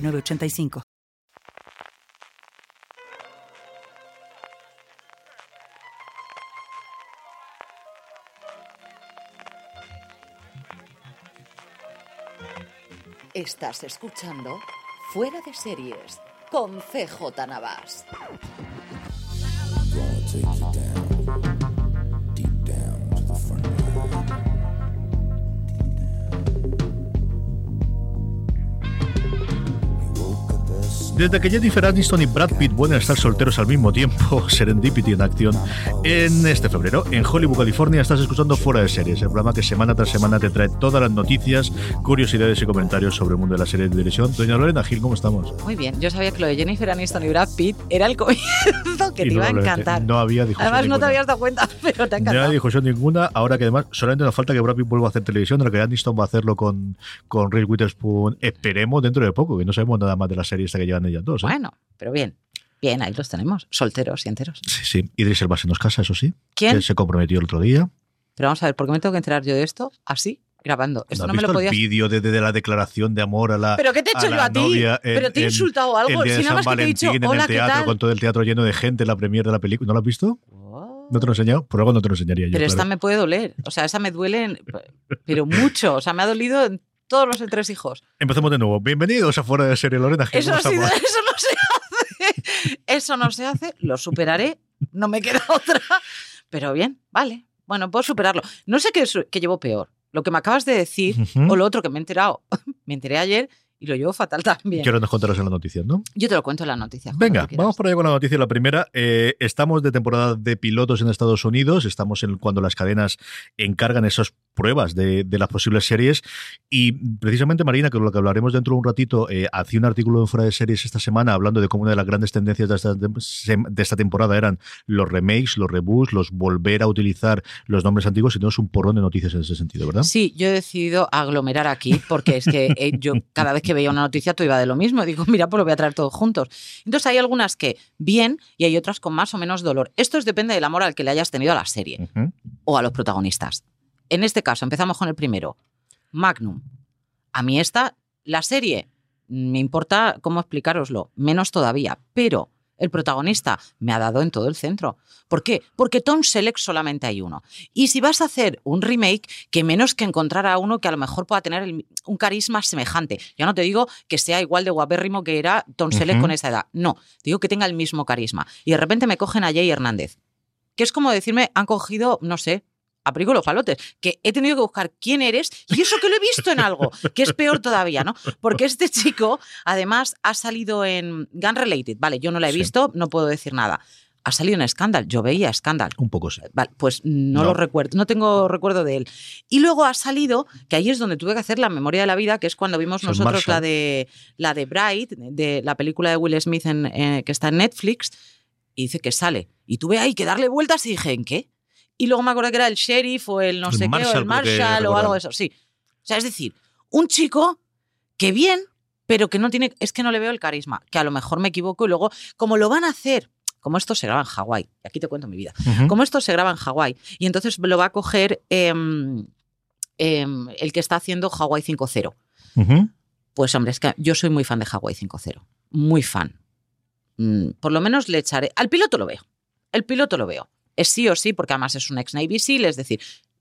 985. 0.00 0.82
Estás 13.34 13.84
escuchando 13.84 14.58
Fuera 15.12 15.40
de 15.46 15.54
Series 15.54 16.20
con 16.50 16.80
CJ 16.80 17.46
Navas. 17.46 18.04
Desde 31.18 31.40
que 31.40 31.50
Jennifer 31.50 31.84
Aniston 31.84 32.22
y 32.22 32.26
Brad 32.26 32.52
Pitt 32.56 32.70
vuelven 32.72 32.94
a 32.94 33.00
estar 33.00 33.16
solteros 33.16 33.58
al 33.58 33.66
mismo 33.66 33.92
tiempo, 33.92 34.48
Serendipity 34.48 35.14
en 35.14 35.20
acción, 35.20 35.52
en 36.04 36.46
este 36.46 36.68
febrero, 36.68 37.02
en 37.10 37.26
Hollywood, 37.26 37.58
California, 37.58 38.00
estás 38.00 38.20
escuchando 38.20 38.56
Fuera 38.56 38.82
de 38.82 38.88
Series, 38.88 39.20
el 39.22 39.26
programa 39.26 39.52
que 39.52 39.64
semana 39.64 39.96
tras 39.96 40.10
semana 40.10 40.38
te 40.38 40.48
trae 40.48 40.68
todas 40.68 41.02
las 41.02 41.10
noticias, 41.10 41.72
curiosidades 42.04 42.62
y 42.62 42.66
comentarios 42.66 43.16
sobre 43.16 43.32
el 43.32 43.38
mundo 43.40 43.56
de 43.56 43.58
la 43.58 43.66
serie 43.66 43.86
de 43.86 43.90
televisión. 43.90 44.32
Doña 44.36 44.56
Lorena 44.56 44.84
Gil, 44.84 45.00
¿cómo 45.00 45.14
estamos? 45.14 45.52
Muy 45.64 45.74
bien, 45.74 46.00
yo 46.00 46.08
sabía 46.08 46.30
que 46.30 46.38
lo 46.38 46.46
de 46.46 46.54
Jennifer 46.54 46.88
Aniston 46.88 47.24
y 47.24 47.28
Brad 47.30 47.48
Pitt 47.56 47.76
era 47.90 48.06
el 48.06 48.16
comienzo 48.16 49.12
que 49.12 49.24
te 49.24 49.34
iba 49.34 49.46
a 49.46 49.50
encantar. 49.50 50.02
No 50.02 50.20
había 50.20 50.44
discusión 50.44 50.68
Además, 50.68 50.82
ninguna. 50.82 50.96
no 50.96 51.00
te 51.00 51.06
habías 51.06 51.26
dado 51.26 51.38
cuenta, 51.40 51.68
pero 51.82 52.08
te 52.08 52.14
ha 52.14 52.18
encantado. 52.18 52.34
No 52.34 52.40
había 52.42 52.52
discusión 52.52 52.84
ninguna. 52.84 53.28
Ahora 53.34 53.58
que 53.58 53.64
además 53.64 53.86
solamente 53.90 54.22
nos 54.22 54.36
falta 54.36 54.52
que 54.54 54.60
Brad 54.60 54.76
Pitt 54.76 54.86
vuelva 54.86 55.08
a 55.08 55.10
hacer 55.10 55.24
televisión, 55.24 55.60
ahora 55.60 55.72
que 55.72 55.80
Aniston 55.80 56.16
va 56.16 56.22
a 56.22 56.26
hacerlo 56.26 56.54
con, 56.54 56.96
con 57.26 57.50
Reese 57.50 57.64
Witherspoon. 57.64 58.38
Esperemos 58.40 59.02
dentro 59.02 59.24
de 59.24 59.32
poco, 59.32 59.58
que 59.58 59.64
no 59.64 59.72
sabemos 59.72 59.98
nada 59.98 60.14
más 60.14 60.28
de 60.28 60.36
la 60.36 60.44
serie 60.44 60.66
esta 60.66 60.78
que 60.78 60.86
llevan 60.86 61.07
ellas 61.08 61.24
dos. 61.24 61.42
¿eh? 61.42 61.46
Bueno, 61.46 61.72
pero 61.96 62.12
bien. 62.12 62.36
Bien, 62.80 63.02
ahí 63.02 63.12
los 63.12 63.28
tenemos, 63.28 63.66
solteros 63.70 64.24
y 64.24 64.28
enteros. 64.28 64.60
Sí, 64.64 64.84
sí. 64.84 65.10
Idris 65.16 65.42
Elba 65.42 65.56
se 65.56 65.66
nos 65.66 65.78
casa, 65.80 66.02
eso 66.02 66.14
sí. 66.14 66.32
¿Quién? 66.54 66.76
Que 66.76 66.82
se 66.82 66.94
comprometió 66.94 67.38
el 67.38 67.44
otro 67.44 67.60
día. 67.60 67.88
Pero 68.36 68.46
vamos 68.48 68.62
a 68.62 68.66
ver, 68.66 68.76
¿por 68.76 68.86
qué 68.86 68.92
me 68.92 69.00
tengo 69.00 69.12
que 69.12 69.18
enterar 69.18 69.42
yo 69.44 69.52
de 69.52 69.64
esto 69.64 69.90
así, 70.04 70.40
grabando? 70.62 71.04
Esto 71.10 71.26
¿No 71.26 71.34
me 71.34 71.42
lo 71.42 71.52
podías... 71.52 71.72
el 71.72 71.76
vídeo 71.78 72.08
de, 72.08 72.20
de- 72.20 72.30
de 72.30 72.40
la 72.40 72.52
declaración 72.52 73.16
de 73.16 73.22
amor 73.22 73.50
a 73.50 73.58
la 73.58 73.76
¿Pero 73.76 73.92
qué 73.92 74.04
te 74.04 74.10
he 74.10 74.12
hecho 74.16 74.32
a 74.32 74.36
yo 74.36 74.40
a 74.42 74.50
ti? 74.52 74.60
novia 74.60 75.00
en- 75.02 75.14
¿Pero 75.16 75.32
te 75.32 75.40
he 75.40 75.44
insultado 75.46 75.96
algo? 75.96 76.22
El 76.22 76.30
Si 76.30 76.42
nada 76.44 76.54
más 76.54 76.66
que 76.68 76.76
te 76.76 76.82
he 76.82 76.86
dicho, 76.86 77.06
Valentín 77.06 77.24
en 77.24 77.30
hola, 77.30 77.42
el 77.42 77.46
¿qué 77.48 77.52
teatro 77.54 77.74
tal? 77.74 77.84
con 77.84 77.98
todo 77.98 78.12
el 78.12 78.20
teatro 78.20 78.42
lleno 78.44 78.62
de 78.62 78.72
gente, 78.72 79.04
la 79.04 79.16
premier 79.16 79.44
de 79.44 79.50
la 79.50 79.58
película. 79.58 79.88
¿No 79.88 79.94
lo 79.94 79.98
has 79.98 80.06
visto? 80.06 80.38
¿No 81.10 81.18
te 81.20 81.26
lo 81.26 81.32
he 81.32 81.34
enseñado? 81.34 81.66
Por 81.66 81.80
algo 81.80 81.92
no 81.92 82.00
te 82.00 82.08
lo 82.08 82.14
enseñaría 82.14 82.46
yo. 82.46 82.52
Pero 82.52 82.64
esta 82.66 82.84
me 82.84 82.96
puede 82.98 83.16
doler. 83.16 83.56
O 83.64 83.70
sea, 83.72 83.84
esa 83.86 83.98
me 83.98 84.10
duele, 84.12 84.62
pero 85.24 85.46
mucho. 85.46 85.94
O 85.94 86.00
sea, 86.00 86.12
me 86.12 86.22
ha 86.22 86.26
dolido 86.26 86.64
en 86.66 86.80
todos 87.08 87.26
los 87.26 87.50
tres 87.50 87.70
hijos. 87.70 88.04
Empezamos 88.18 88.50
de 88.50 88.58
nuevo. 88.58 88.80
Bienvenidos 88.80 89.38
a 89.38 89.42
Fuera 89.42 89.64
de 89.66 89.76
Serie 89.76 89.98
Lorena. 89.98 90.24
Eso, 90.30 90.54
eso 90.56 90.70
no 90.70 91.32
se 91.36 91.48
hace. 91.56 92.82
Eso 92.86 93.16
no 93.16 93.30
se 93.30 93.46
hace. 93.46 93.74
Lo 93.80 93.96
superaré. 93.96 94.58
No 94.92 95.08
me 95.08 95.20
queda 95.20 95.42
otra. 95.48 95.80
Pero 96.50 96.72
bien, 96.72 97.00
vale. 97.10 97.46
Bueno, 97.66 97.90
puedo 97.90 98.02
superarlo. 98.02 98.42
No 98.66 98.78
sé 98.78 98.90
qué, 98.92 99.00
es- 99.02 99.18
qué 99.30 99.40
llevo 99.40 99.58
peor. 99.58 99.90
Lo 100.12 100.22
que 100.22 100.30
me 100.30 100.38
acabas 100.38 100.64
de 100.64 100.72
decir 100.74 101.16
o 101.48 101.56
lo 101.56 101.64
otro 101.64 101.82
que 101.82 101.88
me 101.90 101.98
he 101.98 102.00
enterado. 102.00 102.42
me 102.86 102.94
enteré 102.94 103.18
ayer 103.18 103.48
y 103.80 103.86
lo 103.86 103.94
llevo 103.94 104.12
fatal 104.12 104.42
también. 104.42 104.82
Que 104.82 104.88
ahora 104.88 105.00
nos 105.00 105.10
contarás 105.10 105.38
en 105.38 105.44
las 105.44 105.52
noticias, 105.52 105.84
¿no? 105.84 106.02
Yo 106.14 106.28
te 106.28 106.34
lo 106.34 106.42
cuento 106.42 106.64
en 106.64 106.68
la 106.68 106.76
noticia. 106.76 107.12
Juan, 107.12 107.18
Venga, 107.18 107.48
vamos 107.56 107.76
por 107.76 107.86
ahí 107.86 107.94
con 107.94 108.04
la 108.04 108.10
noticia. 108.10 108.38
La 108.38 108.46
primera, 108.46 108.88
eh, 108.92 109.34
estamos 109.38 109.82
de 109.82 109.92
temporada 109.92 110.34
de 110.34 110.56
pilotos 110.56 111.00
en 111.00 111.08
Estados 111.08 111.44
Unidos, 111.44 111.84
estamos 111.84 112.22
en 112.22 112.38
cuando 112.38 112.60
las 112.60 112.74
cadenas 112.74 113.18
encargan 113.56 114.04
esas 114.04 114.34
pruebas 114.54 114.96
de, 114.96 115.22
de 115.22 115.38
las 115.38 115.48
posibles 115.48 115.86
series 115.86 116.22
y 116.68 116.90
precisamente 116.90 117.62
Marina, 117.62 117.90
que 117.90 117.98
lo 117.98 118.10
que 118.10 118.18
hablaremos 118.18 118.52
dentro 118.52 118.74
de 118.74 118.78
un 118.78 118.84
ratito, 118.84 119.30
eh, 119.30 119.46
hacía 119.52 119.78
un 119.78 119.84
artículo 119.84 120.20
en 120.20 120.26
Fuera 120.26 120.44
de 120.44 120.50
Series 120.50 120.84
esta 120.84 120.98
semana 120.98 121.32
hablando 121.34 121.60
de 121.60 121.68
cómo 121.68 121.82
una 121.82 121.90
de 121.90 121.96
las 121.96 122.06
grandes 122.06 122.32
tendencias 122.32 122.68
de 122.68 122.74
esta, 122.74 122.94
de 122.94 123.82
esta 123.82 123.94
temporada 123.94 124.36
eran 124.36 124.58
los 124.86 125.08
remakes, 125.08 125.56
los 125.56 125.70
reboots, 125.70 126.12
los 126.12 126.32
volver 126.32 126.82
a 126.82 126.88
utilizar 126.88 127.42
los 127.66 127.84
nombres 127.84 128.06
antiguos 128.06 128.34
y 128.34 128.40
tenemos 128.40 128.58
un 128.58 128.68
porrón 128.68 128.96
de 128.96 129.00
noticias 129.00 129.32
en 129.34 129.42
ese 129.42 129.54
sentido, 129.54 129.86
¿verdad? 129.86 130.02
Sí, 130.02 130.34
yo 130.36 130.48
he 130.48 130.50
decidido 130.50 131.08
aglomerar 131.12 131.68
aquí 131.68 132.00
porque 132.08 132.38
es 132.38 132.44
que 132.44 132.74
eh, 132.76 132.92
yo 132.98 133.14
cada 133.32 133.52
vez 133.52 133.62
que 133.62 133.67
veía 133.74 133.90
una 133.90 134.02
noticia 134.02 134.34
todo 134.34 134.44
iba 134.44 134.58
de 134.58 134.66
lo 134.66 134.76
mismo. 134.76 135.04
Digo, 135.04 135.24
mira, 135.26 135.48
pues 135.48 135.58
lo 135.58 135.64
voy 135.64 135.72
a 135.72 135.76
traer 135.76 135.94
todos 135.94 136.12
juntos. 136.12 136.48
Entonces 136.84 137.06
hay 137.06 137.18
algunas 137.18 137.56
que 137.56 137.78
bien 137.98 138.38
y 138.56 138.64
hay 138.64 138.76
otras 138.76 139.00
con 139.00 139.12
más 139.12 139.34
o 139.34 139.38
menos 139.38 139.62
dolor. 139.62 139.92
Esto 139.96 140.18
es, 140.18 140.24
depende 140.24 140.54
del 140.54 140.64
amor 140.64 140.82
al 140.82 140.94
que 140.94 141.04
le 141.04 141.10
hayas 141.10 141.30
tenido 141.30 141.52
a 141.52 141.54
la 141.54 141.66
serie 141.66 142.08
o 142.64 142.78
a 142.78 142.82
los 142.82 142.92
protagonistas. 142.92 143.64
En 144.08 144.24
este 144.24 144.42
caso, 144.42 144.64
empezamos 144.64 144.96
con 144.98 145.08
el 145.08 145.14
primero. 145.14 145.56
Magnum. 146.12 146.62
A 147.32 147.42
mí 147.42 147.60
esta, 147.60 147.96
la 148.24 148.42
serie, 148.42 148.88
me 149.28 149.58
importa 149.58 150.18
cómo 150.22 150.40
explicároslo, 150.40 151.10
menos 151.14 151.50
todavía, 151.50 151.98
pero 152.14 152.48
el 152.78 152.90
protagonista 152.90 153.58
me 153.78 153.92
ha 153.92 153.98
dado 153.98 154.22
en 154.22 154.30
todo 154.30 154.48
el 154.48 154.54
centro. 154.54 154.96
¿Por 155.28 155.42
qué? 155.42 155.62
Porque 155.76 156.00
Tom 156.00 156.22
Selleck 156.22 156.56
solamente 156.56 157.06
hay 157.06 157.20
uno. 157.20 157.42
Y 157.74 157.88
si 157.88 158.00
vas 158.00 158.20
a 158.20 158.24
hacer 158.24 158.60
un 158.64 158.80
remake, 158.80 159.28
que 159.50 159.62
menos 159.64 159.94
que 159.94 160.04
encontrar 160.04 160.46
a 160.46 160.56
uno 160.58 160.80
que 160.80 160.88
a 160.88 160.90
lo 160.90 160.96
mejor 160.96 161.26
pueda 161.26 161.42
tener 161.42 161.62
el- 161.64 161.86
un 162.06 162.16
carisma 162.16 162.62
semejante. 162.62 163.20
Ya 163.36 163.44
no 163.44 163.54
te 163.54 163.62
digo 163.62 163.88
que 164.08 164.16
sea 164.16 164.40
igual 164.40 164.64
de 164.64 164.70
guapérrimo 164.70 165.22
que 165.24 165.38
era 165.38 165.66
Tom 165.76 165.90
Selleck 165.92 166.16
con 166.20 166.30
esa 166.30 166.48
edad. 166.48 166.66
No, 166.72 166.96
digo 167.22 167.38
que 167.40 167.48
tenga 167.48 167.66
el 167.66 167.74
mismo 167.74 168.04
carisma. 168.06 168.46
Y 168.64 168.70
de 168.70 168.76
repente 168.78 169.06
me 169.06 169.16
cogen 169.18 169.44
a 169.44 169.52
Jay 169.52 169.70
Hernández. 169.70 170.18
Que 170.76 170.84
es 170.84 170.92
como 170.92 171.10
decirme, 171.10 171.50
han 171.54 171.66
cogido, 171.66 172.18
no 172.22 172.38
sé, 172.38 172.64
a 173.04 173.12
Perico 173.12 173.32
los 173.32 173.44
palotes, 173.44 173.76
que 174.00 174.20
he 174.22 174.32
tenido 174.32 174.56
que 174.56 174.60
buscar 174.62 174.92
quién 175.00 175.22
eres 175.22 175.50
y 175.68 175.80
eso 175.80 175.96
que 176.00 176.08
lo 176.08 176.16
he 176.16 176.20
visto 176.20 176.50
en 176.50 176.60
algo, 176.60 176.90
que 177.14 177.22
es 177.22 177.32
peor 177.32 177.58
todavía, 177.60 178.04
¿no? 178.04 178.14
Porque 178.40 178.64
este 178.66 178.88
chico, 178.90 179.40
además, 179.64 180.14
ha 180.22 180.34
salido 180.34 180.84
en 180.84 181.28
Gun 181.32 181.56
Related, 181.56 181.96
vale, 181.98 182.18
yo 182.18 182.30
no 182.30 182.38
la 182.40 182.48
he 182.48 182.52
Sí. 182.52 182.58
visto, 182.58 182.90
no 182.94 183.08
puedo 183.08 183.26
decir 183.26 183.52
nada. 183.54 183.80
Ha 184.24 184.32
salido 184.32 184.60
en 184.60 184.68
Scandal, 184.68 185.06
yo 185.08 185.22
veía 185.22 185.50
Scandal. 185.54 185.90
Un 185.96 186.10
poco 186.10 186.30
sí. 186.30 186.42
Vale, 186.52 186.70
pues 186.76 187.00
no, 187.04 187.40
No. 187.40 187.44
lo 187.44 187.54
recuerdo, 187.54 187.96
no 187.96 188.04
tengo 188.04 188.46
recuerdo 188.46 188.84
de 188.84 188.96
él. 188.98 189.08
Y 189.48 189.60
luego 189.60 189.86
ha 189.86 189.94
salido, 189.94 190.46
que 190.68 190.76
ahí 190.76 190.90
es 190.90 190.98
donde 190.98 191.16
tuve 191.16 191.32
que 191.32 191.40
hacer 191.40 191.58
la 191.58 191.70
memoria 191.70 192.02
de 192.02 192.08
la 192.08 192.16
vida, 192.16 192.38
que 192.38 192.46
es 192.46 192.54
cuando 192.56 192.76
vimos 192.76 193.00
Son 193.00 193.08
nosotros 193.10 193.32
Marshall. 193.46 193.54
la 193.54 193.60
de 193.62 194.08
la 194.36 194.52
de 194.54 194.66
Bright, 194.66 195.12
de 195.12 195.62
la 195.64 195.76
película 195.76 196.10
de 196.10 196.16
Will 196.18 196.38
Smith 196.42 196.66
en, 196.66 196.86
eh, 196.86 197.22
que 197.24 197.32
está 197.32 197.48
en 197.48 197.56
Netflix, 197.58 198.10
y 198.74 198.82
dice 198.82 198.98
que 199.00 199.12
sale. 199.12 199.48
Y 199.66 199.78
tuve 199.78 199.98
ahí 199.98 200.12
que 200.14 200.26
darle 200.26 200.48
vueltas 200.48 200.84
y 200.84 200.90
dije, 200.90 201.12
¿en 201.12 201.24
qué? 201.24 201.48
Y 201.98 202.06
luego 202.06 202.22
me 202.22 202.30
acordé 202.30 202.50
que 202.50 202.56
era 202.56 202.68
el 202.68 202.76
sheriff 202.76 203.28
o 203.28 203.40
el 203.40 203.60
no 203.60 203.68
El 203.70 203.76
sé 203.76 203.90
qué, 203.90 204.06
o 204.06 204.12
el 204.12 204.24
Marshall 204.24 204.86
o 204.86 204.96
algo 204.96 205.12
de 205.12 205.18
eso, 205.18 205.32
sí. 205.32 205.52
O 206.02 206.06
sea, 206.06 206.16
es 206.16 206.24
decir, 206.24 206.54
un 206.90 207.08
chico 207.08 207.58
que 208.16 208.32
bien, 208.32 208.60
pero 209.06 209.28
que 209.28 209.38
no 209.38 209.50
tiene, 209.50 209.74
es 209.80 209.92
que 209.92 210.02
no 210.02 210.12
le 210.12 210.18
veo 210.20 210.30
el 210.30 210.40
carisma, 210.40 210.80
que 210.90 210.98
a 210.98 211.04
lo 211.04 211.10
mejor 211.10 211.40
me 211.40 211.48
equivoco 211.48 211.84
y 211.84 211.88
luego, 211.88 212.10
como 212.36 212.56
lo 212.56 212.68
van 212.68 212.84
a 212.84 212.90
hacer, 212.90 213.30
como 213.60 213.76
esto 213.78 213.94
se 213.94 214.06
graba 214.06 214.20
en 214.20 214.26
Hawái, 214.26 214.62
y 214.62 214.88
aquí 214.88 215.00
te 215.00 215.08
cuento 215.08 215.26
mi 215.26 215.36
vida, 215.36 215.52
como 215.88 216.02
esto 216.02 216.20
se 216.20 216.32
graba 216.32 216.50
en 216.50 216.56
Hawái, 216.56 216.96
y 217.18 217.26
entonces 217.26 217.58
lo 217.58 217.76
va 217.76 217.86
a 217.86 217.90
coger 217.90 218.42
em, 218.48 219.26
em, 219.98 220.48
el 220.58 220.72
que 220.72 220.80
está 220.80 220.96
haciendo 220.96 221.28
Hawái 221.30 221.62
5.0. 221.62 222.14
Ujú. 222.54 222.88
Pues 223.34 223.54
hombre, 223.54 223.72
es 223.72 223.80
que 223.80 223.94
yo 223.96 224.14
soy 224.14 224.30
muy 224.30 224.44
fan 224.44 224.60
de 224.60 224.66
Hawái 224.66 224.94
5.0, 224.94 225.44
muy 225.70 226.02
fan. 226.02 226.40
Mm, 227.16 227.50
por 227.60 227.72
lo 227.72 227.80
menos 227.80 228.08
le 228.08 228.18
echaré, 228.18 228.50
al 228.56 228.68
piloto 228.68 228.98
lo 228.98 229.06
veo, 229.06 229.20
el 229.72 229.84
piloto 229.84 230.16
lo 230.16 230.26
veo, 230.26 230.48
es 230.78 230.88
sí 230.88 231.08
o 231.08 231.16
sí, 231.16 231.32
porque 231.32 231.52
además 231.52 231.74
es 231.74 231.90
un 231.90 231.98
ex 231.98 232.14
Navy 232.14 232.38
SEAL, 232.38 232.64
es 232.64 232.76
decir, 232.76 233.00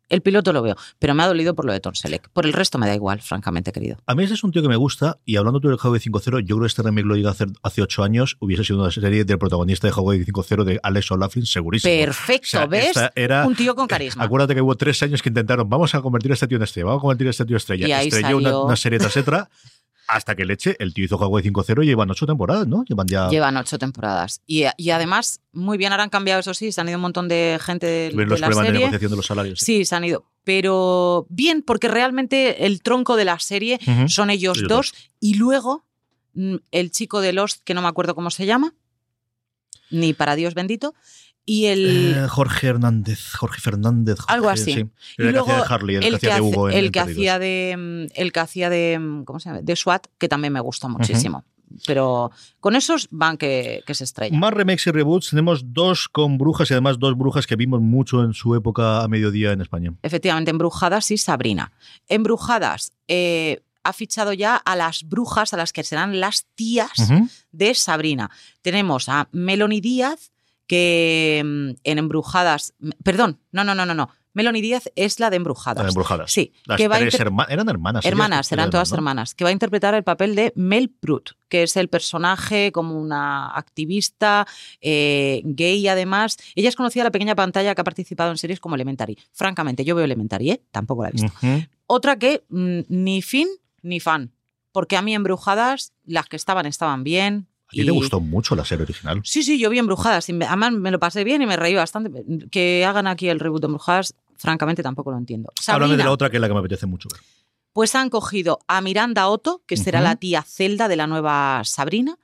el 0.10 0.22
piloto 0.22 0.54
lo 0.54 0.62
veo, 0.62 0.78
pero 1.00 1.13
me 1.13 1.24
ha 1.24 1.28
dolido 1.28 1.54
por 1.54 1.66
lo 1.66 1.74
de 1.74 1.81
Tom 1.81 1.94
Selleck. 1.94 2.30
Por 2.30 2.45
el 2.45 2.54
resto 2.54 2.78
me 2.78 2.88
da 2.88 2.95
igual, 2.95 3.22
francamente, 3.22 3.74
querido. 3.74 3.98
A 4.06 4.16
mí 4.16 4.24
ese 4.24 4.36
es 4.36 4.44
un 4.45 4.54
tío 4.54 4.62
que 4.62 4.69
me 4.69 4.78
gusta 4.78 5.19
y 5.25 5.36
hablando 5.36 5.60
tú 5.60 5.68
del 5.68 5.78
Huawei 5.84 6.00
5.0, 6.00 6.39
yo 6.45 6.56
creo 6.56 6.60
que 6.62 6.68
este 6.68 6.81
remake 6.81 7.06
lo 7.06 7.16
llega 7.16 7.28
a 7.28 7.31
hacer 7.34 7.50
hace 7.62 7.81
ocho 7.81 8.04
años, 8.04 8.38
hubiese 8.39 8.63
sido 8.63 8.80
una 8.81 8.89
serie 8.89 9.25
del 9.25 9.38
protagonista 9.38 9.86
de 9.88 9.94
Huawei 9.94 10.24
5.0 10.24 10.63
de 10.63 10.80
Alex 10.81 11.12
O'Loughlin, 11.12 11.45
segurísimo. 11.45 11.94
Perfecto, 11.94 12.48
O 12.48 12.50
sea, 12.51 12.66
¿ves? 12.68 12.94
era- 13.16 13.45
Un 13.45 13.56
tío 13.56 13.75
con 13.75 13.86
carisma. 13.88 14.24
Acuérdate 14.24 14.56
que 14.56 14.62
hubo 14.62 14.75
tres 14.75 15.04
años 15.04 15.22
que 15.22 15.28
intentaron, 15.28 15.68
vamos 15.69 15.94
a 15.94 16.01
convertir 16.01 16.31
a 16.31 16.36
este 16.36 16.48
tío 16.48 16.56
en 16.56 16.63
estrella, 16.63 16.86
vamos 16.86 17.00
a 17.00 17.01
convertir 17.01 17.28
a 17.28 17.31
este 17.31 17.44
tío 17.45 17.56
en 17.56 17.57
estrella. 17.57 17.88
Y 17.88 17.92
ahí 17.92 18.07
Estrelló 18.07 18.63
una 18.63 18.75
serie 18.78 19.00
tras 19.00 19.18
otra, 19.18 19.50
hasta 20.07 20.36
que 20.36 20.45
leche, 20.45 20.75
el 20.80 20.94
tío 20.94 21.06
hizo 21.06 21.18
Huawei 21.18 21.44
5.0 21.44 21.83
y 21.83 21.88
llevan 21.88 22.09
ocho 22.09 22.25
temporadas, 22.25 22.65
¿no? 22.65 22.83
Llevan 22.86 23.07
ya... 23.07 23.30
Llevan 23.30 23.57
ocho 23.57 23.77
temporadas. 23.77 24.42
Y, 24.48 24.63
y 24.77 24.89
además, 24.92 25.42
muy 25.51 25.77
bien, 25.77 25.92
ahora 25.92 26.04
han 26.04 26.09
cambiado, 26.09 26.39
eso 26.39 26.54
sí, 26.54 26.71
se 26.71 26.80
han 26.80 26.88
ido 26.88 26.98
un 26.98 27.01
montón 27.01 27.27
de 27.27 27.59
gente 27.62 27.86
de, 27.86 28.12
los 28.13 28.39
la 28.39 28.48
problemas 28.48 28.74
de 28.74 28.80
negociación 28.80 29.12
de 29.12 29.18
los 29.18 29.25
salarios. 29.25 29.59
Sí, 29.59 29.83
se 29.83 29.95
han 29.95 30.06
ido. 30.06 30.25
Pero 30.45 31.27
bien, 31.30 31.62
porque 31.62 31.89
realmente 31.89 32.65
el 32.65 32.81
tronco 32.81 33.18
de 33.18 33.25
la 33.25 33.38
serie 33.39 33.80
son 34.07 34.30
ellos 34.30 34.59
Ellos 34.59 34.69
dos. 34.69 34.94
Y 35.19 35.33
luego, 35.33 35.83
mm, 36.36 36.56
el 36.71 36.92
chico 36.92 37.19
de 37.19 37.33
Lost, 37.33 37.63
que 37.65 37.74
no 37.74 37.81
me 37.81 37.89
acuerdo 37.89 38.15
cómo 38.15 38.31
se 38.31 38.45
llama, 38.45 38.74
ni 39.89 40.13
para 40.13 40.36
Dios 40.36 40.54
bendito, 40.54 40.95
y 41.50 41.66
el... 41.68 42.14
Eh, 42.16 42.28
Jorge 42.28 42.68
Hernández, 42.68 43.34
Jorge 43.34 43.62
Fernández. 43.62 44.20
Jorge, 44.20 44.34
Algo 44.34 44.50
así. 44.50 44.74
Sí. 44.74 44.80
Y 45.18 45.22
El 45.22 45.28
que 45.28 45.32
luego 45.32 45.52
hacía 45.52 45.64
de 45.64 45.74
Harley, 45.74 45.96
el, 45.96 46.04
el 46.04 46.20
que 46.20 46.28
hacía 46.28 46.36
de 46.36 46.42
Hugo 46.42 46.70
en 46.70 46.78
el 46.78 46.86
en 46.86 46.92
que 46.92 47.00
Perdidos. 47.00 47.18
hacía 47.18 47.40
de 47.40 47.76
mm, 47.78 48.12
el 48.22 48.32
que 48.34 48.40
hacía 48.42 48.70
de 48.70 49.00
mm, 49.00 49.24
¿cómo 49.24 49.40
se 49.40 49.50
llama? 49.50 49.62
de 49.62 49.76
SWAT 49.76 50.08
que 50.18 50.28
también 50.28 50.52
me 50.54 50.60
gusta 50.60 50.88
muchísimo 50.90 51.46
pero 51.86 52.32
con 52.60 52.76
esos 52.76 53.08
van 53.12 53.38
que, 53.38 53.84
que 53.86 53.94
se 53.94 54.04
estrellan 54.04 54.40
Más 54.40 54.54
remakes 54.54 54.88
y 54.88 54.92
reboots. 54.92 55.30
Tenemos 55.32 55.74
dos 55.74 56.08
con 56.10 56.38
brujas 56.38 56.70
y 56.70 56.74
además 56.74 57.00
dos 57.00 57.18
brujas 57.18 57.46
que 57.48 57.56
vimos 57.56 57.82
mucho 57.82 58.24
en 58.24 58.34
su 58.34 58.56
época 58.56 59.04
a 59.04 59.08
mediodía 59.08 59.52
en 59.52 59.62
España. 59.62 59.94
efectivamente 60.04 60.52
Embrujadas 60.52 61.12
y 61.12 61.18
Sabrina 61.18 61.72
Embrujadas 62.08 62.94
eh, 63.08 63.64
ha 63.84 63.94
fichado 63.94 64.34
ya 64.34 64.56
a 64.58 64.76
las 64.76 65.04
brujas 65.08 65.54
a 65.54 65.58
las 65.58 65.72
que 65.72 65.84
serán 65.84 66.20
las 66.20 66.46
tías 66.56 66.92
de 67.52 67.74
Sabrina 67.74 68.32
tenemos 68.62 69.08
a 69.08 69.30
Melanie 69.32 69.82
Díaz 69.82 70.32
que 70.68 71.42
mm, 71.44 71.69
en 71.84 71.98
Embrujadas 71.98 72.74
perdón 73.04 73.40
no 73.52 73.64
no 73.64 73.74
no 73.75 73.86
no 73.86 73.94
no 73.94 74.10
Melanie 74.34 74.62
Díaz 74.62 74.92
es 74.96 75.19
la 75.19 75.31
de 75.31 75.38
Embrujadas 75.38 75.78
La 75.78 75.84
de 75.86 75.90
embrujadas. 75.90 76.31
sí 76.31 76.54
Las 76.66 76.78
que 76.78 76.88
va 76.88 77.00
tres 77.00 77.19
herma- 77.19 77.48
eran 77.50 77.68
hermanas. 77.69 78.06
Hermanas, 78.06 78.52
eran 78.52 78.69
todas 78.69 78.92
¿no? 78.92 78.98
hermanas, 78.98 79.34
que 79.34 79.44
va 79.44 79.50
a 79.50 79.54
interpretar 79.54 79.96
el 79.96 80.04
papel 80.04 80.36
de 80.36 80.54
Mel 80.56 80.94
Brut, 81.02 81.31
que 81.50 81.64
es 81.64 81.75
el 81.75 81.88
personaje 81.90 82.72
como 82.72 83.00
una 83.02 83.48
activista 83.58 84.46
eh, 84.80 85.42
gay 85.44 85.88
además. 85.88 86.38
Ella 86.54 86.69
es 86.69 86.75
conocida 86.75 87.04
la 87.06 87.10
pequeña 87.10 87.34
pantalla 87.34 87.74
que 87.74 87.81
ha 87.81 87.84
participado 87.84 88.30
en 88.30 88.38
series 88.38 88.60
como 88.60 88.75
Elementary. 88.75 89.18
Francamente, 89.31 89.84
yo 89.84 89.96
veo 89.96 90.06
Elementary, 90.06 90.52
¿eh? 90.52 90.62
tampoco 90.69 91.02
la 91.02 91.10
he 91.10 91.14
visto. 91.14 91.31
Otra 91.88 92.19
que 92.19 92.44
mm, 92.50 92.81
ni 92.90 93.24
fin 93.24 93.48
ni 93.81 94.00
fan, 94.00 94.34
porque 94.72 94.98
a 94.98 95.02
mí 95.02 95.16
embrujadas, 95.16 95.94
las 96.06 96.28
que 96.28 96.36
estaban 96.36 96.68
estaban 96.68 97.04
bien. 97.04 97.48
A 97.68 97.72
ti 97.72 97.78
te 97.78 97.84
y- 97.86 97.90
gustó 97.90 98.19
mucho 98.19 98.56
la 98.56 98.64
serie 98.66 98.84
original. 98.84 99.22
Sí, 99.24 99.44
sí, 99.44 99.60
yo 99.60 99.69
vi 99.69 99.80
Embrujadas. 99.80 100.30
Además, 100.30 100.72
me 100.74 100.92
lo 100.92 101.00
pasé 101.00 101.24
bien 101.24 101.42
y 101.42 101.46
me 101.46 101.58
reí 101.58 101.75
bastante. 101.75 102.24
Que 102.50 102.86
hagan 102.86 103.08
aquí 103.08 103.28
el 103.30 103.40
reboot 103.40 103.62
de 103.62 103.66
Embrujadas, 103.68 104.14
francamente, 104.38 104.84
tampoco 104.84 105.12
lo 105.12 105.18
entiendo. 105.18 105.50
Háblame 105.68 105.92
de 105.94 105.98
Sabrina. 105.98 106.04
la 106.06 106.12
otra 106.12 106.30
que 106.30 106.38
es 106.38 106.42
la 106.42 106.48
que 106.48 106.54
me 106.54 106.60
apetece 106.60 106.86
mucho 106.86 107.10
ver. 107.12 107.22
Pues 107.74 107.94
han 107.96 108.10
cogido 108.10 108.60
a 108.68 108.81
Miranda 108.81 109.28
Otto, 109.28 109.62
que 109.68 109.78
será 109.78 110.02
la 110.02 110.16
tía 110.16 110.42
Zelda 110.42 110.88
de 110.88 110.96
la 110.96 111.06
nueva 111.08 111.62
Sabrina, 111.64 112.18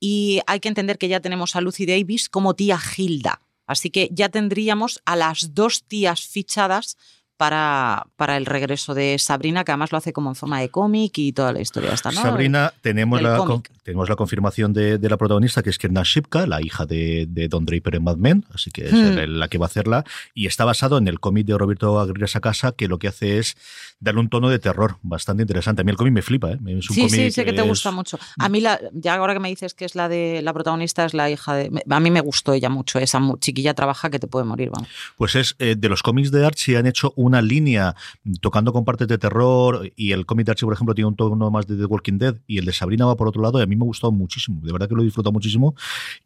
y 0.00 0.40
hay 0.46 0.60
que 0.60 0.68
entender 0.68 0.96
que 0.96 1.08
ya 1.08 1.20
tenemos 1.20 1.56
a 1.56 1.60
Lucy 1.60 1.84
Davis 1.86 2.28
como 2.30 2.54
tía 2.54 2.78
Hilda. 2.96 3.40
Así 3.66 3.90
que 3.90 4.08
ya 4.12 4.28
tendríamos 4.28 5.00
a 5.04 5.16
las 5.16 5.54
dos 5.54 5.84
tías 5.84 6.22
fichadas 6.26 6.96
para, 7.36 8.06
para 8.16 8.36
el 8.36 8.46
regreso 8.46 8.94
de 8.94 9.18
Sabrina, 9.18 9.64
que 9.64 9.72
además 9.72 9.92
lo 9.92 9.98
hace 9.98 10.12
como 10.12 10.30
en 10.30 10.34
forma 10.36 10.60
de 10.60 10.68
cómic 10.68 11.18
y 11.18 11.32
toda 11.32 11.52
la 11.52 11.60
historia 11.60 11.92
esta, 11.92 12.10
¿no? 12.12 12.22
Sabrina, 12.22 12.72
tenemos 12.80 13.20
la, 13.20 13.38
con- 13.38 13.62
tenemos 13.82 14.08
la 14.08 14.16
confirmación 14.16 14.72
de, 14.72 14.98
de 14.98 15.08
la 15.08 15.16
protagonista, 15.16 15.62
que 15.62 15.70
es 15.70 15.78
Kierna 15.78 16.02
Shipka, 16.04 16.46
la 16.46 16.62
hija 16.62 16.86
de, 16.86 17.26
de 17.28 17.48
Don 17.48 17.64
Draper 17.66 17.96
en 17.96 18.04
Mad 18.04 18.16
Men, 18.16 18.44
así 18.54 18.70
que 18.70 18.86
es 18.86 18.92
Hmm. 18.94 19.18
la 19.38 19.48
que 19.48 19.58
va 19.58 19.66
a 19.66 19.68
hacerla. 19.68 20.04
Y 20.32 20.46
está 20.46 20.64
basado 20.64 20.96
en 20.98 21.08
el 21.08 21.18
cómic 21.20 21.46
de 21.46 21.58
Roberto 21.58 21.98
Aguirre 22.00 22.28
Sacasa, 22.28 22.72
que 22.72 22.88
lo 22.88 22.98
que 22.98 23.08
hace 23.08 23.38
es 23.38 23.56
darle 24.00 24.20
un 24.20 24.28
tono 24.28 24.48
de 24.48 24.58
terror 24.58 24.98
bastante 25.02 25.42
interesante. 25.42 25.82
A 25.82 25.84
mí 25.84 25.90
el 25.90 25.96
cómic 25.96 26.12
me 26.14 26.22
flipa, 26.22 26.52
¿eh? 26.52 26.58
Es 26.66 26.88
un 26.90 26.94
Sí, 26.96 27.08
sí, 27.10 27.30
sé 27.30 27.44
que 27.44 27.52
te 27.52 27.62
es- 27.62 27.66
gusta 27.68 27.90
mucho. 27.90 28.18
A 28.38 28.48
mí, 28.48 28.60
la, 28.60 28.78
ya 28.92 29.14
ahora 29.16 29.34
que 29.34 29.40
me 29.40 29.48
dices 29.48 29.74
que 29.74 29.84
es 29.84 29.94
la 29.96 30.08
de 30.08 30.40
la 30.42 30.52
protagonista, 30.52 31.04
es 31.04 31.14
la 31.14 31.28
hija 31.30 31.54
de. 31.54 31.70
A 31.90 32.00
mí 32.00 32.10
me 32.10 32.20
gustó 32.20 32.52
ella 32.52 32.68
mucho. 32.68 32.98
Esa 32.98 33.20
chiquilla 33.40 33.74
trabaja 33.74 34.08
que 34.10 34.18
te 34.18 34.26
puede 34.28 34.44
morir, 34.46 34.70
vamos. 34.70 34.88
Pues 35.16 35.34
es 35.34 35.56
eh, 35.58 35.74
de 35.76 35.88
los 35.88 36.02
cómics 36.02 36.30
de 36.30 36.46
Archie 36.46 36.76
han 36.76 36.86
hecho 36.86 37.12
una 37.24 37.42
línea 37.42 37.94
tocando 38.40 38.72
con 38.72 38.84
partes 38.84 39.08
de 39.08 39.18
terror 39.18 39.90
y 39.96 40.12
el 40.12 40.26
cómic 40.26 40.46
de 40.46 40.52
Archie, 40.52 40.66
por 40.66 40.74
ejemplo, 40.74 40.94
tiene 40.94 41.08
un 41.08 41.16
tono 41.16 41.50
más 41.50 41.66
de 41.66 41.76
The 41.76 41.84
Walking 41.86 42.18
Dead 42.18 42.36
y 42.46 42.58
el 42.58 42.64
de 42.64 42.72
Sabrina 42.72 43.06
va 43.06 43.16
por 43.16 43.28
otro 43.28 43.42
lado 43.42 43.58
y 43.58 43.62
a 43.62 43.66
mí 43.66 43.76
me 43.76 43.82
ha 43.84 43.86
gustado 43.86 44.12
muchísimo, 44.12 44.60
de 44.64 44.72
verdad 44.72 44.88
que 44.88 44.94
lo 44.94 45.02
he 45.02 45.04
disfrutado 45.04 45.32
muchísimo. 45.32 45.74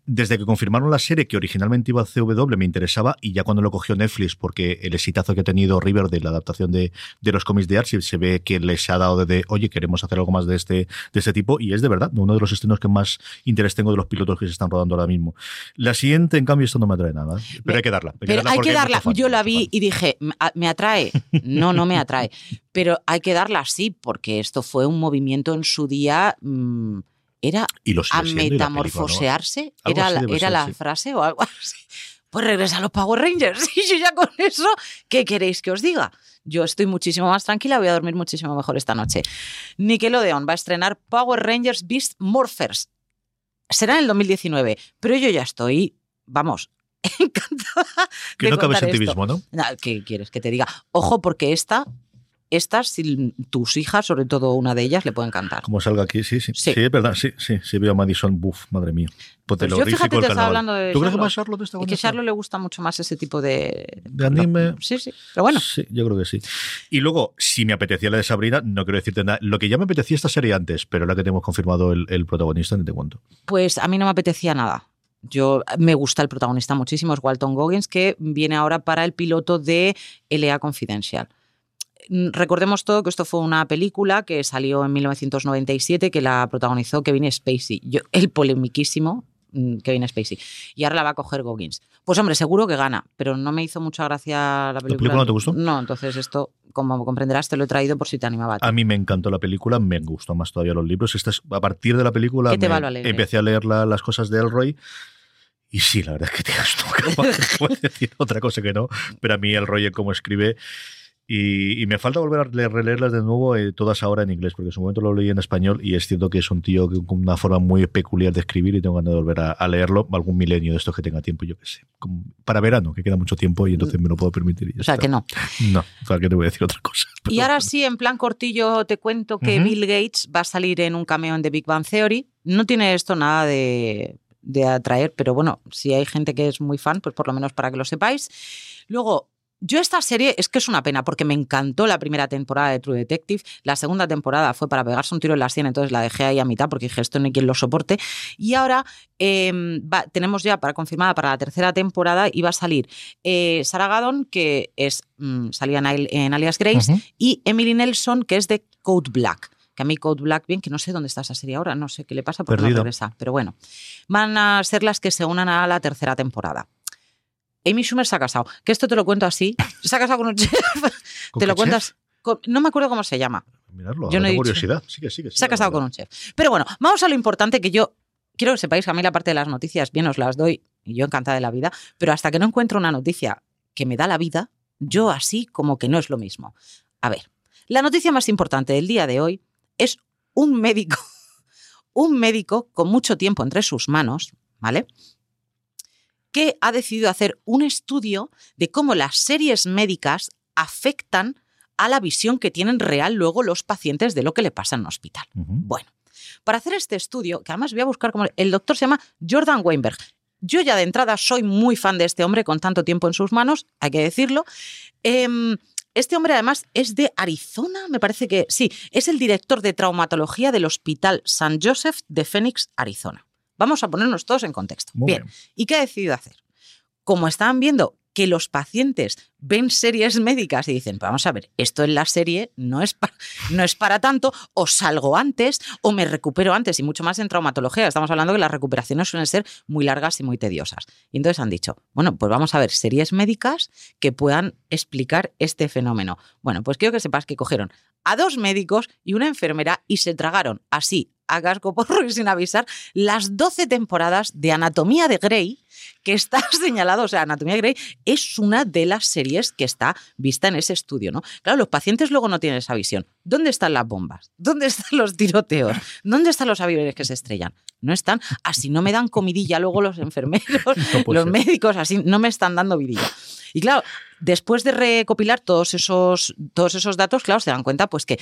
Desde 0.06 0.38
que 0.38 0.44
confirmaron 0.44 0.90
la 0.90 0.98
serie 0.98 1.26
que 1.26 1.36
originalmente 1.36 1.90
iba 1.90 2.02
a 2.02 2.04
CW 2.06 2.56
me 2.56 2.64
interesaba 2.64 3.16
y 3.20 3.32
ya 3.32 3.44
cuando 3.44 3.62
lo 3.62 3.70
cogió 3.70 3.94
Netflix 3.96 4.34
porque 4.36 4.78
el 4.82 4.94
exitazo 4.94 5.34
que 5.34 5.40
ha 5.42 5.44
tenido 5.44 5.80
River 5.80 6.08
de 6.08 6.20
la 6.20 6.30
adaptación 6.30 6.72
de, 6.72 6.92
de 7.20 7.32
los 7.32 7.44
cómics 7.44 7.68
de 7.68 7.78
Archie 7.78 8.00
se 8.02 8.16
ve 8.16 8.40
que 8.40 8.58
les 8.60 8.88
ha 8.90 8.98
dado 8.98 9.24
de, 9.26 9.44
oye, 9.48 9.68
queremos 9.68 10.02
hacer 10.04 10.18
algo 10.18 10.32
más 10.32 10.46
de 10.46 10.56
este, 10.56 10.74
de 10.74 10.88
este 11.20 11.32
tipo 11.32 11.60
y 11.60 11.72
es 11.74 11.82
de 11.82 11.88
verdad 11.88 12.10
uno 12.14 12.34
de 12.34 12.40
los 12.40 12.52
estrenos 12.52 12.80
que 12.80 12.88
más 12.88 13.18
interés 13.44 13.74
tengo 13.74 13.90
de 13.90 13.96
los 13.96 14.06
pilotos 14.06 14.38
que 14.38 14.46
se 14.46 14.52
están 14.52 14.70
rodando 14.70 14.94
ahora 14.94 15.06
mismo. 15.06 15.34
La 15.76 15.94
siguiente, 15.94 16.38
en 16.38 16.44
cambio, 16.44 16.64
esto 16.64 16.78
no 16.78 16.86
me 16.86 16.94
atrae 16.94 17.12
nada, 17.12 17.36
pero 17.36 17.62
Me- 17.64 17.74
hay 17.76 17.82
que 17.82 17.90
darla. 17.90 18.14
Pero 18.18 18.32
hay 18.32 18.40
que 18.42 18.56
mucho 18.56 18.72
darla. 18.72 19.00
fan, 19.00 19.14
Yo 19.14 19.28
la 19.28 19.42
vi 19.42 19.68
y 19.70 19.80
dije, 19.80 20.16
"Me- 20.20 20.34
a- 20.40 20.52
¿me 20.54 20.68
atrae? 20.88 21.12
No, 21.42 21.72
no 21.72 21.86
me 21.86 21.98
atrae. 21.98 22.30
Pero 22.72 22.98
hay 23.06 23.20
que 23.20 23.32
darla 23.32 23.64
sí, 23.64 23.90
porque 23.90 24.40
esto 24.40 24.62
fue 24.62 24.86
un 24.86 24.98
movimiento 25.00 25.54
en 25.54 25.64
su 25.64 25.86
día. 25.86 26.36
mm, 26.40 27.00
era 27.40 27.66
Y 27.84 27.92
lo 27.92 28.02
a 28.02 28.04
siendo, 28.04 28.28
y 28.28 28.34
la 28.34 28.36
película, 28.36 28.68
¿no? 28.68 28.70
metamorfosearse. 28.70 29.74
Era, 29.84 30.06
así 30.06 30.14
la, 30.14 30.20
debe 30.20 30.36
era 30.36 30.48
ser, 30.48 30.52
la 30.52 30.66
sí. 30.66 30.72
frase 30.72 31.14
o 31.14 31.22
algo 31.22 31.42
así. 31.42 31.76
Pues 32.30 32.44
regresa 32.44 32.78
a 32.78 32.80
los 32.80 32.90
Power 32.90 33.20
Rangers. 33.20 33.68
Y 33.76 33.88
yo 33.88 33.96
ya 33.96 34.12
con 34.14 34.28
eso, 34.38 34.68
¿qué 35.08 35.24
queréis 35.24 35.62
que 35.62 35.70
os 35.70 35.82
diga? 35.82 36.12
Yo 36.44 36.64
estoy 36.64 36.86
muchísimo 36.86 37.28
más 37.28 37.44
tranquila, 37.44 37.78
voy 37.78 37.88
a 37.88 37.92
dormir 37.92 38.14
muchísimo 38.14 38.56
mejor 38.56 38.76
esta 38.76 38.94
noche. 38.94 39.22
Nickelodeon 39.76 40.46
va 40.48 40.52
a 40.52 40.54
estrenar 40.54 40.98
Power 41.08 41.40
Rangers 41.40 41.86
Beast 41.86 42.14
Morphers. 42.18 42.88
Será 43.70 43.94
en 43.94 44.00
el 44.00 44.06
2019, 44.08 44.78
pero 44.98 45.16
yo 45.16 45.28
ya 45.28 45.42
estoy, 45.42 45.98
vamos, 46.26 46.70
encantada. 47.18 48.08
Que 48.36 48.46
de 48.46 48.50
no 48.50 48.58
cabe 48.58 48.74
contar 48.74 48.88
esto. 48.88 48.98
sentimismo, 48.98 49.26
¿no? 49.26 49.42
¿Qué 49.80 50.02
quieres 50.04 50.30
que 50.30 50.40
te 50.40 50.50
diga? 50.50 50.66
Ojo, 50.92 51.20
porque 51.20 51.52
esta, 51.52 51.86
estas, 52.50 52.88
si 52.88 53.34
tus 53.50 53.76
hijas, 53.76 54.06
sobre 54.06 54.24
todo 54.24 54.54
una 54.54 54.74
de 54.74 54.82
ellas, 54.82 55.04
le 55.04 55.12
puede 55.12 55.28
encantar. 55.28 55.62
Como 55.62 55.80
salga 55.80 56.02
aquí, 56.02 56.24
sí, 56.24 56.40
sí. 56.40 56.52
Sí. 56.54 56.72
Sí, 56.74 56.80
es 56.80 56.90
verdad, 56.90 57.14
sí, 57.14 57.30
sí. 57.36 57.58
Sí, 57.62 57.78
veo 57.78 57.92
a 57.92 57.94
Madison, 57.94 58.40
buf, 58.40 58.66
madre 58.70 58.92
mía. 58.92 59.08
Pues 59.46 59.60
yo 59.62 59.82
fíjate, 59.84 60.18
te 60.18 60.26
estaba 60.26 60.46
hablando 60.48 60.74
de 60.74 60.92
¿Tú 60.92 61.00
crees 61.00 61.14
que 61.14 61.18
Charlotte. 61.18 61.20
más 61.20 61.34
Charlotte 61.34 61.62
está 61.62 61.78
Y 61.80 61.86
que 61.86 61.92
a 61.92 61.94
eso? 61.94 62.02
Charlo 62.02 62.22
le 62.22 62.30
gusta 62.32 62.58
mucho 62.58 62.82
más 62.82 63.00
ese 63.00 63.16
tipo 63.16 63.40
de... 63.40 64.02
De 64.04 64.26
anime. 64.26 64.74
Sí, 64.80 64.98
sí. 64.98 65.12
Pero 65.34 65.44
bueno, 65.44 65.60
Sí, 65.60 65.86
yo 65.90 66.04
creo 66.04 66.18
que 66.18 66.24
sí. 66.26 66.40
Y 66.90 67.00
luego, 67.00 67.34
si 67.38 67.64
me 67.64 67.72
apetecía 67.72 68.10
la 68.10 68.18
de 68.18 68.24
Sabrina, 68.24 68.60
no 68.62 68.84
quiero 68.84 68.98
decirte 68.98 69.24
nada. 69.24 69.38
Lo 69.40 69.58
que 69.58 69.68
ya 69.70 69.78
me 69.78 69.84
apetecía 69.84 70.14
esta 70.16 70.28
serie 70.28 70.52
antes, 70.52 70.84
pero 70.84 71.06
la 71.06 71.14
que 71.14 71.22
tenemos 71.22 71.42
confirmado 71.42 71.92
el, 71.92 72.04
el 72.10 72.26
protagonista, 72.26 72.76
ni 72.76 72.84
te 72.84 72.92
cuento. 72.92 73.20
pues 73.46 73.78
a 73.78 73.88
mí 73.88 73.96
no 73.98 74.04
me 74.04 74.10
apetecía 74.10 74.54
nada. 74.54 74.87
Yo 75.22 75.62
me 75.78 75.94
gusta 75.94 76.22
el 76.22 76.28
protagonista 76.28 76.74
muchísimo, 76.74 77.12
es 77.14 77.20
Walton 77.22 77.54
Goggins, 77.54 77.88
que 77.88 78.16
viene 78.18 78.56
ahora 78.56 78.80
para 78.80 79.04
el 79.04 79.12
piloto 79.12 79.58
de 79.58 79.96
LA 80.30 80.58
Confidential. 80.58 81.28
Mm, 82.08 82.28
Recordemos 82.32 82.84
todo 82.84 83.02
que 83.02 83.10
esto 83.10 83.24
fue 83.24 83.40
una 83.40 83.66
película 83.66 84.22
que 84.22 84.42
salió 84.44 84.84
en 84.84 84.92
1997, 84.92 86.10
que 86.10 86.20
la 86.20 86.46
protagonizó 86.48 87.02
Kevin 87.02 87.30
Spacey. 87.30 87.80
El 88.12 88.30
polemiquísimo 88.30 89.24
Kevin 89.82 90.06
Spacey. 90.08 90.38
Y 90.74 90.84
ahora 90.84 90.96
la 90.96 91.02
va 91.04 91.10
a 91.10 91.14
coger 91.14 91.42
Goggins. 91.42 91.82
Pues 92.04 92.18
hombre, 92.18 92.34
seguro 92.34 92.66
que 92.66 92.76
gana, 92.76 93.04
pero 93.16 93.36
no 93.36 93.52
me 93.52 93.62
hizo 93.62 93.80
mucha 93.80 94.04
gracia 94.04 94.72
la 94.72 94.80
película. 94.80 94.96
película 94.98 95.14
no 95.16 95.26
te 95.26 95.32
gustó? 95.32 95.52
No, 95.52 95.78
entonces 95.78 96.16
esto, 96.16 96.50
como 96.72 97.04
comprenderás, 97.04 97.48
te 97.48 97.56
lo 97.56 97.64
he 97.64 97.66
traído 97.66 97.96
por 97.98 98.08
si 98.08 98.18
te 98.18 98.26
animaba. 98.26 98.58
a. 98.60 98.66
A 98.68 98.72
mí 98.72 98.84
me 98.84 98.94
encantó 98.94 99.30
la 99.30 99.38
película, 99.38 99.78
me 99.78 99.98
gustó 100.00 100.34
más 100.34 100.52
todavía 100.52 100.74
los 100.74 100.84
libros. 100.86 101.14
Esta 101.14 101.30
es- 101.30 101.42
a 101.50 101.60
partir 101.60 101.96
de 101.96 102.04
la 102.04 102.12
película 102.12 102.50
¿Qué 102.50 102.58
te 102.58 102.68
me- 102.68 102.74
alegre? 102.76 103.10
empecé 103.10 103.36
a 103.38 103.42
leer 103.42 103.64
la- 103.64 103.86
las 103.86 104.02
cosas 104.02 104.28
de 104.30 104.38
Elroy. 104.38 104.76
Y 105.70 105.80
sí, 105.80 106.02
la 106.02 106.12
verdad 106.12 106.30
es 106.32 106.36
que 106.36 106.42
tienes 106.44 106.76
tú 106.76 106.84
capaz 107.14 107.68
de 107.68 107.76
decir 107.82 108.10
otra 108.16 108.40
cosa 108.40 108.62
que 108.62 108.72
no, 108.72 108.88
pero 109.20 109.34
a 109.34 109.36
mí 109.38 109.54
Elroy 109.54 109.84
en 109.86 109.92
cómo 109.92 110.12
escribe. 110.12 110.56
Y, 111.30 111.82
y 111.82 111.86
me 111.86 111.98
falta 111.98 112.20
volver 112.20 112.40
a 112.40 112.44
leer- 112.44 112.72
releerlas 112.72 113.12
de 113.12 113.18
nuevo, 113.20 113.54
eh, 113.54 113.74
todas 113.74 114.02
ahora 114.02 114.22
en 114.22 114.30
inglés, 114.30 114.54
porque 114.56 114.68
en 114.68 114.72
su 114.72 114.80
momento 114.80 115.02
lo 115.02 115.14
leí 115.14 115.28
en 115.28 115.36
español 115.38 115.78
y 115.82 115.94
es 115.94 116.06
cierto 116.06 116.30
que 116.30 116.38
es 116.38 116.50
un 116.50 116.62
tío 116.62 116.88
que- 116.88 117.04
con 117.04 117.18
una 117.18 117.36
forma 117.36 117.58
muy 117.58 117.86
peculiar 117.86 118.32
de 118.32 118.40
escribir 118.40 118.74
y 118.74 118.80
tengo 118.80 118.94
ganas 118.96 119.12
de 119.12 119.16
volver 119.20 119.40
a, 119.40 119.50
a 119.52 119.68
leerlo 119.68 120.08
algún 120.12 120.38
milenio 120.38 120.72
de 120.72 120.78
estos 120.78 120.96
que 120.96 121.02
tenga 121.02 121.20
tiempo, 121.20 121.44
yo 121.44 121.58
qué 121.58 121.66
sé. 121.66 121.80
Como 121.98 122.24
para 122.46 122.60
verano, 122.60 122.94
que 122.94 123.02
queda 123.02 123.18
mucho 123.18 123.36
tiempo 123.36 123.68
y 123.68 123.74
entonces 123.74 124.00
me 124.00 124.08
lo 124.08 124.16
puedo 124.16 124.32
permitir. 124.32 124.70
O 124.80 124.82
sea, 124.82 124.94
está. 124.94 125.02
que 125.02 125.08
no. 125.08 125.26
No, 125.70 125.80
o 125.80 126.06
sea, 126.06 126.18
que 126.18 126.30
te 126.30 126.34
voy 126.34 126.46
a 126.46 126.48
decir 126.50 126.64
otra 126.64 126.80
cosa. 126.80 127.06
Y 127.30 127.40
ahora 127.40 127.60
sí, 127.60 127.84
en 127.84 127.98
plan 127.98 128.16
cortillo, 128.16 128.86
te 128.86 128.96
cuento 128.96 129.38
que. 129.38 129.60
Bill 129.60 129.82
Gates 129.86 130.30
va 130.34 130.40
a 130.40 130.44
salir 130.44 130.80
en 130.80 130.94
un 130.94 131.04
cameo 131.04 131.34
en 131.34 131.42
The 131.42 131.50
Big 131.50 131.66
Bang 131.66 131.84
Theory. 131.86 132.26
No 132.44 132.64
tiene 132.64 132.94
esto 132.94 133.14
nada 133.16 133.44
de, 133.44 134.16
de 134.40 134.64
atraer, 134.64 135.12
pero 135.14 135.34
bueno, 135.34 135.60
si 135.70 135.92
hay 135.92 136.06
gente 136.06 136.34
que 136.34 136.48
es 136.48 136.62
muy 136.62 136.78
fan, 136.78 137.02
pues 137.02 137.14
por 137.14 137.26
lo 137.26 137.34
menos 137.34 137.52
para 137.52 137.70
que 137.70 137.76
lo 137.76 137.84
sepáis. 137.84 138.30
Luego, 138.88 139.28
yo 139.60 139.80
esta 139.80 140.00
serie 140.02 140.34
es 140.38 140.48
que 140.48 140.58
es 140.58 140.68
una 140.68 140.82
pena 140.82 141.04
porque 141.04 141.24
me 141.24 141.34
encantó 141.34 141.86
la 141.86 141.98
primera 141.98 142.28
temporada 142.28 142.70
de 142.70 142.80
True 142.80 142.96
Detective. 142.98 143.42
La 143.64 143.76
segunda 143.76 144.06
temporada 144.06 144.54
fue 144.54 144.68
para 144.68 144.84
pegarse 144.84 145.14
un 145.14 145.20
tiro 145.20 145.34
en 145.34 145.40
la 145.40 145.48
sien, 145.48 145.66
entonces 145.66 145.90
la 145.92 146.00
dejé 146.00 146.24
ahí 146.24 146.38
a 146.38 146.44
mitad 146.44 146.68
porque 146.68 146.86
dije 146.86 147.00
esto 147.00 147.18
no 147.18 147.26
hay 147.26 147.32
quien 147.32 147.46
lo 147.46 147.54
soporte. 147.54 147.98
Y 148.36 148.54
ahora 148.54 148.84
eh, 149.18 149.52
va- 149.52 150.04
tenemos 150.12 150.42
ya 150.42 150.58
para 150.58 150.74
confirmada 150.74 151.14
para 151.14 151.30
la 151.30 151.38
tercera 151.38 151.72
temporada 151.72 152.28
y 152.32 152.42
va 152.42 152.50
a 152.50 152.52
salir 152.52 152.88
eh, 153.24 153.62
Sarah 153.64 153.88
Gadon, 153.88 154.24
que 154.24 154.72
es 154.76 155.02
mm, 155.16 155.50
salía 155.52 155.78
en, 155.78 155.86
Al- 155.86 156.08
en 156.10 156.34
Alias 156.34 156.58
Grace, 156.58 156.92
y 157.18 157.42
Emily 157.44 157.74
Nelson, 157.74 158.22
que 158.22 158.36
es 158.36 158.48
de 158.48 158.64
Code 158.82 159.10
Black. 159.10 159.50
Que 159.74 159.82
a 159.82 159.84
mí 159.84 159.96
Code 159.96 160.22
Black, 160.22 160.44
bien, 160.48 160.60
que 160.60 160.70
no 160.70 160.78
sé 160.80 160.90
dónde 160.92 161.06
está 161.06 161.20
esa 161.20 161.34
serie 161.36 161.54
ahora, 161.56 161.74
no 161.76 161.88
sé 161.88 162.04
qué 162.04 162.14
le 162.16 162.22
pasa 162.24 162.42
porque 162.42 162.62
no 162.62 162.66
Perdido. 162.66 162.82
regresa. 162.82 163.14
Pero 163.16 163.30
bueno, 163.32 163.54
van 164.08 164.36
a 164.36 164.62
ser 164.64 164.82
las 164.82 164.98
que 164.98 165.10
se 165.12 165.24
unan 165.24 165.48
a 165.48 165.66
la 165.68 165.78
tercera 165.78 166.16
temporada. 166.16 166.66
Amy 167.70 167.82
Schumer 167.82 168.06
se 168.06 168.16
ha 168.16 168.18
casado. 168.18 168.46
Que 168.64 168.72
esto 168.72 168.88
te 168.88 168.96
lo 168.96 169.04
cuento 169.04 169.26
así. 169.26 169.56
Se 169.82 169.94
ha 169.96 169.98
casado 169.98 170.18
con 170.18 170.28
un 170.28 170.34
chef. 170.36 170.52
¿Con 171.30 171.40
te 171.40 171.46
lo 171.46 171.54
cuentas. 171.54 171.96
con- 172.22 172.40
no 172.46 172.60
me 172.60 172.68
acuerdo 172.68 172.88
cómo 172.88 173.04
se 173.04 173.18
llama. 173.18 173.44
Mirarlo, 173.72 174.10
Yo 174.10 174.20
no 174.20 174.26
he 174.26 174.34
curiosidad. 174.36 174.82
Se 174.86 175.44
ha 175.44 175.48
casado 175.48 175.72
con 175.72 175.84
un 175.84 175.90
chef. 175.90 176.08
Pero 176.34 176.50
bueno, 176.50 176.64
vamos 176.80 177.02
a 177.02 177.08
lo 177.08 177.14
importante 177.14 177.60
que 177.60 177.70
yo 177.70 177.94
quiero 178.36 178.54
que 178.54 178.58
sepáis 178.58 178.84
que 178.84 178.90
a 178.90 178.94
mí 178.94 179.02
la 179.02 179.12
parte 179.12 179.30
de 179.30 179.34
las 179.34 179.48
noticias 179.48 179.92
bien 179.92 180.06
os 180.06 180.16
las 180.16 180.36
doy 180.36 180.62
y 180.84 180.94
yo 180.94 181.04
encantada 181.04 181.34
de 181.34 181.40
la 181.42 181.50
vida, 181.50 181.72
pero 181.98 182.12
hasta 182.12 182.30
que 182.30 182.38
no 182.38 182.46
encuentro 182.46 182.78
una 182.78 182.92
noticia 182.92 183.42
que 183.74 183.84
me 183.84 183.96
da 183.96 184.06
la 184.06 184.16
vida, 184.16 184.50
yo 184.78 185.10
así 185.10 185.44
como 185.46 185.76
que 185.78 185.88
no 185.88 185.98
es 185.98 186.08
lo 186.08 186.16
mismo. 186.16 186.54
A 187.02 187.10
ver, 187.10 187.30
la 187.66 187.82
noticia 187.82 188.10
más 188.12 188.28
importante 188.28 188.72
del 188.72 188.86
día 188.86 189.06
de 189.06 189.20
hoy 189.20 189.42
es 189.76 189.98
un 190.32 190.60
médico, 190.60 190.96
un 191.92 192.18
médico 192.18 192.68
con 192.72 192.88
mucho 192.88 193.18
tiempo 193.18 193.42
entre 193.42 193.62
sus 193.62 193.88
manos, 193.88 194.32
¿vale? 194.60 194.86
Que 196.38 196.56
ha 196.60 196.70
decidido 196.70 197.10
hacer 197.10 197.40
un 197.44 197.62
estudio 197.62 198.30
de 198.56 198.70
cómo 198.70 198.94
las 198.94 199.16
series 199.16 199.66
médicas 199.66 200.30
afectan 200.54 201.34
a 201.76 201.88
la 201.88 201.98
visión 201.98 202.38
que 202.38 202.52
tienen 202.52 202.78
real 202.78 203.14
luego 203.14 203.42
los 203.42 203.64
pacientes 203.64 204.14
de 204.14 204.22
lo 204.22 204.34
que 204.34 204.42
le 204.42 204.52
pasa 204.52 204.76
en 204.76 204.82
un 204.82 204.86
hospital. 204.86 205.24
Bueno, 205.34 205.90
para 206.44 206.58
hacer 206.58 206.74
este 206.74 206.94
estudio, 206.94 207.42
que 207.42 207.50
además 207.50 207.72
voy 207.72 207.80
a 207.80 207.86
buscar 207.86 208.12
como 208.12 208.26
el 208.36 208.52
doctor 208.52 208.76
se 208.76 208.82
llama 208.82 209.00
Jordan 209.28 209.62
Weinberg. 209.64 209.98
Yo 210.40 210.60
ya 210.60 210.76
de 210.76 210.82
entrada 210.82 211.16
soy 211.16 211.42
muy 211.42 211.74
fan 211.74 211.98
de 211.98 212.04
este 212.04 212.22
hombre 212.22 212.44
con 212.44 212.60
tanto 212.60 212.84
tiempo 212.84 213.08
en 213.08 213.14
sus 213.14 213.32
manos, 213.32 213.66
hay 213.80 213.90
que 213.90 214.00
decirlo. 214.00 214.44
Em, 215.02 215.56
este 215.94 216.14
hombre 216.14 216.34
además 216.34 216.66
es 216.72 216.94
de 216.94 217.12
Arizona, 217.16 217.88
me 217.88 217.98
parece 217.98 218.28
que 218.28 218.46
sí, 218.48 218.70
es 218.92 219.08
el 219.08 219.18
director 219.18 219.60
de 219.60 219.72
traumatología 219.72 220.52
del 220.52 220.66
Hospital 220.66 221.20
San 221.24 221.58
Joseph 221.60 221.98
de 222.06 222.24
Phoenix, 222.24 222.70
Arizona. 222.76 223.27
Vamos 223.58 223.82
a 223.82 223.88
ponernos 223.90 224.24
todos 224.24 224.44
en 224.44 224.52
contexto. 224.52 224.92
Muy 224.94 225.06
bien. 225.12 225.22
bien. 225.24 225.34
¿Y 225.54 225.66
qué 225.66 225.76
ha 225.76 225.80
decidido 225.80 226.14
hacer? 226.14 226.36
Como 227.04 227.28
estaban 227.28 227.60
viendo 227.60 227.98
que 228.14 228.26
los 228.26 228.48
pacientes 228.48 229.16
ven 229.38 229.70
series 229.70 230.18
médicas 230.18 230.66
y 230.66 230.72
dicen, 230.72 230.98
vamos 230.98 231.24
a 231.26 231.30
ver, 231.30 231.50
esto 231.56 231.84
en 231.84 231.94
la 231.94 232.04
serie 232.04 232.50
no 232.56 232.82
es, 232.82 232.92
pa- 232.94 233.12
no 233.50 233.62
es 233.62 233.76
para 233.76 234.00
tanto, 234.00 234.32
o 234.54 234.66
salgo 234.66 235.16
antes, 235.16 235.60
o 235.82 235.92
me 235.92 236.04
recupero 236.04 236.52
antes, 236.52 236.80
y 236.80 236.82
mucho 236.82 237.04
más 237.04 237.20
en 237.20 237.28
traumatología. 237.28 237.86
Estamos 237.86 238.10
hablando 238.10 238.32
que 238.32 238.40
las 238.40 238.50
recuperaciones 238.50 239.08
suelen 239.08 239.26
ser 239.28 239.46
muy 239.68 239.84
largas 239.84 240.18
y 240.18 240.24
muy 240.24 240.36
tediosas. 240.36 240.86
Y 241.12 241.18
entonces 241.18 241.38
han 241.38 241.48
dicho, 241.48 241.76
bueno, 241.92 242.16
pues 242.16 242.28
vamos 242.28 242.56
a 242.56 242.58
ver 242.58 242.72
series 242.72 243.12
médicas 243.12 243.70
que 244.00 244.10
puedan 244.10 244.56
explicar 244.68 245.32
este 245.38 245.68
fenómeno. 245.68 246.18
Bueno, 246.42 246.64
pues 246.64 246.76
quiero 246.76 246.90
que 246.92 247.00
sepas 247.00 247.24
que 247.24 247.36
cogieron 247.36 247.70
a 248.02 248.16
dos 248.16 248.36
médicos 248.36 248.88
y 249.04 249.14
una 249.14 249.28
enfermera 249.28 249.84
y 249.86 249.98
se 249.98 250.14
tragaron 250.14 250.60
así, 250.70 251.12
a 251.28 251.42
casco 251.42 251.74
porro 251.74 252.04
y 252.04 252.10
sin 252.12 252.28
avisar, 252.28 252.66
las 252.94 253.36
12 253.36 253.66
temporadas 253.66 254.32
de 254.34 254.52
Anatomía 254.52 255.08
de 255.08 255.18
Grey 255.18 255.64
que 256.02 256.14
está 256.14 256.40
señalado, 256.50 257.02
o 257.02 257.08
sea, 257.08 257.22
Anatomía 257.22 257.54
de 257.54 257.60
Grey 257.60 257.76
es 258.04 258.38
una 258.38 258.64
de 258.64 258.86
las 258.86 259.06
series 259.06 259.52
que 259.52 259.64
está 259.64 259.96
vista 260.16 260.48
en 260.48 260.56
ese 260.56 260.72
estudio, 260.72 261.12
¿no? 261.12 261.22
Claro, 261.42 261.58
los 261.58 261.68
pacientes 261.68 262.10
luego 262.10 262.28
no 262.28 262.40
tienen 262.40 262.58
esa 262.58 262.74
visión. 262.74 263.06
¿Dónde 263.24 263.50
están 263.50 263.74
las 263.74 263.86
bombas? 263.86 264.32
¿Dónde 264.36 264.66
están 264.66 264.98
los 264.98 265.16
tiroteos? 265.16 265.76
¿Dónde 266.02 266.30
están 266.30 266.48
los 266.48 266.60
aviones 266.60 266.94
que 266.94 267.04
se 267.04 267.14
estrellan? 267.14 267.54
No 267.80 267.92
están. 267.92 268.20
Así 268.42 268.70
no 268.70 268.82
me 268.82 268.92
dan 268.92 269.08
comidilla 269.08 269.58
luego 269.58 269.82
los 269.82 269.98
enfermeros, 269.98 270.46
No 270.66 271.12
los 271.12 271.24
ser. 271.24 271.32
médicos, 271.32 271.76
así 271.76 271.98
no 272.04 272.18
me 272.18 272.28
están 272.28 272.54
dando 272.54 272.76
vidilla. 272.78 273.08
Y 273.52 273.60
claro, 273.60 273.82
después 274.20 274.64
de 274.64 274.72
recopilar 274.72 275.40
todos 275.40 275.74
esos, 275.74 276.34
todos 276.54 276.74
esos 276.74 276.96
datos, 276.96 277.22
claro, 277.22 277.40
se 277.40 277.50
dan 277.50 277.62
cuenta 277.62 277.86
pues 277.88 278.04
que 278.04 278.18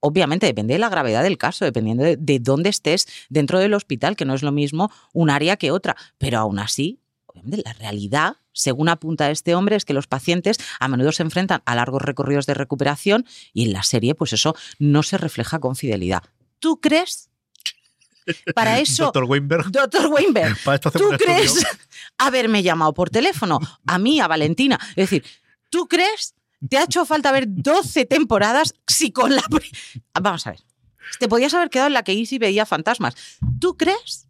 obviamente 0.00 0.46
depende 0.46 0.74
de 0.74 0.78
la 0.78 0.88
gravedad 0.88 1.22
del 1.22 1.38
caso, 1.38 1.64
dependiendo 1.64 2.04
de, 2.04 2.16
de 2.16 2.38
dónde 2.38 2.70
estés 2.70 3.06
dentro 3.28 3.58
del 3.58 3.74
hospital, 3.74 4.16
que 4.16 4.24
no 4.24 4.34
es 4.34 4.42
lo 4.42 4.52
mismo 4.52 4.90
un 5.12 5.30
área 5.30 5.56
que 5.56 5.70
otra. 5.70 5.96
Pero 6.18 6.38
aún 6.38 6.58
así, 6.58 7.00
obviamente, 7.26 7.62
la 7.64 7.72
realidad, 7.74 8.36
según 8.52 8.88
apunta 8.88 9.30
este 9.30 9.54
hombre, 9.54 9.76
es 9.76 9.84
que 9.84 9.94
los 9.94 10.06
pacientes 10.06 10.58
a 10.80 10.88
menudo 10.88 11.12
se 11.12 11.22
enfrentan 11.22 11.62
a 11.66 11.74
largos 11.74 12.02
recorridos 12.02 12.46
de 12.46 12.54
recuperación 12.54 13.26
y 13.52 13.64
en 13.64 13.72
la 13.72 13.82
serie, 13.82 14.14
pues 14.14 14.32
eso 14.32 14.54
no 14.78 15.02
se 15.02 15.18
refleja 15.18 15.58
con 15.58 15.76
fidelidad. 15.76 16.22
¿Tú 16.58 16.80
crees? 16.80 17.30
Para 18.54 18.78
eso, 18.80 19.04
Doctor 19.04 19.24
Weinberg, 19.24 19.70
doctor 19.70 20.06
Weinberg, 20.06 20.56
para 20.64 20.76
esto 20.76 20.88
hacemos 20.88 21.08
¿Tú 21.08 21.14
estudio. 21.14 21.34
crees 21.34 21.66
haberme 22.18 22.62
llamado 22.62 22.94
por 22.94 23.10
teléfono? 23.10 23.60
A 23.86 23.98
mí, 23.98 24.20
a 24.20 24.26
Valentina. 24.26 24.78
Es 24.90 25.10
decir, 25.10 25.24
¿tú 25.70 25.86
crees? 25.86 26.34
¿Te 26.68 26.78
ha 26.78 26.84
hecho 26.84 27.04
falta 27.04 27.32
ver 27.32 27.44
12 27.48 28.06
temporadas 28.06 28.74
si 28.86 29.12
con 29.12 29.34
la... 29.34 29.42
Vamos 30.20 30.46
a 30.46 30.50
ver. 30.50 30.60
Te 31.18 31.28
podías 31.28 31.54
haber 31.54 31.70
quedado 31.70 31.88
en 31.88 31.94
la 31.94 32.02
que 32.02 32.12
Easy 32.12 32.38
veía 32.38 32.66
fantasmas. 32.66 33.14
¿Tú 33.60 33.76
crees? 33.76 34.25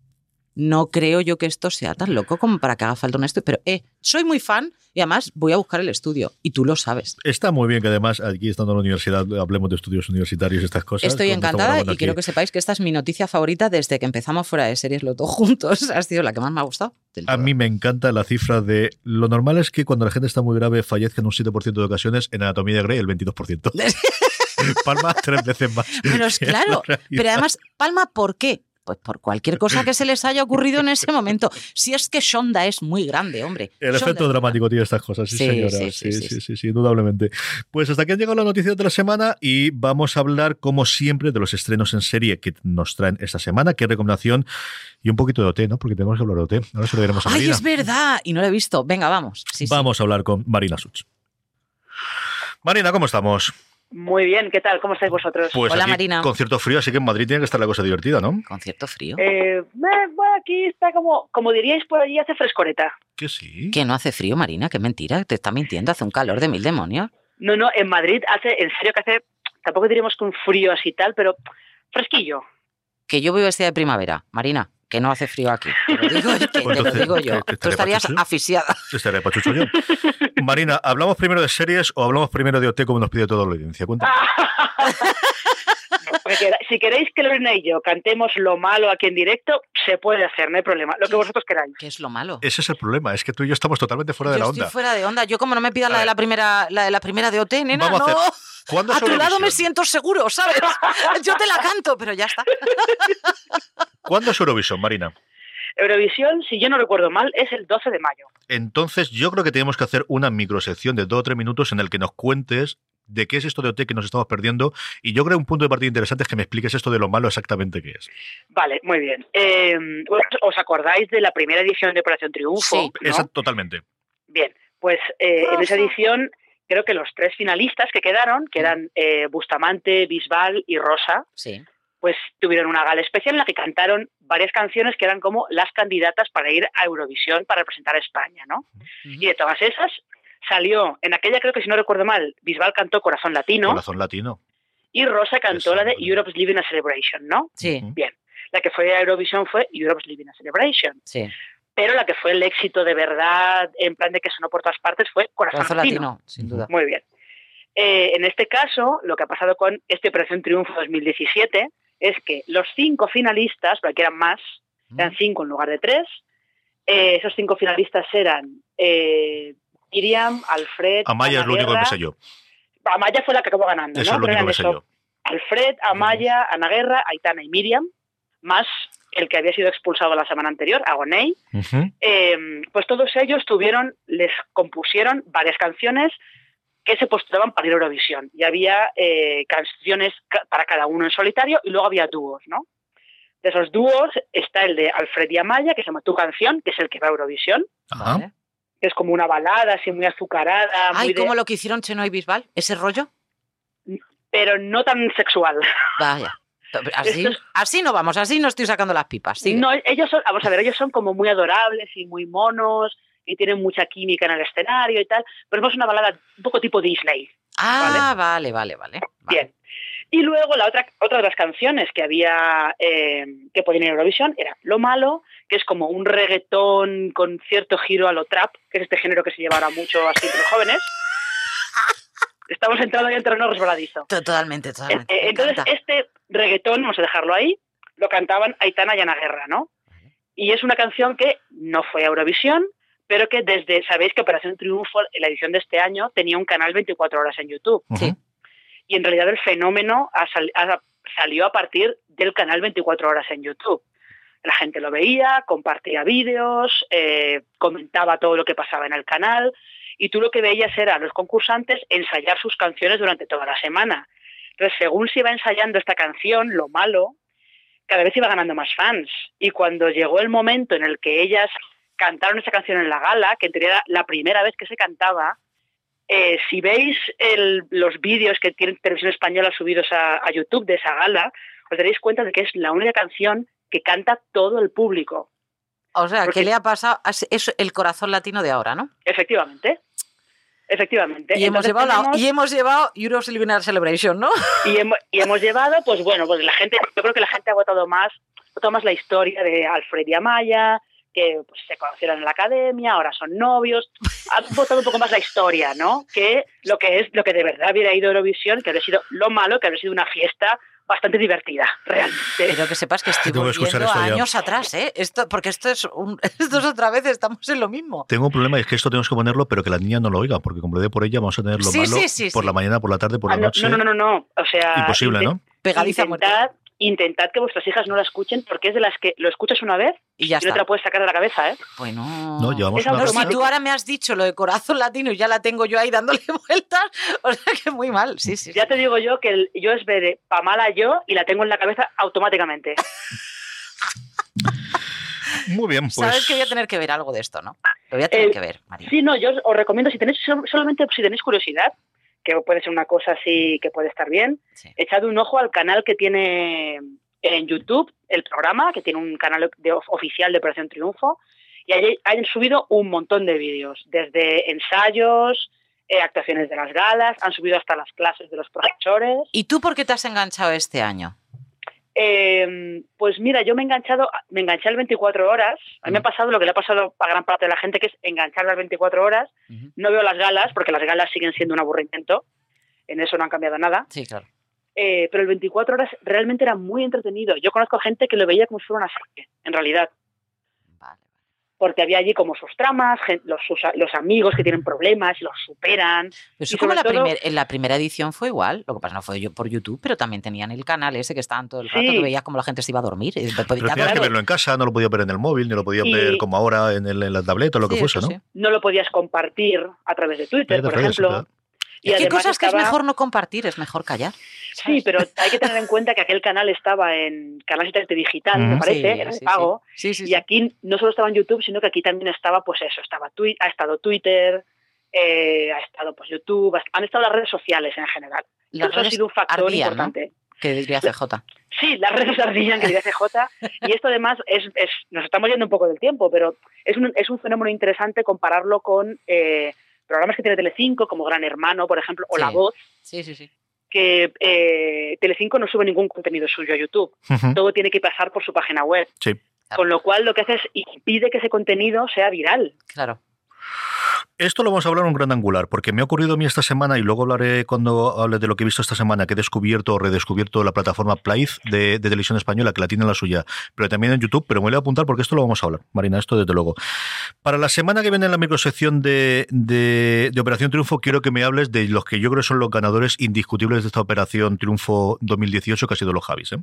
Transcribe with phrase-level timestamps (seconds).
[0.57, 3.45] No creo yo que esto sea tan loco como para que haga falta un estudio.
[3.45, 6.33] Pero, eh, soy muy fan y además voy a buscar el estudio.
[6.43, 7.17] Y tú lo sabes.
[7.23, 10.65] Está muy bien que además aquí estando en la universidad hablemos de estudios universitarios y
[10.65, 11.09] estas cosas.
[11.09, 11.97] Estoy encantada y aquí.
[11.99, 15.03] quiero que sepáis que esta es mi noticia favorita desde que empezamos fuera de series
[15.03, 15.91] los dos juntos.
[15.91, 16.95] Ha sido la que más me ha gustado.
[17.27, 20.43] A mí me encanta la cifra de lo normal es que cuando la gente está
[20.43, 23.71] muy grave fallezca en un 7% de ocasiones, en Anatomía de Grey el 22%.
[24.85, 25.87] Palma tres veces más.
[26.03, 28.63] Pero es claro, pero además, Palma, ¿por qué?
[28.87, 31.51] Pues por cualquier cosa que se les haya ocurrido en ese momento.
[31.75, 33.73] Si es que Shonda es muy grande, hombre.
[33.81, 35.71] El Shonda efecto dramático tiene estas cosas, sí, Sí, señora.
[35.71, 37.31] sí, Sí sí, sí indudablemente.
[37.73, 40.87] Pues hasta aquí han llegado las noticias de la semana y vamos a hablar, como
[40.87, 44.47] siempre, de los estrenos en serie que nos traen esta semana, qué recomendación
[45.03, 45.79] y un poquito de OT, ¿no?
[45.79, 46.65] Porque tenemos que hablar de OT.
[46.73, 47.55] Ahora se lo diremos a ¡Ay, Marina.
[47.55, 48.21] es verdad!
[48.23, 48.85] Y no lo he visto.
[48.85, 49.45] Venga, vamos.
[49.69, 51.01] Vamos a hablar con Marina Such.
[52.63, 53.53] Marina, ¿cómo estamos?
[53.91, 54.81] Muy bien, ¿qué tal?
[54.81, 55.51] ¿Cómo estáis vosotros?
[55.55, 56.21] Pues Hola, aquí, Marina.
[56.21, 58.43] con cierto frío, así que en Madrid tiene que estar la cosa divertida, ¿no?
[58.47, 59.17] Concierto frío.
[59.19, 62.99] Eh, eh, bueno, aquí está como, como diríais por allí, hace frescoreta.
[63.15, 63.71] Que sí.
[63.71, 65.25] Que no hace frío, Marina, qué mentira.
[65.25, 67.11] Te está mintiendo, hace un calor de mil demonios.
[67.39, 69.25] No, no, en Madrid hace, en serio que hace,
[69.63, 71.37] tampoco diríamos que un frío así tal, pero
[71.93, 72.43] fresquillo.
[73.07, 75.69] Que yo voy vestida de primavera, Marina, que no hace frío aquí.
[75.87, 77.41] Te lo digo, que te lo Entonces, digo yo.
[77.43, 78.21] ¿qué- qué Tú estaría estarías pachucho?
[78.23, 78.77] asfixiada.
[78.93, 79.65] Estaré pachucho yo.
[80.43, 83.53] Marina, ¿hablamos primero de series o hablamos primero de OT como nos pide toda la
[83.53, 83.85] audiencia?
[83.87, 84.13] Cuéntame.
[86.69, 90.51] Si queréis que Lorena y yo cantemos lo malo aquí en directo, se puede hacer,
[90.51, 90.95] no hay problema.
[90.99, 91.73] Lo que vosotros queráis.
[91.79, 92.39] ¿Qué es lo malo?
[92.43, 94.61] Ese es el problema, es que tú y yo estamos totalmente fuera de la estoy
[94.61, 94.71] onda.
[94.71, 95.25] fuera de onda.
[95.25, 97.53] Yo como no me pidan la de la primera, la de la primera de OT,
[97.65, 98.19] nena, Vamos a no.
[98.21, 98.33] hacer-
[98.69, 100.57] ¿Cuándo es A tu lado me siento seguro, ¿sabes?
[101.23, 102.43] Yo te la canto, pero ya está.
[104.03, 105.15] ¿Cuándo es Eurovisión, Marina?
[105.77, 108.25] Eurovisión, si yo no recuerdo mal, es el 12 de mayo.
[108.49, 111.81] Entonces, yo creo que tenemos que hacer una microsección de dos o tres minutos en
[111.81, 114.73] el que nos cuentes de qué es esto de OT que nos estamos perdiendo.
[115.03, 116.99] Y yo creo que un punto de partida interesante es que me expliques esto de
[116.99, 118.09] lo malo exactamente qué es.
[118.49, 119.27] Vale, muy bien.
[119.33, 119.77] Eh,
[120.09, 122.61] bueno, ¿Os acordáis de la primera edición de Operación Triunfo?
[122.63, 122.91] Sí.
[123.01, 123.11] ¿no?
[123.11, 123.83] Esa- totalmente.
[124.29, 126.31] Bien, pues eh, en esa edición
[126.69, 131.63] creo que los tres finalistas que quedaron, que eran eh, Bustamante, Bisbal y Rosa, Sí.
[132.01, 135.71] pues tuvieron una gala especial en la que cantaron varias canciones que eran como las
[135.73, 138.67] candidatas para ir a Eurovisión para representar a España, ¿no?
[139.05, 139.93] Y de todas esas
[140.49, 144.41] salió, en aquella creo que si no recuerdo mal, Bisbal cantó Corazón Latino Corazón latino.
[144.93, 145.97] y Rosa cantó la de.
[145.99, 147.51] Europe's Living a Celebration, ¿no?
[147.55, 147.81] Sí.
[147.83, 148.13] Bien,
[148.53, 151.29] la que fue a Eurovisión fue Europe's Living a Celebration, sí.
[151.75, 154.79] pero la que fue el éxito de verdad, en plan de que sonó por todas
[154.79, 156.01] partes, fue Corazón, Corazón Latino.
[156.01, 156.67] latino, sin duda.
[156.69, 157.03] Muy bien.
[157.75, 161.69] eh, en este caso, lo que ha pasado con este Operación Triunfo 2017
[162.01, 164.41] es que los cinco finalistas, porque eran más,
[164.97, 166.07] eran cinco en lugar de tres,
[166.87, 169.55] eh, esos cinco finalistas eran eh,
[169.93, 171.03] Miriam, Alfred.
[171.07, 172.15] Amaya es lo único que me sé yo.
[172.85, 174.17] Amaya fue la que acabó ganando, Eso ¿no?
[174.17, 174.85] es lo Pero único que sé eso, yo.
[175.25, 177.85] Alfred, Amaya, Ana Guerra, Aitana y Miriam,
[178.43, 178.67] más
[179.13, 181.35] el que había sido expulsado la semana anterior, Agoney.
[181.53, 181.91] Ujú.
[182.01, 182.37] Eh,
[182.73, 186.13] pues todos ellos tuvieron, les compusieron varias canciones
[186.85, 188.31] que se postulaban para ir a Eurovisión.
[188.35, 192.67] Y había eh, canciones ca- para cada uno en solitario y luego había dúos, ¿no?
[193.43, 196.71] De esos dúos está el de Alfred y Amaya, que se llama Tu canción, que
[196.71, 197.65] es el que va a Eurovisión.
[198.81, 201.81] Que es como una balada así muy azucarada, muy Ay, de- como lo que hicieron
[201.81, 203.09] Chenoy Bisbal, ese rollo.
[204.31, 205.57] pero no tan sexual.
[205.99, 206.33] Vaya.
[206.95, 209.39] Así, es- así no vamos, así no estoy sacando las pipas.
[209.39, 209.57] sigue.
[209.59, 213.35] No, ellos son, vamos a ver, ellos son como muy adorables y muy monos y
[213.37, 216.83] tienen mucha química en el escenario y tal, pero es una balada un poco tipo
[216.83, 217.31] Disney.
[217.57, 218.77] ah, vale, vale, vale.
[218.77, 219.01] vale.
[219.21, 219.55] Bien.
[220.11, 223.93] Y luego la otra, otra de las canciones que había eh, que podían ir a
[223.93, 228.55] Eurovisión era Lo Malo, que es como un reggaetón con cierto giro a lo trap,
[228.71, 230.79] que es este género que se lleva ahora mucho así entre los jóvenes.
[232.49, 234.07] Estamos entrando ya en terreno resbaladizo.
[234.09, 235.13] To- Totalmente, totalmente.
[235.13, 237.59] Eh, entonces, este reggaetón, vamos a dejarlo ahí,
[237.97, 239.71] lo cantaban Aitana y Ana Guerra, ¿no?
[240.37, 242.65] Y es una canción que no fue a Eurovisión,
[243.09, 246.45] pero que desde, sabéis que Operación Triunfo, en la edición de este año, tenía un
[246.45, 247.83] canal 24 horas en YouTube.
[247.97, 248.13] Sí.
[248.87, 250.53] Y en realidad el fenómeno ha sal-
[251.17, 253.83] salió a partir del canal 24 horas en YouTube.
[254.43, 259.53] La gente lo veía, compartía vídeos, eh, comentaba todo lo que pasaba en el canal
[259.99, 263.59] y tú lo que veías era a los concursantes ensayar sus canciones durante toda la
[263.59, 264.09] semana.
[264.53, 267.17] Entonces, según se iba ensayando esta canción, lo malo,
[267.87, 269.11] cada vez iba ganando más fans.
[269.39, 271.51] Y cuando llegó el momento en el que ellas
[271.97, 274.77] cantaron esa canción en la gala, que en teoría era la primera vez que se
[274.77, 275.39] cantaba,
[276.09, 280.75] eh, si veis el- los vídeos que tiene Televisión Española subidos a, a YouTube de
[280.75, 281.33] esa gala,
[281.71, 285.31] os daréis cuenta de que es la única canción que canta todo el público.
[285.95, 287.01] O sea, porque- ¿qué le ha pasado?
[287.09, 288.91] Es es el corazón latino de ahora, ¿no?
[289.05, 289.81] Efectivamente.
[290.69, 291.39] Efectivamente.
[291.39, 294.31] Y hemos, llevado tenemos- y hemos llevado Euro Silver Celebration, ¿no?
[294.65, 297.51] y hemos, y hemos llevado, pues bueno, pues la gente, yo creo que la gente
[297.53, 298.13] ha votado más,
[298.55, 300.81] votado más la historia de Alfred y Amaya,
[301.17, 303.91] que pues, se conocieron en la academia, ahora son novios,
[304.33, 306.05] ha votado un poco más la historia, ¿no?
[306.13, 309.01] Que lo que es, lo que de verdad hubiera ido a Eurovisión, que habría sido
[309.09, 312.21] lo malo, que habría sido una fiesta bastante divertida, realmente.
[312.37, 314.15] Pero que sepas que estoy Tengo que escuchar volviendo ya.
[314.15, 314.93] años atrás, ¿eh?
[314.95, 318.05] Esto, porque esto es, un, esto es otra vez, estamos en lo mismo.
[318.09, 320.19] Tengo un problema, es que esto tenemos que ponerlo, pero que la niña no lo
[320.19, 322.31] oiga, porque como le dé por ella, vamos a tener lo Sí, malo sí, sí,
[322.31, 322.47] por sí.
[322.47, 323.69] la mañana, por la tarde, por Ah, la no, noche.
[323.69, 324.75] no, no, no, no, o sea...
[324.81, 325.41] Imposible, ¿no?
[325.63, 326.51] Pegadiza a.
[326.79, 329.77] intentad, que vuestras hijas no la escuchen, porque es de las que lo escuchas una
[329.77, 331.57] vez Y ya y no te la puedes sacar de la cabeza, ¿eh?
[331.79, 332.05] Bueno.
[332.41, 335.17] No, llevamos una No, si tú ahora me has dicho lo de corazón latino y
[335.17, 336.85] ya la tengo yo ahí dándole vueltas,
[337.23, 338.53] o sea que muy mal, sí, sí.
[338.53, 338.59] sí.
[338.59, 341.49] Ya te digo yo que el- yo es ver Pamala yo y la tengo en
[341.49, 342.75] la cabeza automáticamente.
[345.49, 345.95] Muy bien, pues.
[345.95, 347.57] Sabes que voy a tener que ver algo de esto, ¿no?
[347.91, 348.89] Lo voy a tener Eh, que ver, María.
[348.91, 351.73] Sí, no, yo os- os recomiendo, si tenéis sol- solamente si tenéis curiosidad,
[352.27, 354.69] que puede ser una cosa así que puede estar bien, Sí.
[354.77, 356.81] echad un ojo al canal que tiene
[357.23, 361.19] en YouTube el programa, que tiene un canal de- oficial de Operación Triunfo,
[361.67, 365.51] y allí han subido un montón de vídeos, desde ensayos,
[365.89, 369.19] eh, actuaciones de las galas, han subido hasta las clases de los profesores.
[369.33, 371.17] ¿Y tú por qué te has enganchado este año?
[371.99, 375.59] Eh, pues mira, yo me he enganchado, me enganché al 24 horas.
[375.81, 377.57] A mí me ha pasado lo que le ha pasado a gran parte de la
[377.57, 379.31] gente, que es engancharme al 24 horas.
[379.77, 382.25] No veo las galas, porque las galas siguen siendo un aburrimiento.
[382.87, 383.87] En eso no han cambiado nada.
[383.89, 384.27] Sí, claro.
[384.75, 387.35] Eh, pero el 24 horas realmente era muy entretenido.
[387.43, 389.89] Yo conozco gente que lo veía como si fuera una serie, en realidad.
[391.59, 395.33] Porque había allí como sus tramas, los, sus- los amigos que tienen problemas y los
[395.47, 396.11] superan.
[396.39, 398.95] Eso Y como la todo- primer- en la primera edición fue igual, lo que pasa
[398.95, 401.69] no fue yo por YouTube, pero también tenían el canal ese que estaban todo el
[401.71, 401.93] rato, Sí.
[401.97, 403.15] que veías como la gente se iba a dormir.
[403.15, 404.01] podía- Pero tenías que claro.
[404.03, 406.19] verlo en casa, no lo podía ver en el móvil, ni lo podía Y- ver
[406.19, 408.09] como ahora en, el, en la tableta o lo que fuese, ¿no?
[408.09, 408.17] sí.
[408.35, 411.27] No lo podías compartir a través de Twitter, por redes, ejemplo.
[411.91, 414.13] Y Es que cosas que es mejor no compartir, es mejor callar.
[414.55, 418.41] Sí, pero hay que tener en cuenta que aquel canal estaba en Canal 7 Digital,
[418.41, 418.59] me Ujú.
[418.61, 419.63] parece, Sí, era de sí, pago.
[419.75, 419.93] Sí.
[420.07, 423.11] Y aquí no solo estaba en YouTube, sino que aquí también estaba, pues eso, estaba
[423.11, 424.45] twi- ha estado Twitter,
[424.93, 428.25] eh, ha estado pues YouTube, ha- han estado las redes sociales en general.
[428.53, 429.85] Las Eso ha sido un factor ardían, ¿no?
[429.85, 430.13] importante.
[430.41, 431.03] Que diría CJ.
[431.61, 433.29] Sí, las redes ardillan, que diría CJ.
[433.63, 436.93] Y esto además es, es- nos estamos yendo un poco del tiempo, pero es un,
[436.97, 439.55] es un fenómeno interesante compararlo con eh,
[439.87, 442.21] programas que tiene Telecinco, como Gran Hermano, por ejemplo, o Sí.
[442.23, 443.31] La Voz, Sí, sí, sí.
[443.71, 446.95] que eh, Telecinco no sube ningún contenido suyo a YouTube.
[447.35, 448.89] Todo tiene que pasar por su página web.
[449.01, 449.13] Sí.
[449.55, 452.55] Con lo cual lo que hace es impide que ese contenido sea viral.
[452.67, 452.99] Claro.
[454.19, 456.25] Esto lo vamos a hablar en un gran angular, porque me ha ocurrido a mí
[456.25, 459.13] esta semana, y luego hablaré cuando hable de lo que he visto esta semana, que
[459.13, 462.95] he descubierto o redescubierto la plataforma Playz de, televisión española, que la tiene en la
[462.95, 465.47] suya, pero también en YouTube, pero me voy a apuntar porque esto lo vamos a
[465.47, 466.55] hablar, Marina, esto desde luego.
[467.21, 471.23] Para la semana que viene en la microsección de, de, Operación Triunfo, quiero que me
[471.23, 475.67] hables de los que yo creo son los ganadores indiscutibles de esta Operación Triunfo 2018,
[475.67, 476.33] que ha sido los Javis.
[476.33, 476.39] ¿eh?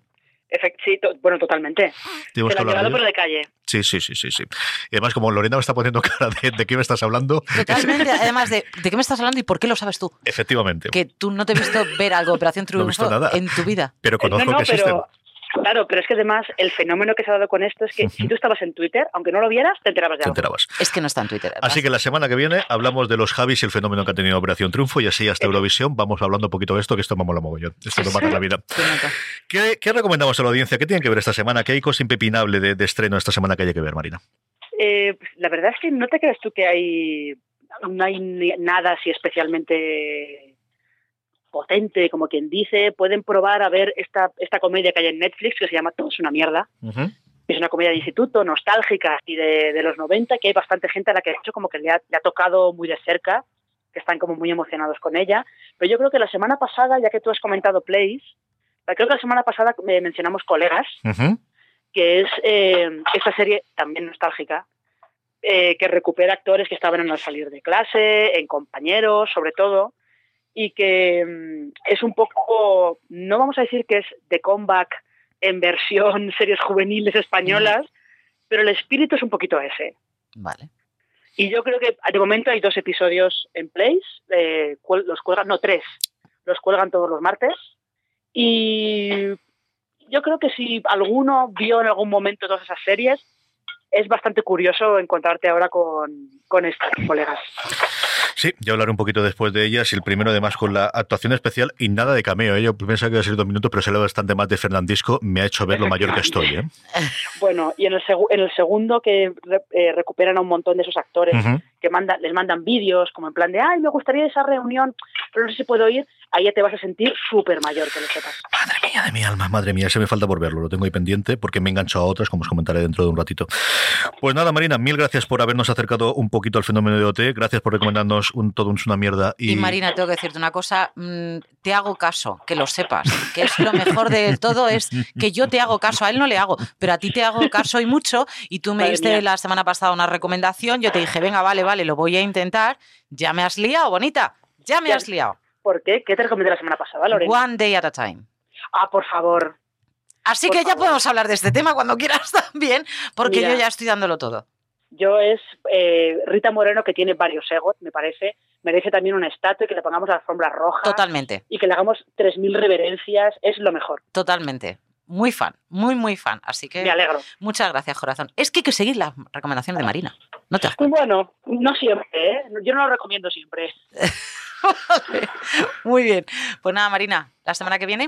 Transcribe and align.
Sí, 0.84 1.00
bueno, 1.22 1.38
totalmente. 1.38 1.94
Se 2.34 2.42
lo 2.42 2.48
ha 2.48 2.64
llevado 2.64 2.92
por 2.92 3.04
de 3.04 3.14
calle. 3.14 3.42
Sí, 3.66 3.84
sí, 3.84 4.00
sí, 4.00 4.16
sí, 4.16 4.32
sí. 4.32 4.44
Y 4.92 4.96
además, 4.96 5.14
como 5.14 5.32
Lorena 5.32 5.58
me 5.58 5.62
está 5.62 5.74
poniendo 5.74 6.02
cara 6.02 6.30
de, 6.42 6.66
qué 6.66 6.76
me 6.76 6.82
estás 6.82 7.02
hablando. 7.04 7.44
Totalmente, 7.56 8.12
además 8.12 8.50
de, 8.50 8.66
de 8.82 8.90
qué 8.90 8.96
me 8.96 9.02
estás 9.02 9.20
hablando 9.20 9.40
y 9.40 9.44
por 9.44 9.60
qué 9.60 9.68
lo 9.68 9.76
sabes 9.76 10.00
tú. 10.00 10.12
Efectivamente. 10.26 10.90
Que 10.90 11.06
tú 11.06 11.32
no 11.32 11.46
te 11.46 11.54
he 11.54 11.56
visto 11.56 11.84
ver 11.98 12.14
algo 12.14 12.34
Operación 12.34 12.66
Triunfo 12.66 13.10
en 13.34 13.48
tu 13.48 13.64
vida. 13.64 13.94
Pero 14.02 14.18
conozco 14.18 14.56
que 14.58 14.64
existen. 14.64 14.96
Claro, 15.54 15.86
pero 15.88 16.02
es 16.02 16.08
que 16.08 16.16
además 16.16 16.48
el 16.58 16.72
fenómeno 16.72 17.14
que 17.14 17.24
se 17.24 17.30
ha 17.30 17.34
dado 17.34 17.48
con 17.48 17.62
esto 17.62 17.86
es 17.86 17.96
que 17.96 18.10
si 18.10 18.28
tú 18.28 18.34
estabas 18.34 18.62
en 18.64 18.74
Twitter, 18.74 19.06
aunque 19.14 19.32
no 19.32 19.40
lo 19.40 19.48
vieras, 19.50 19.78
te 19.84 19.90
enterabas 19.90 20.18
de 20.18 20.24
algo. 20.24 20.34
Te 20.34 20.40
enterabas. 20.40 20.68
Es 20.80 20.92
que 20.92 21.00
no 21.00 21.08
está 21.08 21.22
en 21.22 21.28
Twitter. 21.28 21.54
Así 21.62 21.84
que 21.84 21.92
la 21.92 22.00
semana 22.00 22.28
que 22.28 22.36
viene 22.36 22.64
hablamos 22.70 23.08
de 23.08 23.18
los 23.18 23.34
Javis 23.34 23.62
y 23.62 23.68
el 23.68 23.72
fenómeno 23.72 24.04
que 24.04 24.12
ha 24.12 24.14
tenido 24.16 24.38
Operación 24.38 24.72
Triunfo 24.72 25.00
y 25.00 25.08
así 25.08 25.30
hasta 25.30 25.46
Eurovisión 25.46 25.96
vamos 25.96 26.22
hablando 26.24 26.48
un 26.48 26.52
poquito 26.52 26.74
de 26.74 26.82
esto, 26.82 26.96
que 26.96 27.02
esto 27.02 27.16
me 27.16 27.24
mola 27.24 27.40
mogollón. 27.40 27.76
Esto 27.86 28.02
no 28.04 28.12
mata 28.12 28.30
la 28.32 28.40
vida. 28.40 28.64
¿Qué, 29.48 29.78
¿Qué, 29.80 29.94
recomendamos 29.94 30.40
a 30.40 30.44
la 30.44 30.50
audiencia? 30.50 30.80
¿Qué 30.80 30.88
tienen 30.88 31.04
que 31.04 31.10
ver 31.10 31.20
esta 31.20 31.34
semana? 31.34 31.64
¿Qué 31.64 31.74
hay 31.74 31.82
cosa 31.82 32.02
impepinable 32.02 32.60
de, 32.60 32.84
estreno 32.84 33.16
esta 33.16 33.32
semana 33.32 33.56
que 33.56 33.64
haya 33.64 33.74
que 33.74 33.82
ver, 33.82 33.94
Marina? 33.94 34.20
Eh, 34.80 35.14
pues, 35.20 35.30
la 35.38 35.50
verdad 35.50 35.72
es 35.74 35.80
que 35.80 35.92
no 35.92 36.08
te 36.08 36.20
creas 36.20 36.38
tú 36.42 36.52
que 36.52 36.66
hay 36.66 37.36
no 37.88 38.04
hay 38.04 38.20
nada 38.60 38.94
así 38.94 39.10
especialmente 39.10 40.53
potente, 41.54 42.10
como 42.10 42.28
quien 42.28 42.50
dice, 42.50 42.92
pueden 42.92 43.24
probar 43.24 43.62
a 43.62 43.70
ver 43.70 43.94
esta, 43.96 44.32
esta 44.38 44.60
comedia 44.60 44.92
que 44.92 45.00
hay 45.00 45.06
en 45.06 45.20
Netflix 45.20 45.56
que 45.60 45.68
se 45.68 45.76
llama 45.76 45.92
Todo 45.92 46.10
es 46.10 46.20
una 46.20 46.32
mierda. 46.32 46.68
Es 47.48 47.58
una 47.58 47.70
comedia 47.70 47.92
de 47.92 47.98
instituto, 47.98 48.44
nostálgica 48.44 49.20
y 49.26 49.36
de, 49.36 49.84
los 49.84 49.98
90, 49.98 50.38
que 50.40 50.48
hay 50.48 50.54
bastante 50.54 50.90
gente 50.90 51.12
a 51.12 51.14
la 51.14 51.22
que 51.22 51.30
de 51.30 51.38
hecho 51.40 51.54
como 51.54 51.70
que 51.70 51.78
le 51.78 51.92
ha, 51.92 52.02
tocado 52.24 52.74
muy 52.74 52.88
de 52.88 52.98
cerca, 53.06 53.46
que 53.94 54.00
están 54.00 54.18
como 54.18 54.36
muy 54.36 54.50
emocionados 54.50 55.00
con 55.00 55.16
ella. 55.16 55.46
Pero 55.78 55.92
yo 55.92 55.98
creo 55.98 56.10
que 56.10 56.20
la 56.20 56.28
semana 56.28 56.58
pasada, 56.58 57.00
ya 57.00 57.10
que 57.10 57.20
tú 57.20 57.30
has 57.30 57.40
comentado 57.40 57.82
Place, 57.82 58.24
creo 58.86 59.08
que 59.08 59.16
la 59.16 59.22
semana 59.22 59.44
pasada 59.44 59.76
mencionamos 59.84 60.44
Colegas, 60.44 60.88
que 61.94 62.22
es 62.22 62.30
eh, 62.44 62.90
esta 63.14 63.36
serie 63.36 63.64
también 63.76 64.08
nostálgica, 64.08 64.66
eh, 65.46 65.78
que 65.78 65.88
recupera 65.88 66.34
actores 66.34 66.68
que 66.68 66.76
estaban 66.76 67.02
en 67.02 67.12
al 67.12 67.20
salir 67.20 67.50
de 67.50 67.62
clase, 67.62 68.40
en 68.40 68.48
compañeros, 68.48 69.30
sobre 69.32 69.52
todo, 69.52 69.94
y 70.54 70.72
que 70.72 71.26
mm, 71.26 71.72
es 71.88 72.04
un 72.04 72.14
poco, 72.14 73.00
no 73.10 73.40
vamos 73.40 73.58
a 73.58 73.62
decir 73.62 73.86
que 73.86 74.00
es 74.00 74.06
de 74.30 74.40
comeback 74.40 74.94
en 75.42 75.60
versión 75.60 76.32
series 76.38 76.60
juveniles 76.62 77.16
españolas, 77.16 77.86
pero 78.48 78.62
el 78.62 78.70
espíritu 78.70 79.16
es 79.16 79.24
un 79.24 79.30
poquito 79.30 79.60
ese. 79.60 79.96
Vale. 80.36 80.70
Y 81.36 81.50
yo 81.50 81.64
creo 81.64 81.80
que 81.80 81.98
de 82.12 82.20
momento 82.20 82.52
hay 82.52 82.60
dos 82.60 82.78
episodios 82.78 83.48
en 83.54 83.70
Place, 83.70 84.02
eh, 84.30 84.78
los 85.06 85.20
cuelgan, 85.22 85.48
no, 85.48 85.58
tres, 85.58 85.84
los 86.46 86.60
cuelgan 86.60 86.92
todos 86.92 87.10
los 87.10 87.22
martes. 87.22 87.54
Y 88.32 89.30
yo 90.10 90.22
creo 90.22 90.38
que 90.38 90.52
si 90.52 90.82
alguno 90.86 91.48
vio 91.50 91.82
en 91.82 91.88
algún 91.88 92.10
momento 92.10 92.48
todas 92.48 92.64
esas 92.64 92.78
series, 92.86 93.20
es 93.90 94.08
bastante 94.08 94.44
curioso 94.44 95.00
encontrarte 95.00 95.50
ahora 95.50 95.70
con, 95.70 96.30
con 96.48 96.66
estas 96.66 96.92
colegas. 97.08 97.40
Sí, 98.36 98.54
yo 98.60 98.74
hablaré 98.74 98.92
un 98.92 98.98
poquito 98.98 99.24
después 99.24 99.54
de 99.54 99.66
ellas 99.66 99.92
y 99.92 99.96
el 99.96 100.02
primero 100.02 100.32
además 100.32 100.58
con 100.58 100.74
la 100.74 100.86
actuación 100.86 101.34
especial 101.34 101.74
y 101.78 101.90
nada 101.90 102.14
de 102.14 102.24
cameo. 102.24 102.56
¿eh? 102.56 102.64
Yo 102.64 102.76
pensaba 102.76 103.10
que 103.10 103.16
iba 103.16 103.22
a 103.22 103.24
ser 103.24 103.36
dos 103.36 103.46
minutos, 103.46 103.70
pero 103.72 103.82
se 103.82 103.92
lo 103.92 104.02
bastante 104.02 104.36
más 104.36 104.48
de 104.48 104.58
Fernandisco. 104.58 105.20
Me 105.22 105.42
ha 105.42 105.46
hecho 105.46 105.66
ver 105.66 105.80
lo 105.80 105.88
mayor 105.88 106.14
que 106.14 106.22
estoy. 106.22 106.56
¿eh? 106.56 106.64
Bueno, 107.40 107.74
y 107.78 107.86
en 107.86 107.94
el, 107.94 108.02
en 108.30 108.40
el 108.40 108.52
segundo 108.56 109.02
que 109.02 109.26
eh, 109.72 109.92
recuperan 109.94 110.38
a 110.38 110.42
un 110.42 110.48
montón 110.48 110.78
de 110.78 110.84
esos 110.84 110.96
actores 110.96 111.36
que 111.82 111.90
mandan, 111.90 112.22
les 112.22 112.34
mandan 112.34 112.64
vídeos 112.64 113.12
como 113.14 113.28
en 113.28 113.34
plan 113.34 113.52
de, 113.52 113.60
ay, 113.60 113.82
me 113.82 113.90
gustaría 113.90 114.26
esa 114.26 114.44
reunión, 114.44 114.96
pero 115.34 115.46
no 115.46 115.52
sé 115.52 115.58
si 115.58 115.64
puedo 115.66 115.90
ir, 115.90 116.08
ahí 116.32 116.46
ya 116.46 116.52
te 116.54 116.62
vas 116.62 116.74
a 116.74 116.78
sentir 116.78 117.14
súper 117.30 117.60
mayor, 117.62 117.88
que 117.92 118.00
lo 118.00 118.08
sepas. 118.08 118.42
Madre 118.52 118.76
mía 118.94 119.04
de 119.04 119.12
mi 119.12 119.24
alma, 119.24 119.50
madre 119.50 119.74
mía, 119.74 119.90
se 119.90 120.00
me 120.00 120.06
falta 120.06 120.28
por 120.28 120.40
verlo, 120.40 120.62
lo 120.62 120.70
tengo 120.70 120.86
ahí 120.86 120.92
pendiente 120.92 121.36
porque 121.36 121.60
me 121.60 121.70
he 121.70 121.72
enganchado 121.72 122.06
a 122.06 122.08
otras, 122.08 122.30
como 122.30 122.42
os 122.42 122.48
comentaré 122.48 122.80
dentro 122.80 123.04
de 123.04 123.10
un 123.10 123.18
ratito. 123.18 123.48
Pues 124.22 124.36
nada, 124.36 124.52
Marina, 124.52 124.78
mil 124.78 124.98
gracias 124.98 125.26
por 125.26 125.42
habernos 125.42 125.70
acercado 125.70 126.14
un 126.14 126.30
poquito 126.30 126.60
al 126.60 126.64
fenómeno 126.64 126.98
de 126.98 127.06
OT, 127.06 127.20
gracias 127.36 127.62
por 127.62 127.74
recomendarnos 127.74 128.32
un 128.32 128.54
todo 128.54 128.70
un 128.70 128.78
una 128.86 128.98
mierda. 128.98 129.34
Y... 129.38 129.56
Marina, 129.56 129.96
tengo 129.96 130.08
que 130.08 130.16
decirte 130.16 130.38
una 130.38 130.52
cosa, 130.52 130.92
mm, 130.96 131.38
te 131.62 131.74
hago 131.74 131.96
caso, 131.96 132.40
que 132.46 132.56
lo 132.56 132.68
sepas, 132.68 133.08
que 133.34 133.44
es 133.44 133.58
lo 133.60 133.72
mejor 133.72 134.10
de 134.10 134.38
todo, 134.38 134.68
es 134.68 134.90
que 135.18 135.32
yo 135.32 135.48
te 135.48 135.60
hago 135.60 135.80
caso, 135.80 136.06
a 136.06 136.10
él 136.10 136.20
no 136.20 136.28
le 136.28 136.38
hago, 136.38 136.58
pero 136.78 136.94
a 136.94 136.98
ti 136.98 137.12
te 137.12 137.24
hago 137.24 137.50
caso 137.50 137.80
y 137.80 137.86
mucho, 137.86 138.28
y 138.50 138.60
tú 138.60 138.76
me 138.76 138.90
diste 138.90 139.22
la 139.22 139.38
semana 139.38 139.64
pasada 139.64 139.94
una 139.94 140.06
recomendación, 140.06 140.82
yo 140.82 140.92
te 140.92 141.00
dije, 141.00 141.20
venga, 141.20 141.42
vale, 141.42 141.64
vale, 141.64 141.86
lo 141.86 141.96
voy 141.96 142.18
a 142.18 142.22
intentar, 142.22 142.78
ya 143.10 143.34
me 143.34 143.44
has 143.44 143.58
liado, 143.58 143.90
bonita, 143.90 144.36
ya 144.60 144.82
me 144.82 144.92
has 144.92 145.08
liado. 145.08 145.38
¿Por 145.62 145.82
qué? 145.82 146.04
¿Qué 146.06 146.18
te 146.18 146.24
recomendé 146.24 146.50
la 146.50 146.58
semana 146.58 146.76
pasada, 146.76 147.08
Lorena? 147.08 147.32
One 147.32 147.56
day 147.56 147.76
at 147.76 147.86
a 147.86 147.92
time. 147.92 148.26
Ah, 148.74 148.90
por 148.90 149.06
favor. 149.06 149.58
Así 150.24 150.50
que 150.50 150.64
ya 150.64 150.76
podemos 150.76 151.06
hablar 151.06 151.28
de 151.28 151.34
este 151.34 151.52
tema 151.52 151.74
cuando 151.74 151.98
quieras 151.98 152.32
también, 152.32 152.86
porque 153.16 153.42
yo 153.42 153.54
ya 153.56 153.68
estoy 153.68 153.88
dándolo 153.88 154.18
todo. 154.18 154.48
Yo 154.90 155.20
es 155.20 155.42
eh, 155.72 156.20
Rita 156.28 156.52
Moreno, 156.52 156.84
que 156.84 156.94
tiene 156.94 157.16
varios 157.16 157.46
egos, 157.52 157.76
me 157.80 157.92
parece, 157.92 158.36
merece 158.62 158.92
también 158.92 159.16
una 159.16 159.28
estatua 159.28 159.66
y 159.66 159.68
que 159.68 159.74
le 159.74 159.82
pongamos 159.82 160.08
la 160.08 160.16
alfombra 160.16 160.50
roja. 160.50 160.84
Totalmente. 160.84 161.44
Y 161.50 161.58
que 161.58 161.66
le 161.66 161.74
hagamos 161.74 162.06
3.000 162.16 162.60
reverencias, 162.60 163.34
es 163.42 163.58
lo 163.58 163.72
mejor. 163.72 164.04
Totalmente. 164.12 164.78
Muy 165.08 165.32
fan, 165.32 165.56
muy, 165.68 165.96
muy 165.96 166.16
fan. 166.16 166.40
Así 166.44 166.70
que. 166.70 166.84
Me 166.84 166.92
alegro. 166.92 167.20
Muchas 167.40 167.72
gracias, 167.72 168.00
corazón. 168.00 168.32
Es 168.36 168.52
que 168.52 168.60
hay 168.60 168.64
que 168.64 168.72
seguir 168.72 168.96
la 168.96 169.14
recomendación 169.34 169.78
de 169.78 169.84
Marina. 169.84 170.16
No 170.50 170.60
te 170.60 170.70
Bueno, 170.78 171.34
no 171.46 171.76
siempre, 171.76 172.08
¿eh? 172.14 172.44
Yo 172.64 172.74
no 172.74 172.84
lo 172.84 172.92
recomiendo 172.92 173.30
siempre. 173.30 173.74
muy 175.84 176.04
bien. 176.04 176.26
Pues 176.62 176.74
nada, 176.74 176.90
Marina, 176.90 177.32
la 177.44 177.54
semana 177.54 177.80
que 177.80 177.86
viene. 177.86 178.08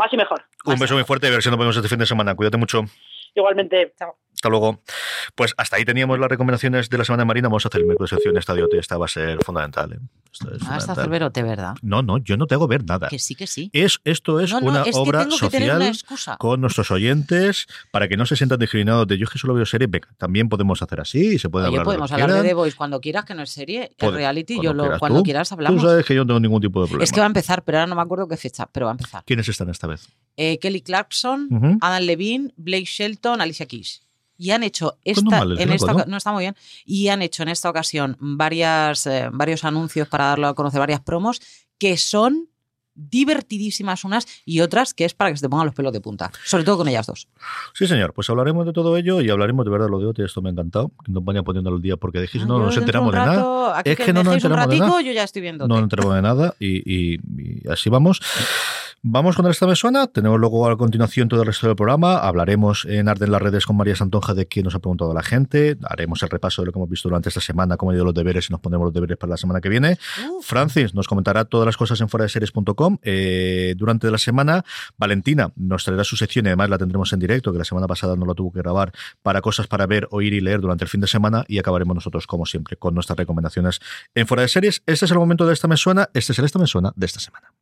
Más 0.00 0.10
y 0.14 0.16
mejor. 0.16 0.42
Un 0.64 0.78
beso 0.78 0.94
muy 0.94 1.04
fuerte 1.04 1.26
y 1.26 1.28
a 1.28 1.32
ver 1.32 1.42
si 1.42 1.50
nos 1.50 1.58
vemos 1.58 1.76
este 1.76 1.86
fin 1.86 1.98
de 1.98 2.06
semana. 2.06 2.34
Cuídate 2.34 2.56
mucho. 2.56 2.84
Igualmente. 3.34 3.92
Chao. 3.98 4.16
Hasta 4.40 4.48
luego. 4.48 4.80
Pues 5.34 5.52
hasta 5.58 5.76
ahí 5.76 5.84
teníamos 5.84 6.18
las 6.18 6.30
recomendaciones 6.30 6.88
de 6.88 6.96
la 6.96 7.04
semana 7.04 7.26
marina. 7.26 7.48
Vamos 7.48 7.66
a 7.66 7.68
hacer 7.68 7.82
el 7.82 7.86
miércoles 7.86 8.08
sección 8.08 8.38
Estadio 8.38 8.68
T. 8.68 8.78
Esta 8.78 8.96
va 8.96 9.04
a 9.04 9.08
ser 9.08 9.38
fundamental. 9.44 9.92
¿eh? 9.92 9.98
Esto 10.32 10.54
es 10.54 10.62
ah, 10.62 10.76
hasta 10.76 10.92
hacer 10.92 11.10
verote, 11.10 11.42
¿verdad? 11.42 11.74
No, 11.82 12.00
no, 12.00 12.16
yo 12.16 12.38
no 12.38 12.46
te 12.46 12.54
hago 12.54 12.66
ver 12.66 12.82
nada. 12.86 13.08
Que 13.08 13.18
sí, 13.18 13.34
que 13.34 13.46
sí. 13.46 13.68
Es, 13.74 14.00
esto 14.04 14.40
es 14.40 14.54
una 14.54 14.84
obra 14.94 15.30
social 15.30 15.92
con 16.38 16.62
nuestros 16.62 16.90
oyentes 16.90 17.66
para 17.90 18.08
que 18.08 18.16
no 18.16 18.24
se 18.24 18.34
sientan 18.34 18.58
discriminados 18.58 19.06
de 19.08 19.18
yo 19.18 19.24
es 19.24 19.30
que 19.30 19.38
solo 19.38 19.52
veo 19.52 19.66
serie. 19.66 19.88
Venga, 19.88 20.08
también 20.16 20.48
podemos 20.48 20.80
hacer 20.80 21.00
así 21.00 21.34
y 21.34 21.38
se 21.38 21.50
puede 21.50 21.66
hablar 21.66 21.84
podemos 21.84 22.08
de 22.08 22.22
hablar 22.22 22.42
de 22.42 22.48
The 22.48 22.54
Voice 22.54 22.78
cuando 22.78 22.98
quieras, 23.02 23.26
que 23.26 23.34
no 23.34 23.42
es 23.42 23.50
serie, 23.50 23.94
es 23.94 24.10
reality. 24.10 24.54
Cuando 24.54 24.70
yo 24.70 24.72
lo, 24.72 24.82
quieras 24.84 25.00
cuando 25.00 25.22
quieras 25.22 25.52
hablamos. 25.52 25.82
Tú 25.82 25.86
sabes 25.86 26.06
que 26.06 26.14
yo 26.14 26.22
no 26.22 26.28
tengo 26.28 26.40
ningún 26.40 26.62
tipo 26.62 26.80
de 26.80 26.86
problema. 26.86 27.04
Es 27.04 27.12
que 27.12 27.20
va 27.20 27.26
a 27.26 27.28
empezar, 27.28 27.62
pero 27.62 27.76
ahora 27.76 27.88
no 27.88 27.96
me 27.96 28.02
acuerdo 28.02 28.26
qué 28.26 28.38
fecha, 28.38 28.66
pero 28.72 28.86
va 28.86 28.92
a 28.92 28.94
empezar. 28.94 29.22
¿Quiénes 29.26 29.46
están 29.46 29.68
esta 29.68 29.86
vez? 29.86 30.08
Eh, 30.38 30.58
Kelly 30.60 30.80
Clarkson, 30.80 31.78
Adam 31.82 32.02
Levine, 32.04 32.54
Blake 32.56 32.86
Shelton, 32.86 33.42
Alicia 33.42 33.66
Keys 33.66 34.00
y 34.40 34.52
han 34.52 34.62
hecho 34.62 34.96
esta, 35.04 35.42
en 35.42 35.70
esta 35.70 35.92
¿no? 35.92 36.16
está 36.16 36.32
muy 36.32 36.44
bien 36.44 36.56
y 36.86 37.08
han 37.08 37.20
hecho 37.20 37.42
en 37.42 37.50
esta 37.50 37.68
ocasión 37.68 38.16
varias 38.18 39.06
eh, 39.06 39.28
varios 39.30 39.64
anuncios 39.64 40.08
para 40.08 40.24
darlo 40.24 40.48
a 40.48 40.54
conocer 40.54 40.80
varias 40.80 41.00
promos 41.00 41.42
que 41.78 41.98
son 41.98 42.48
divertidísimas 42.94 44.04
unas 44.04 44.26
y 44.46 44.60
otras 44.60 44.94
que 44.94 45.04
es 45.04 45.12
para 45.12 45.30
que 45.30 45.36
se 45.36 45.42
te 45.42 45.48
pongan 45.48 45.66
los 45.66 45.74
pelos 45.74 45.92
de 45.92 46.00
punta, 46.00 46.30
sobre 46.44 46.64
todo 46.64 46.78
con 46.78 46.88
ellas 46.88 47.06
dos. 47.06 47.28
Sí, 47.74 47.86
señor, 47.86 48.12
pues 48.14 48.28
hablaremos 48.30 48.66
de 48.66 48.72
todo 48.72 48.96
ello 48.96 49.20
y 49.20 49.30
hablaremos 49.30 49.64
de 49.64 49.70
verdad 49.70 49.88
lo 49.88 49.98
de 49.98 50.06
otro, 50.06 50.24
esto 50.24 50.42
me 50.42 50.48
ha 50.48 50.52
encantado, 50.52 50.90
que 51.04 51.12
nos 51.12 51.24
vayan 51.24 51.44
poniéndolo 51.44 51.76
al 51.76 51.82
día 51.82 51.96
porque 51.96 52.20
dijiste, 52.20 52.46
no, 52.46 52.58
nos 52.58 52.76
enteramos 52.76 53.12
de 53.12 53.18
nada. 53.18 53.80
Es 53.84 53.96
que, 53.96 54.12
no 54.12 54.24
nos 54.24 54.34
enteramos 54.34 54.68
de 54.68 54.78
nada. 54.78 55.02
Yo 55.02 55.12
ya 55.12 55.22
estoy 55.22 55.42
viendo. 55.42 55.68
No 55.68 55.76
nos 55.76 55.84
enteramos 55.84 56.14
de 56.14 56.22
nada 56.22 56.54
y, 56.58 57.14
y 57.14 57.68
así 57.68 57.88
vamos. 57.88 58.20
Vamos 59.02 59.34
con 59.34 59.46
esta 59.46 59.74
suena. 59.76 60.08
Tenemos 60.08 60.38
luego 60.38 60.68
a 60.68 60.76
continuación 60.76 61.26
todo 61.28 61.40
el 61.40 61.46
resto 61.46 61.66
del 61.66 61.74
programa. 61.74 62.18
Hablaremos 62.18 62.84
en 62.84 63.08
Arden 63.08 63.28
en 63.28 63.32
las 63.32 63.40
redes 63.40 63.64
con 63.64 63.78
María 63.78 63.96
Santonja 63.96 64.34
de 64.34 64.46
qué 64.46 64.62
nos 64.62 64.74
ha 64.74 64.78
preguntado 64.78 65.14
la 65.14 65.22
gente. 65.22 65.78
Haremos 65.84 66.22
el 66.22 66.28
repaso 66.28 66.60
de 66.60 66.66
lo 66.66 66.72
que 66.72 66.78
hemos 66.80 66.90
visto 66.90 67.08
durante 67.08 67.30
esta 67.30 67.40
semana, 67.40 67.78
cómo 67.78 67.92
han 67.92 67.96
ido 67.96 68.04
los 68.04 68.12
deberes 68.12 68.50
y 68.50 68.52
nos 68.52 68.60
pondremos 68.60 68.84
los 68.84 68.92
deberes 68.92 69.16
para 69.16 69.30
la 69.30 69.36
semana 69.38 69.62
que 69.62 69.70
viene. 69.70 69.96
Francis 70.42 70.94
nos 70.94 71.08
comentará 71.08 71.46
todas 71.46 71.64
las 71.64 71.78
cosas 71.78 71.98
en 72.02 72.10
fuera 72.10 72.24
de 72.24 72.28
series.com 72.28 72.98
eh, 73.00 73.72
durante 73.78 74.10
la 74.10 74.18
semana. 74.18 74.66
Valentina 74.98 75.50
nos 75.56 75.82
traerá 75.82 76.04
su 76.04 76.16
sección 76.16 76.44
y 76.44 76.48
además 76.48 76.68
la 76.68 76.76
tendremos 76.76 77.10
en 77.14 77.20
directo, 77.20 77.52
que 77.52 77.58
la 77.58 77.64
semana 77.64 77.86
pasada 77.86 78.16
no 78.16 78.26
la 78.26 78.34
tuvo 78.34 78.52
que 78.52 78.58
grabar, 78.58 78.92
para 79.22 79.40
cosas 79.40 79.66
para 79.66 79.86
ver, 79.86 80.08
oír 80.10 80.34
y 80.34 80.42
leer 80.42 80.60
durante 80.60 80.84
el 80.84 80.90
fin 80.90 81.00
de 81.00 81.06
semana. 81.06 81.46
Y 81.48 81.58
acabaremos 81.58 81.94
nosotros, 81.94 82.26
como 82.26 82.44
siempre, 82.44 82.76
con 82.76 82.92
nuestras 82.92 83.16
recomendaciones 83.16 83.80
en 84.14 84.26
fuera 84.26 84.42
de 84.42 84.48
series. 84.48 84.82
Este 84.84 85.06
es 85.06 85.10
el 85.10 85.16
momento 85.18 85.46
de 85.46 85.54
esta 85.54 85.68
me 85.68 85.78
suena. 85.78 86.10
Este 86.12 86.32
es 86.32 86.38
el 86.38 86.44
esta 86.44 86.58
me 86.58 86.66
suena 86.66 86.92
de 86.94 87.06
esta 87.06 87.18
semana. 87.18 87.59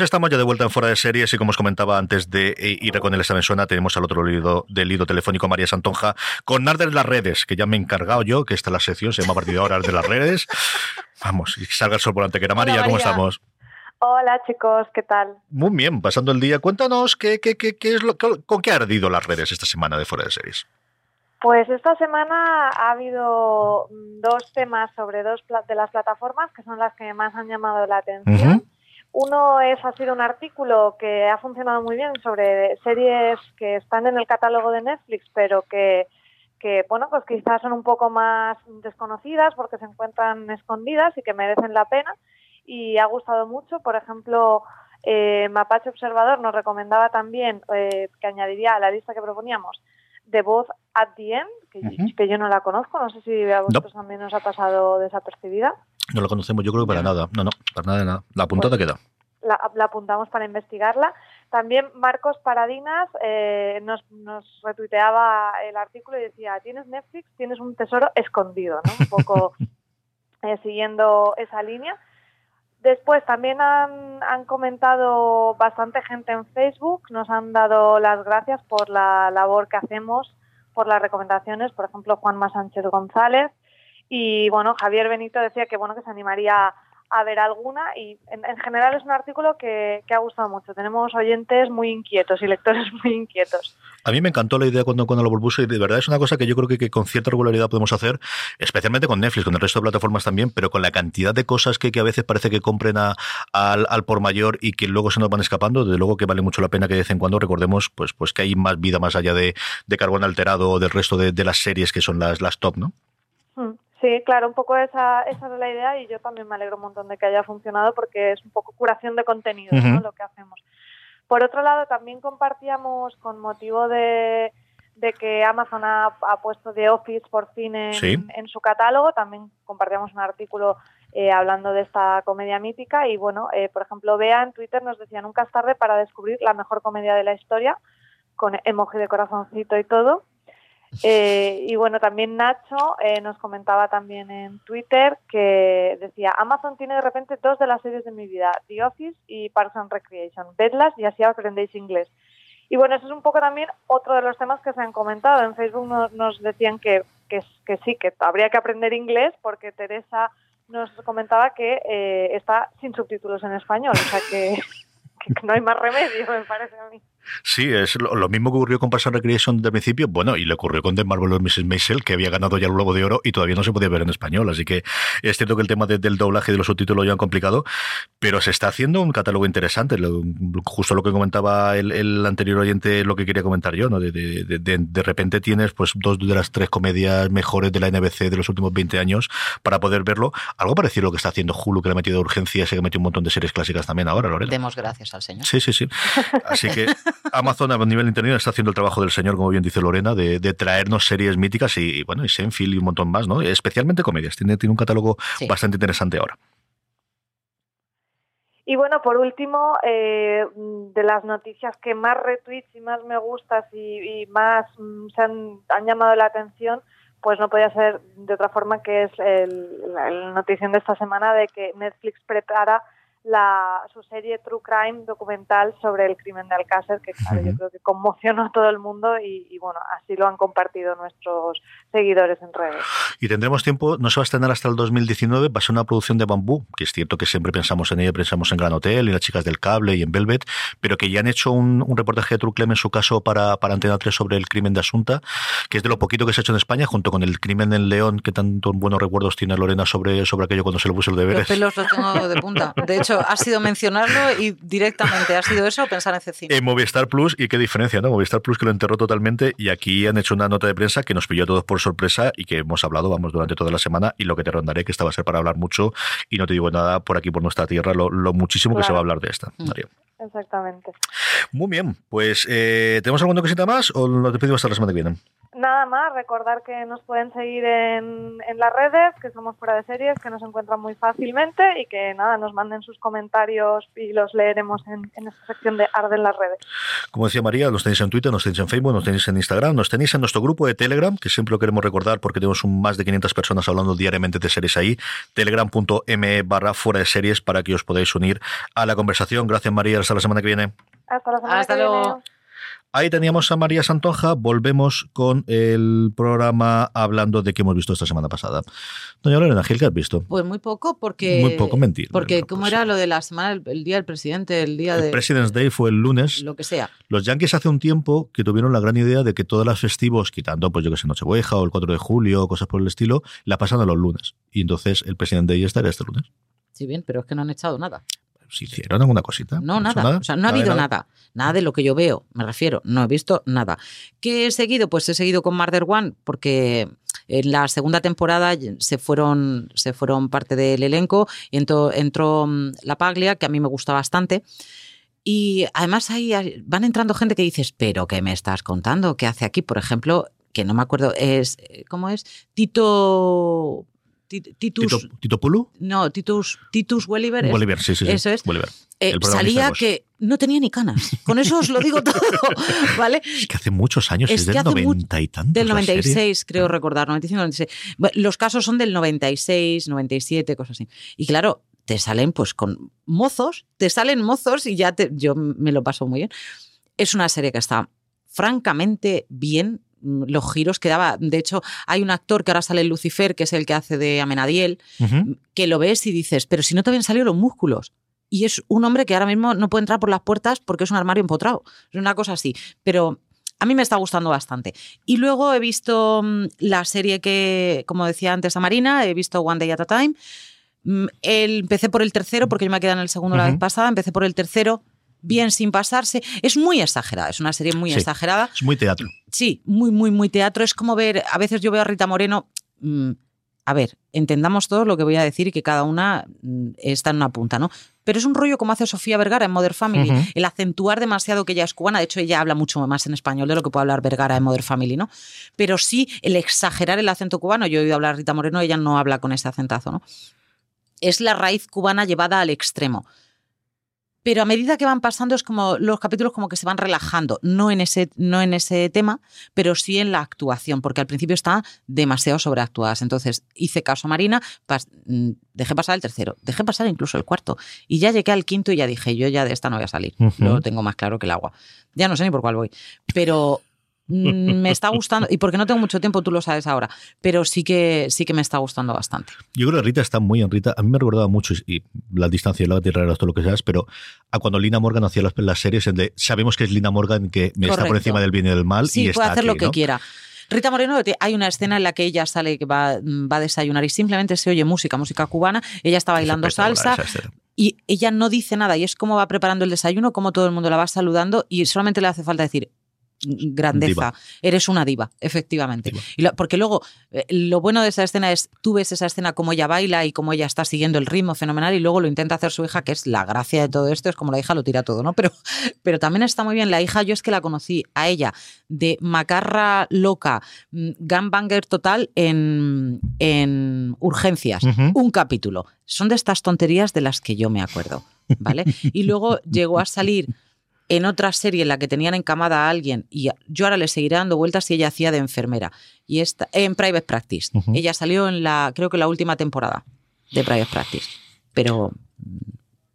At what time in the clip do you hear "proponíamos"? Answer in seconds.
49.22-49.82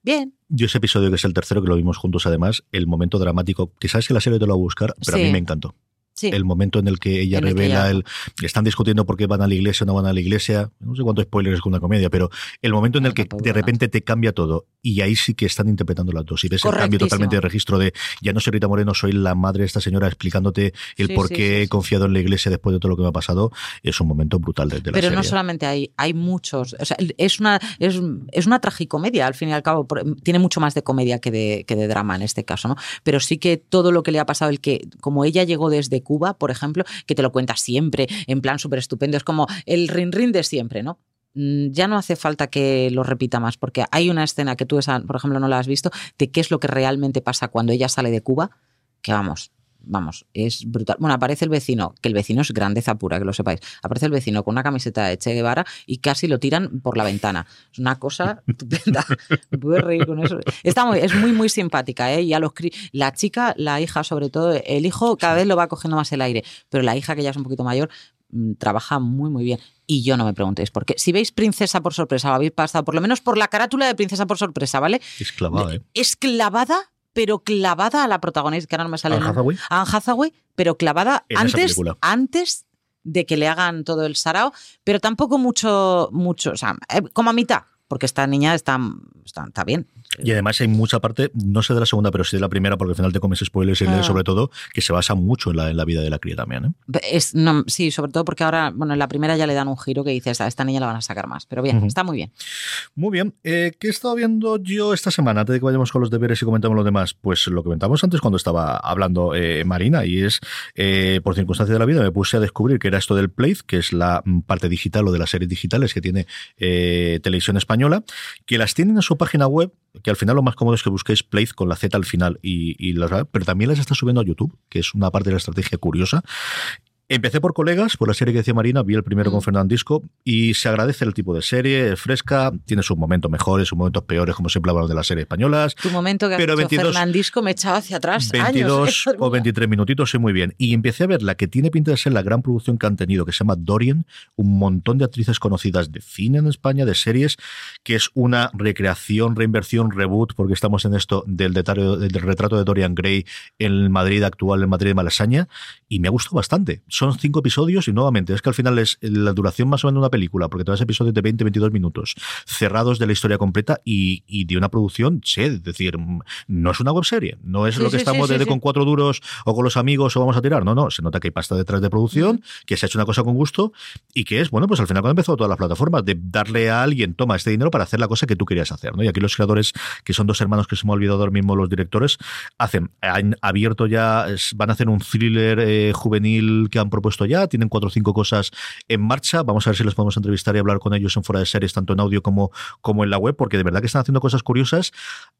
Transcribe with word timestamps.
bien. 0.03 0.33
Yo 0.49 0.65
ese 0.65 0.79
episodio 0.79 1.09
que 1.09 1.15
es 1.15 1.23
el 1.23 1.33
tercero, 1.33 1.61
que 1.61 1.69
lo 1.69 1.77
vimos 1.77 1.95
juntos 1.97 2.27
además, 2.27 2.65
el 2.73 2.85
momento 2.85 3.17
dramático, 3.17 3.71
que 3.79 3.87
sabes 3.87 4.09
que 4.09 4.13
la 4.13 4.19
serie 4.19 4.39
te 4.39 4.45
lo 4.45 4.53
va 4.53 4.57
a 4.57 4.59
buscar, 4.59 4.93
pero 5.05 5.17
a 5.17 5.21
mí 5.21 5.31
me 5.31 5.39
encantó. 5.39 5.73
Sí. 6.15 6.29
El 6.31 6.45
momento 6.45 6.79
en 6.79 6.87
el 6.87 6.99
que 6.99 7.21
ella 7.21 7.39
En 7.39 7.47
el 7.47 7.55
que 7.55 7.61
revela 7.61 7.89
el. 7.89 8.05
Están 8.41 8.63
discutiendo 8.63 9.05
por 9.05 9.17
qué 9.17 9.27
van 9.27 9.41
a 9.41 9.47
la 9.47 9.53
iglesia 9.53 9.83
o 9.83 9.87
no 9.87 9.93
van 9.93 10.05
a 10.05 10.13
la 10.13 10.19
iglesia. 10.19 10.71
No 10.79 10.95
sé 10.95 11.03
cuánto 11.03 11.21
spoiler 11.21 11.53
es 11.53 11.61
con 11.61 11.73
una 11.73 11.81
comedia, 11.81 12.09
pero 12.09 12.29
el 12.61 12.73
momento 12.73 12.97
en 12.97 13.05
el 13.05 13.13
que 13.13 13.27
de 13.41 13.53
repente 13.53 13.87
te 13.87 14.01
cambia 14.01 14.33
todo. 14.33 14.65
Y 14.87 15.01
ahí 15.01 15.15
sí 15.15 15.33
que 15.33 15.47
están 15.47 15.67
interpretando 15.67 16.11
las 16.11 16.23
dos. 16.25 16.43
Y 16.43 16.47
ves 16.47 16.63
el 16.63 16.71
cambio 16.71 16.99
totalmente 16.99 17.37
de 17.37 17.41
registro 17.41 17.79
de 17.79 17.91
ya 18.21 18.33
no 18.33 18.39
soy 18.39 18.51
Rita 18.51 18.67
Moreno, 18.67 18.93
soy 18.93 19.13
la 19.13 19.33
madre 19.33 19.61
de 19.61 19.65
esta 19.65 19.81
señora 19.81 20.05
explicándote 20.05 20.75
el 20.95 21.07
Sí, 21.07 21.13
por 21.15 21.27
qué 21.29 21.35
sí, 21.35 21.63
he 21.63 21.67
confiado 21.67 22.05
en 22.05 22.13
la 22.13 22.19
iglesia 22.19 22.51
después 22.51 22.71
de 22.71 22.79
todo 22.79 22.89
lo 22.89 22.95
que 22.95 23.01
me 23.01 23.07
ha 23.09 23.11
pasado. 23.11 23.51
Es 23.81 23.99
un 23.99 24.07
momento 24.07 24.37
brutal 24.37 24.69
de, 24.69 24.81
de 24.81 24.91
la 24.91 24.93
Pero 24.93 25.07
serie. 25.07 25.17
no 25.17 25.23
solamente 25.23 25.65
hay, 25.65 25.91
hay 25.97 26.13
muchos. 26.13 26.75
O 26.79 26.85
sea, 26.85 26.97
es 27.17 27.39
una, 27.39 27.59
es, 27.79 27.99
es 28.31 28.45
una 28.45 28.61
tragicomedia, 28.61 29.25
al 29.25 29.33
fin 29.33 29.49
y 29.49 29.53
al 29.53 29.63
cabo. 29.63 29.87
Tiene 30.21 30.37
mucho 30.37 30.59
más 30.61 30.75
de 30.75 30.83
comedia 30.83 31.17
que 31.17 31.31
de, 31.31 31.65
que 31.67 31.75
de 31.75 31.87
drama 31.87 32.15
en 32.15 32.21
este 32.21 32.45
caso, 32.45 32.67
¿no? 32.67 32.75
Pero 33.01 33.19
sí 33.19 33.39
que 33.39 33.57
todo 33.57 33.91
lo 33.91 34.03
que 34.03 34.11
le 34.11 34.19
ha 34.19 34.25
pasado, 34.27 34.51
el 34.51 34.59
que, 34.59 34.87
como 35.01 35.25
ella 35.25 35.43
llegó 35.43 35.71
desde 35.71 36.03
Cuba, 36.03 36.37
por 36.37 36.51
ejemplo, 36.51 36.83
que 37.07 37.15
te 37.15 37.23
lo 37.23 37.31
cuenta 37.31 37.55
siempre, 37.55 38.07
en 38.27 38.41
plan 38.41 38.59
súper 38.59 38.77
estupendo, 38.77 39.17
es 39.17 39.23
como 39.23 39.47
el 39.65 39.87
rin 39.87 40.11
rin 40.11 40.31
de 40.31 40.43
siempre, 40.43 40.83
¿no? 40.83 40.99
Mm, 41.35 41.71
Ya 41.71 41.87
no 41.87 41.97
hace 41.97 42.15
falta 42.15 42.47
que 42.47 42.89
lo 42.91 43.03
repita 43.03 43.39
más, 43.39 43.57
porque 43.57 43.85
hay 43.91 44.09
una 44.09 44.23
escena 44.23 44.55
que 44.55 44.65
tú, 44.65 44.79
esa, 44.79 44.99
por 45.01 45.17
ejemplo, 45.17 45.39
no 45.39 45.47
la 45.47 45.59
has 45.59 45.67
visto, 45.67 45.91
de 46.17 46.31
qué 46.31 46.39
es 46.41 46.49
lo 46.49 46.59
que 46.59 46.67
realmente 46.67 47.21
pasa 47.21 47.49
cuando 47.49 47.73
ella 47.73 47.89
sale 47.89 48.09
de 48.09 48.21
Cuba, 48.21 48.51
que 49.01 49.11
vamos, 49.11 49.51
vamos, 49.79 50.25
es 50.33 50.63
brutal. 50.65 50.95
Bueno, 50.99 51.13
aparece 51.13 51.45
el 51.45 51.49
vecino, 51.49 51.93
que 52.01 52.07
el 52.09 52.15
vecino 52.15 52.41
es 52.41 52.51
grandeza 52.51 52.95
pura, 52.95 53.19
que 53.19 53.25
lo 53.25 53.33
sepáis. 53.33 53.59
Aparece 53.83 54.07
el 54.07 54.11
vecino 54.11 54.43
con 54.43 54.53
una 54.53 54.63
camiseta 54.63 55.05
de 55.07 55.17
Che 55.17 55.33
Guevara 55.33 55.65
y 55.85 55.97
casi 55.97 56.27
lo 56.27 56.39
tiran 56.39 56.79
por 56.81 56.97
la 56.97 57.03
ventana. 57.03 57.45
Es 57.71 57.79
una 57.79 57.99
cosa 57.99 58.41
estupenda. 58.47 59.05
Me 59.51 59.57
pude 59.57 59.81
reír 59.81 60.05
con 60.07 60.23
eso. 60.23 60.39
Está 60.63 60.85
muy, 60.85 60.99
es 60.99 61.13
muy, 61.15 61.31
muy 61.33 61.49
simpática, 61.49 62.11
¿eh? 62.13 62.21
Y 62.21 62.33
a 62.33 62.39
los 62.39 62.51
la 62.93 63.11
chica, 63.13 63.53
la 63.57 63.79
hija, 63.81 64.03
sobre 64.03 64.29
todo, 64.29 64.53
el 64.65 64.85
hijo 64.85 65.17
cada 65.17 65.35
vez 65.35 65.45
lo 65.45 65.55
va 65.55 65.67
cogiendo 65.67 65.97
más 65.97 66.11
el 66.11 66.21
aire, 66.21 66.43
pero 66.69 66.83
la 66.83 66.95
hija, 66.95 67.15
que 67.15 67.23
ya 67.23 67.29
es 67.29 67.37
un 67.37 67.43
poquito 67.43 67.63
mayor, 67.63 67.89
mm, 68.29 68.53
trabaja 68.53 68.99
muy, 68.99 69.29
muy 69.29 69.43
bien. 69.43 69.59
Y 69.87 70.03
yo 70.03 70.17
no 70.17 70.25
me 70.25 70.33
preguntéis 70.33 70.71
por 70.71 70.85
qué. 70.85 70.95
Si 70.97 71.11
veis 71.11 71.31
Princesa 71.31 71.81
por 71.81 71.93
sorpresa, 71.93 72.31
o 72.31 72.33
habéis 72.33 72.51
pasado 72.51 72.83
por 72.83 72.95
lo 72.95 73.01
menos 73.01 73.21
por 73.21 73.37
la 73.37 73.47
carátula 73.47 73.85
de 73.87 73.95
Princesa 73.95 74.25
por 74.25 74.37
sorpresa, 74.37 74.79
¿vale? 74.79 75.01
Es 75.19 75.31
clavada, 75.31 75.75
¿eh? 75.75 75.81
Es 75.93 76.15
clavada 76.15 76.91
pero 77.15 77.39
clavada 77.39 78.03
a 78.03 78.07
la 78.09 78.19
protagonista, 78.19 78.67
que 78.67 78.75
ahora 78.75 78.83
no 78.83 78.89
me 78.89 78.97
sale 78.97 79.15
Anne 79.15 79.27
Hathaway. 79.27 79.57
Anne 79.69 79.89
Hathaway, 79.89 80.33
pero 80.53 80.75
clavada 80.75 81.25
En 81.29 81.37
antes, 81.37 81.77
antes 82.01 82.65
de 83.03 83.25
que 83.25 83.37
le 83.37 83.47
hagan 83.47 83.85
todo 83.85 84.05
el 84.05 84.17
sarao, 84.17 84.51
pero 84.83 84.99
tampoco 84.99 85.37
mucho, 85.37 86.09
mucho, 86.11 86.51
o 86.51 86.57
sea, 86.57 86.75
eh, 86.93 87.01
como 87.13 87.29
a 87.29 87.33
mitad, 87.33 87.63
porque 87.87 88.05
esta 88.05 88.27
niña 88.27 88.53
está, 88.53 88.77
está, 89.23 89.45
está 89.47 89.63
bien. 89.63 89.87
Y 90.23 90.31
además 90.31 90.59
hay 90.61 90.67
mucha 90.67 90.99
parte, 90.99 91.31
no 91.33 91.61
sé 91.63 91.73
de 91.73 91.79
la 91.79 91.85
segunda, 91.85 92.11
pero 92.11 92.23
sí 92.23 92.37
de 92.37 92.41
la 92.41 92.49
primera, 92.49 92.77
porque 92.77 92.91
al 92.91 92.95
final 92.95 93.13
te 93.13 93.19
comes 93.19 93.39
spoilers 93.39 93.81
y 93.81 93.85
Ah. 93.85 93.91
lees 93.91 94.05
sobre 94.05 94.23
todo, 94.23 94.49
que 94.73 94.81
se 94.81 94.93
basa 94.93 95.15
mucho 95.15 95.51
en 95.51 95.57
la, 95.57 95.69
en 95.69 95.77
la 95.77 95.85
vida 95.85 96.01
de 96.01 96.09
la 96.09 96.19
cría 96.19 96.35
también. 96.35 96.65
¿eh? 96.65 96.99
Es, 97.11 97.35
no, 97.35 97.63
sí, 97.67 97.91
sobre 97.91 98.11
todo 98.11 98.25
porque 98.25 98.43
ahora, 98.43 98.71
bueno, 98.73 98.93
en 98.93 98.99
la 98.99 99.07
primera 99.07 99.35
ya 99.37 99.47
le 99.47 99.53
dan 99.53 99.67
un 99.67 99.77
giro 99.77 100.03
que 100.03 100.11
dices, 100.11 100.41
a 100.41 100.47
esta 100.47 100.63
niña 100.63 100.79
la 100.79 100.87
van 100.87 100.95
a 100.97 101.01
sacar 101.01 101.27
más. 101.27 101.45
Pero 101.45 101.61
bien, 101.61 101.83
está 101.85 102.03
muy 102.03 102.17
bien. 102.17 102.31
Muy 102.95 103.11
bien. 103.11 103.33
Eh, 103.43 103.73
¿Qué 103.79 103.87
he 103.87 103.89
estado 103.89 104.15
viendo 104.15 104.57
yo 104.57 104.93
esta 104.93 105.11
semana? 105.11 105.41
Antes 105.41 105.53
de 105.53 105.59
que 105.59 105.65
vayamos 105.65 105.91
con 105.91 106.01
los 106.01 106.09
deberes 106.09 106.41
y 106.41 106.45
comentamos 106.45 106.75
lo 106.75 106.83
demás, 106.83 107.13
pues 107.13 107.47
lo 107.47 107.63
comentamos 107.63 108.03
antes 108.03 108.21
cuando 108.21 108.37
estaba 108.37 108.77
hablando 108.77 109.35
eh, 109.35 109.63
Marina, 109.65 110.05
y 110.05 110.23
es, 110.23 110.39
por 111.23 111.35
circunstancia 111.35 111.73
de 111.73 111.79
la 111.79 111.85
vida, 111.85 112.01
me 112.01 112.11
puse 112.11 112.37
a 112.37 112.39
descubrir 112.39 112.79
que 112.79 112.87
era 112.87 112.97
esto 112.97 113.15
del 113.15 113.29
Play, 113.29 113.55
que 113.65 113.77
es 113.77 113.93
la 113.93 114.23
parte 114.47 114.69
digital 114.69 115.07
o 115.07 115.11
de 115.11 115.19
las 115.19 115.29
series 115.29 115.49
digitales 115.49 115.93
que 115.93 116.01
tiene 116.01 116.25
Televisión 116.57 117.57
Española, 117.57 118.03
que 118.45 118.57
las 118.57 118.73
tienen 118.73 118.95
en 118.95 119.01
su 119.01 119.17
página 119.17 119.47
web, 119.47 119.71
que 120.05 120.11
al 120.11 120.17
final 120.17 120.35
lo 120.35 120.43
más 120.43 120.53
cómodo 120.53 120.75
es 120.75 120.83
que 120.83 120.91
busquéis 120.91 121.23
Play 121.23 121.47
con 121.47 121.67
la 121.67 121.75
Z 121.75 121.97
al 121.97 122.05
final, 122.05 122.37
y, 122.43 122.75
y 122.77 122.93
pero 122.93 123.43
también 123.43 123.71
las 123.71 123.79
está 123.79 123.95
subiendo 123.95 124.21
a 124.21 124.23
YouTube, 124.23 124.55
que 124.69 124.77
es 124.77 124.93
una 124.93 125.09
parte 125.09 125.29
de 125.29 125.31
la 125.31 125.39
estrategia 125.39 125.79
curiosa. 125.79 126.23
Empecé 127.07 127.39
por 127.39 127.53
colegas, 127.53 127.97
por 127.97 128.07
la 128.07 128.15
serie 128.15 128.33
que 128.33 128.39
decía 128.39 128.55
Marina, 128.55 128.81
vi 128.81 128.95
el 128.95 129.03
primero 129.03 129.29
con 129.29 129.39
Mm. 129.39 129.43
Fernandisco 129.43 130.03
y 130.23 130.55
se 130.55 130.69
agradece 130.69 131.05
el 131.05 131.13
tipo 131.13 131.35
de 131.35 131.43
serie, 131.43 131.93
es 131.93 131.99
fresca, 131.99 132.51
tiene 132.65 132.81
sus 132.81 132.97
momentos 132.97 133.29
mejores, 133.29 133.67
sus 133.67 133.77
momentos 133.77 134.03
peores, 134.03 134.33
como 134.33 134.49
siempre 134.49 134.71
hablamos 134.71 134.89
de 134.89 134.95
las 134.95 135.05
series 135.05 135.25
españolas. 135.25 135.75
Tu 135.75 135.91
momento 135.91 136.27
que 136.27 136.35
Pero 136.37 136.53
dicho 136.53 136.67
22 136.69 136.93
Fernandisco 136.93 137.43
me 137.43 137.51
echaba 137.51 137.77
hacia 137.77 137.97
atrás. 137.97 138.31
22 138.31 138.79
años, 138.81 139.07
¿eh? 139.07 139.11
o 139.19 139.29
23 139.29 139.69
minutitos, 139.69 140.09
sí, 140.09 140.17
muy 140.17 140.33
bien. 140.33 140.55
Y 140.57 140.73
empecé 140.73 141.03
a 141.03 141.07
ver 141.07 141.21
la 141.21 141.35
que 141.35 141.47
tiene 141.47 141.69
pinta 141.69 141.91
de 141.91 141.97
ser 141.97 142.11
la 142.11 142.23
gran 142.23 142.41
producción 142.41 142.79
que 142.79 142.87
han 142.87 142.95
tenido, 142.95 143.23
que 143.23 143.31
se 143.31 143.39
llama 143.39 143.55
Dorian, 143.55 144.07
un 144.35 144.57
montón 144.57 144.97
de 144.97 145.05
actrices 145.05 145.39
conocidas 145.39 145.91
de 145.91 146.01
cine 146.01 146.39
en 146.39 146.47
España, 146.47 146.85
de 146.85 146.95
series, 146.95 147.37
que 147.83 147.93
es 147.93 148.09
una 148.15 148.49
recreación, 148.53 149.35
reinversión, 149.35 149.91
reboot, 149.91 150.33
porque 150.33 150.53
estamos 150.53 150.85
en 150.85 150.95
esto 150.95 151.23
del, 151.27 151.53
detalle, 151.53 151.97
del 151.97 152.13
retrato 152.13 152.57
de 152.57 152.63
Dorian 152.63 152.95
Gray 152.95 153.27
en 153.59 153.91
Madrid 153.91 154.23
actual, 154.23 154.63
en 154.63 154.69
Madrid 154.69 154.89
de 154.89 154.95
Malasaña, 154.95 155.47
y 155.87 155.99
me 155.99 156.07
ha 156.07 156.11
gustado 156.11 156.37
bastante. 156.37 156.81
Son 156.95 157.19
cinco 157.19 157.39
episodios 157.39 157.89
y 157.89 157.91
nuevamente 157.91 158.33
es 158.33 158.41
que 158.41 158.47
al 158.47 158.55
final 158.55 158.79
es 158.79 158.97
la 159.01 159.33
duración 159.33 159.67
más 159.67 159.83
o 159.83 159.87
menos 159.87 159.95
de 159.95 159.99
una 160.05 160.09
película, 160.09 160.47
porque 160.47 160.63
te 160.63 160.71
vas 160.71 160.79
episodios 160.79 161.13
de 161.13 161.21
20-22 161.21 161.69
minutos, 161.71 162.15
cerrados 162.45 162.99
de 162.99 163.05
la 163.05 163.11
historia 163.11 163.37
completa 163.37 163.81
y, 163.83 164.23
y 164.27 164.45
de 164.45 164.55
una 164.55 164.69
producción, 164.69 165.19
che, 165.19 165.47
es 165.47 165.61
decir, 165.61 165.97
mm, 165.97 166.21
no 166.47 166.71
es 166.71 166.79
una 166.79 166.93
webserie, 166.93 167.37
no 167.43 167.67
es 167.67 167.75
Sí, 167.75 167.81
lo 167.81 167.87
que 167.87 167.97
sí, 167.97 167.97
estamos 167.97 168.29
sí, 168.29 168.37
de, 168.37 168.45
sí, 168.45 168.49
con 168.49 168.61
cuatro 168.61 168.85
duros 168.85 169.21
o 169.43 169.53
con 169.53 169.65
los 169.65 169.75
amigos 169.75 170.15
o 170.15 170.21
vamos 170.21 170.37
a 170.37 170.41
tirar, 170.41 170.63
no, 170.63 170.73
no, 170.73 170.89
se 170.89 171.01
nota 171.01 171.19
que 171.19 171.27
hay 171.27 171.31
pasta 171.31 171.55
detrás 171.55 171.81
de 171.81 171.89
producción, 171.89 172.41
que 172.65 172.77
se 172.77 172.85
ha 172.85 172.87
hecho 172.87 172.97
una 172.97 173.05
cosa 173.05 173.23
con 173.25 173.33
gusto 173.33 173.73
y 174.13 174.23
que 174.23 174.39
es, 174.39 174.49
bueno, 174.49 174.65
pues 174.67 174.79
al 174.79 174.87
final 174.87 175.01
cuando 175.01 175.19
empezó 175.19 175.35
todas 175.35 175.49
las 175.49 175.57
plataformas, 175.57 176.05
de 176.05 176.17
darle 176.17 176.69
a 176.69 176.81
alguien, 176.81 177.13
toma 177.13 177.35
este 177.35 177.51
dinero 177.51 177.71
para 177.71 177.83
hacer 177.83 177.99
la 177.99 178.07
cosa 178.07 178.25
que 178.25 178.37
tú 178.37 178.45
querías 178.45 178.71
hacer, 178.71 178.95
¿no? 178.95 179.03
Y 179.03 179.09
aquí 179.09 179.19
los 179.19 179.35
creadores, 179.35 179.73
que 180.05 180.13
son 180.13 180.27
dos 180.27 180.39
hermanos 180.39 180.65
que 180.65 180.77
se 180.77 180.85
me 180.85 180.93
ha 180.93 180.95
olvidado 180.95 181.19
ahora 181.19 181.31
mismo 181.31 181.57
los 181.57 181.67
directores, 181.67 182.17
hacen, 182.57 182.91
han 183.01 183.35
abierto 183.41 183.85
ya, 183.85 184.27
van 184.55 184.69
a 184.69 184.73
hacer 184.73 184.87
un 184.87 184.99
thriller 184.99 185.59
eh, 185.59 185.91
juvenil 185.93 186.69
que 186.71 186.84
han 186.85 186.89
propuesto 186.89 187.25
ya, 187.25 187.47
tienen 187.47 187.69
cuatro 187.69 187.87
o 187.87 187.91
cinco 187.91 188.13
cosas 188.13 188.51
en 188.87 189.01
marcha, 189.01 189.43
vamos 189.43 189.67
a 189.67 189.71
ver 189.71 189.77
si 189.77 189.83
les 189.83 189.93
podemos 189.95 190.15
entrevistar 190.17 190.55
y 190.55 190.59
hablar 190.59 190.79
con 190.79 190.93
ellos 190.93 191.15
en 191.17 191.23
fuera 191.23 191.39
de 191.39 191.45
series, 191.45 191.73
tanto 191.73 191.93
en 191.93 191.99
audio 191.99 192.21
como, 192.21 192.51
como 192.81 193.03
en 193.03 193.09
la 193.09 193.17
web, 193.17 193.35
porque 193.35 193.57
de 193.57 193.63
verdad 193.63 193.81
que 193.81 193.87
están 193.87 194.01
haciendo 194.01 194.21
cosas 194.21 194.43
curiosas, 194.43 194.91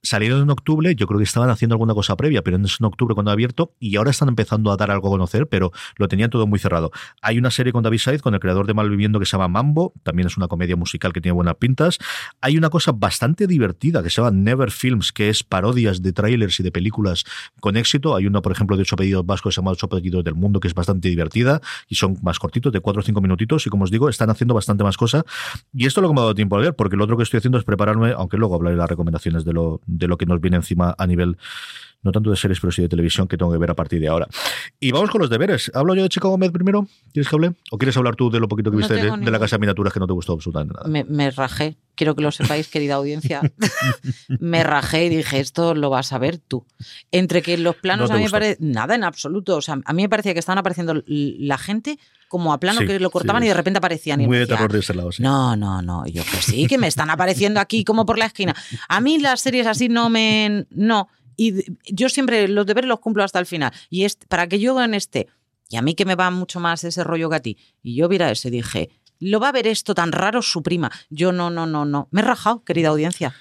salieron 0.03 0.41
en 0.41 0.49
octubre, 0.49 0.95
yo 0.95 1.07
creo 1.07 1.17
que 1.17 1.23
estaban 1.23 1.49
haciendo 1.49 1.75
alguna 1.75 1.93
cosa 1.93 2.15
previa, 2.15 2.41
pero 2.41 2.57
en 2.57 2.65
octubre 2.81 3.13
cuando 3.13 3.31
ha 3.31 3.33
abierto, 3.33 3.73
y 3.79 3.95
ahora 3.95 4.11
están 4.11 4.29
empezando 4.29 4.71
a 4.71 4.77
dar 4.77 4.91
algo 4.91 5.07
a 5.07 5.11
conocer, 5.11 5.47
pero 5.47 5.71
lo 5.97 6.07
tenían 6.07 6.29
todo 6.29 6.47
muy 6.47 6.59
cerrado. 6.59 6.91
Hay 7.21 7.37
una 7.37 7.51
serie 7.51 7.71
con 7.71 7.83
David 7.83 7.99
Said, 7.99 8.19
con 8.19 8.33
el 8.33 8.39
creador 8.39 8.67
de 8.67 8.73
Malviviendo, 8.73 9.19
que 9.19 9.25
se 9.25 9.33
llama 9.33 9.47
Mambo, 9.47 9.93
también 10.03 10.27
es 10.27 10.37
una 10.37 10.47
comedia 10.47 10.75
musical 10.75 11.13
que 11.13 11.21
tiene 11.21 11.33
buenas 11.33 11.55
pintas. 11.55 11.97
Hay 12.41 12.57
una 12.57 12.69
cosa 12.69 12.91
bastante 12.91 13.47
divertida 13.47 14.03
que 14.03 14.09
se 14.09 14.21
llama 14.21 14.31
Never 14.31 14.71
Films, 14.71 15.11
que 15.11 15.29
es 15.29 15.43
parodias 15.43 16.01
de 16.01 16.13
trailers 16.13 16.59
y 16.59 16.63
de 16.63 16.71
películas 16.71 17.23
con 17.59 17.77
éxito. 17.77 18.15
Hay 18.15 18.27
una, 18.27 18.41
por 18.41 18.51
ejemplo, 18.51 18.75
de 18.75 18.83
ocho 18.83 18.95
apellidos 18.95 19.25
vascos 19.25 19.55
se 19.55 19.61
llama 19.61 19.71
Ocho 19.71 19.87
apellidos 19.87 20.23
del 20.23 20.35
mundo, 20.35 20.59
que 20.59 20.67
es 20.67 20.73
bastante 20.73 21.09
divertida 21.09 21.34
y 21.87 21.95
son 21.95 22.17
más 22.21 22.39
cortitos, 22.39 22.71
de 22.71 22.79
cuatro 22.79 23.01
o 23.01 23.03
cinco 23.03 23.21
minutitos, 23.21 23.65
y 23.67 23.69
como 23.69 23.83
os 23.83 23.91
digo, 23.91 24.09
están 24.09 24.29
haciendo 24.29 24.53
bastante 24.53 24.83
más 24.83 24.97
cosa. 24.97 25.23
Y 25.73 25.85
esto 25.85 25.99
es 25.99 26.03
lo 26.03 26.09
que 26.09 26.13
me 26.13 26.19
ha 26.21 26.23
dado 26.23 26.35
tiempo 26.35 26.55
a 26.55 26.59
ver, 26.59 26.75
porque 26.75 26.95
lo 26.95 27.03
otro 27.03 27.17
que 27.17 27.23
estoy 27.23 27.39
haciendo 27.39 27.57
es 27.57 27.63
prepararme, 27.63 28.13
aunque 28.15 28.37
luego 28.37 28.55
hablaré 28.55 28.75
de 28.75 28.79
las 28.79 28.89
recomendaciones 28.89 29.45
de 29.45 29.53
lo, 29.53 29.81
de 29.85 30.07
lo 30.07 30.17
que 30.17 30.25
nos 30.25 30.39
viene 30.41 30.57
encima 30.57 30.95
a 30.97 31.07
nivel 31.07 31.37
no 32.05 32.11
tanto 32.11 32.29
de 32.29 32.35
series, 32.35 32.59
pero 32.59 32.71
sí 32.71 32.83
de 32.83 32.87
televisión 32.87 33.27
que 33.27 33.35
tengo 33.35 33.51
que 33.51 33.57
ver 33.57 33.71
a 33.71 33.73
partir 33.73 33.99
de 33.99 34.07
ahora. 34.07 34.27
Y 34.79 34.91
vamos 34.91 35.09
con 35.09 35.21
los 35.21 35.29
deberes. 35.29 35.71
¿Hablo 35.73 35.95
yo 35.95 36.03
de 36.03 36.09
Chicago 36.09 36.37
Med 36.37 36.51
primero? 36.51 36.87
¿Quieres 37.11 37.27
que 37.27 37.35
hable? 37.35 37.53
¿O 37.71 37.79
quieres 37.79 37.97
hablar 37.97 38.15
tú 38.15 38.29
de 38.29 38.39
lo 38.39 38.47
poquito 38.47 38.69
que 38.69 38.75
No 38.75 38.77
viste 38.77 38.93
de, 38.93 39.31
la 39.31 39.39
casa 39.39 39.55
de 39.55 39.61
miniaturas 39.61 39.91
que 39.91 39.99
no 39.99 40.05
te 40.05 40.13
gustó 40.13 40.33
absolutamente 40.33 40.75
nada? 40.75 40.87
Me, 40.87 41.03
me 41.03 41.31
rajé. 41.31 41.77
Quiero 41.95 42.15
que 42.15 42.21
lo 42.21 42.31
sepáis, 42.31 42.67
querida 42.67 42.95
audiencia. 42.95 43.41
me 44.39 44.63
rajé 44.63 45.05
y 45.05 45.09
dije, 45.09 45.39
esto 45.39 45.73
lo 45.73 45.89
vas 45.89 46.13
a 46.13 46.19
ver 46.19 46.37
tú. 46.37 46.65
Entre 47.11 47.41
que 47.41 47.57
los 47.57 47.75
planos 47.75 48.09
No 48.09 48.15
a 48.15 48.19
mí 48.19 48.25
me 48.25 48.29
parece... 48.29 48.57
Nada 48.59 48.93
en 48.93 49.03
absoluto. 49.03 49.57
O 49.57 49.61
sea, 49.61 49.79
a 49.83 49.93
mí 49.93 50.03
me 50.03 50.09
parecía 50.09 50.33
que 50.33 50.39
estaban 50.39 50.59
apareciendo 50.59 51.01
la 51.07 51.57
gente 51.57 51.97
como 52.27 52.53
a 52.53 52.59
plano 52.59 52.81
Sí, 52.81 52.87
que 52.87 52.99
lo 52.99 53.09
cortaban 53.09 53.41
sí, 53.41 53.45
y 53.45 53.49
de 53.49 53.55
repente 53.55 53.77
aparecían. 53.77 54.21
y 54.21 54.27
Muy 54.27 54.37
de 54.37 54.47
terror 54.47 54.71
de 54.71 54.79
ese 54.79 54.93
lado, 54.93 55.11
sí. 55.11 55.23
No, 55.23 55.55
no, 55.55 55.81
no. 55.81 56.03
Y 56.05 56.11
Yo 56.11 56.23
que 56.23 56.37
sí, 56.41 56.67
que 56.67 56.77
me 56.77 56.87
están 56.87 57.09
apareciendo 57.09 57.59
aquí 57.59 57.83
como 57.83 58.05
por 58.05 58.17
la 58.17 58.25
esquina. 58.25 58.53
A 58.89 59.01
mí 59.01 59.17
las 59.19 59.41
series 59.41 59.65
así 59.65 59.89
no 59.89 60.09
me... 60.09 60.67
No. 60.69 61.07
Y 61.37 61.63
yo 61.91 62.09
siempre 62.09 62.47
los 62.47 62.65
deberes 62.65 62.87
los 62.87 62.99
cumplo 62.99 63.23
hasta 63.23 63.39
el 63.39 63.45
final. 63.45 63.71
Y 63.89 64.03
es 64.05 64.15
para 64.27 64.47
que 64.47 64.59
yo 64.59 64.81
en 64.81 64.93
este... 64.93 65.27
Y 65.69 65.77
a 65.77 65.81
mí 65.81 65.95
que 65.95 66.05
me 66.05 66.15
va 66.15 66.29
mucho 66.29 66.59
más 66.59 66.83
ese 66.83 67.03
rollo 67.03 67.29
que 67.29 67.35
a 67.35 67.39
ti. 67.39 67.57
Y 67.81 67.95
yo 67.95 68.07
viera 68.07 68.29
ese 68.31 68.51
dije, 68.51 68.89
lo 69.19 69.39
va 69.39 69.49
a 69.49 69.51
ver 69.51 69.65
esto 69.67 69.95
tan 69.95 70.11
raro 70.11 70.41
su 70.43 70.61
prima. 70.61 70.91
Yo 71.09 71.31
no, 71.31 71.49
no, 71.49 71.65
no, 71.65 71.85
no. 71.85 72.07
Me 72.11 72.21
he 72.21 72.23
rajado, 72.23 72.63
querida 72.63 72.89
audiencia. 72.89 73.33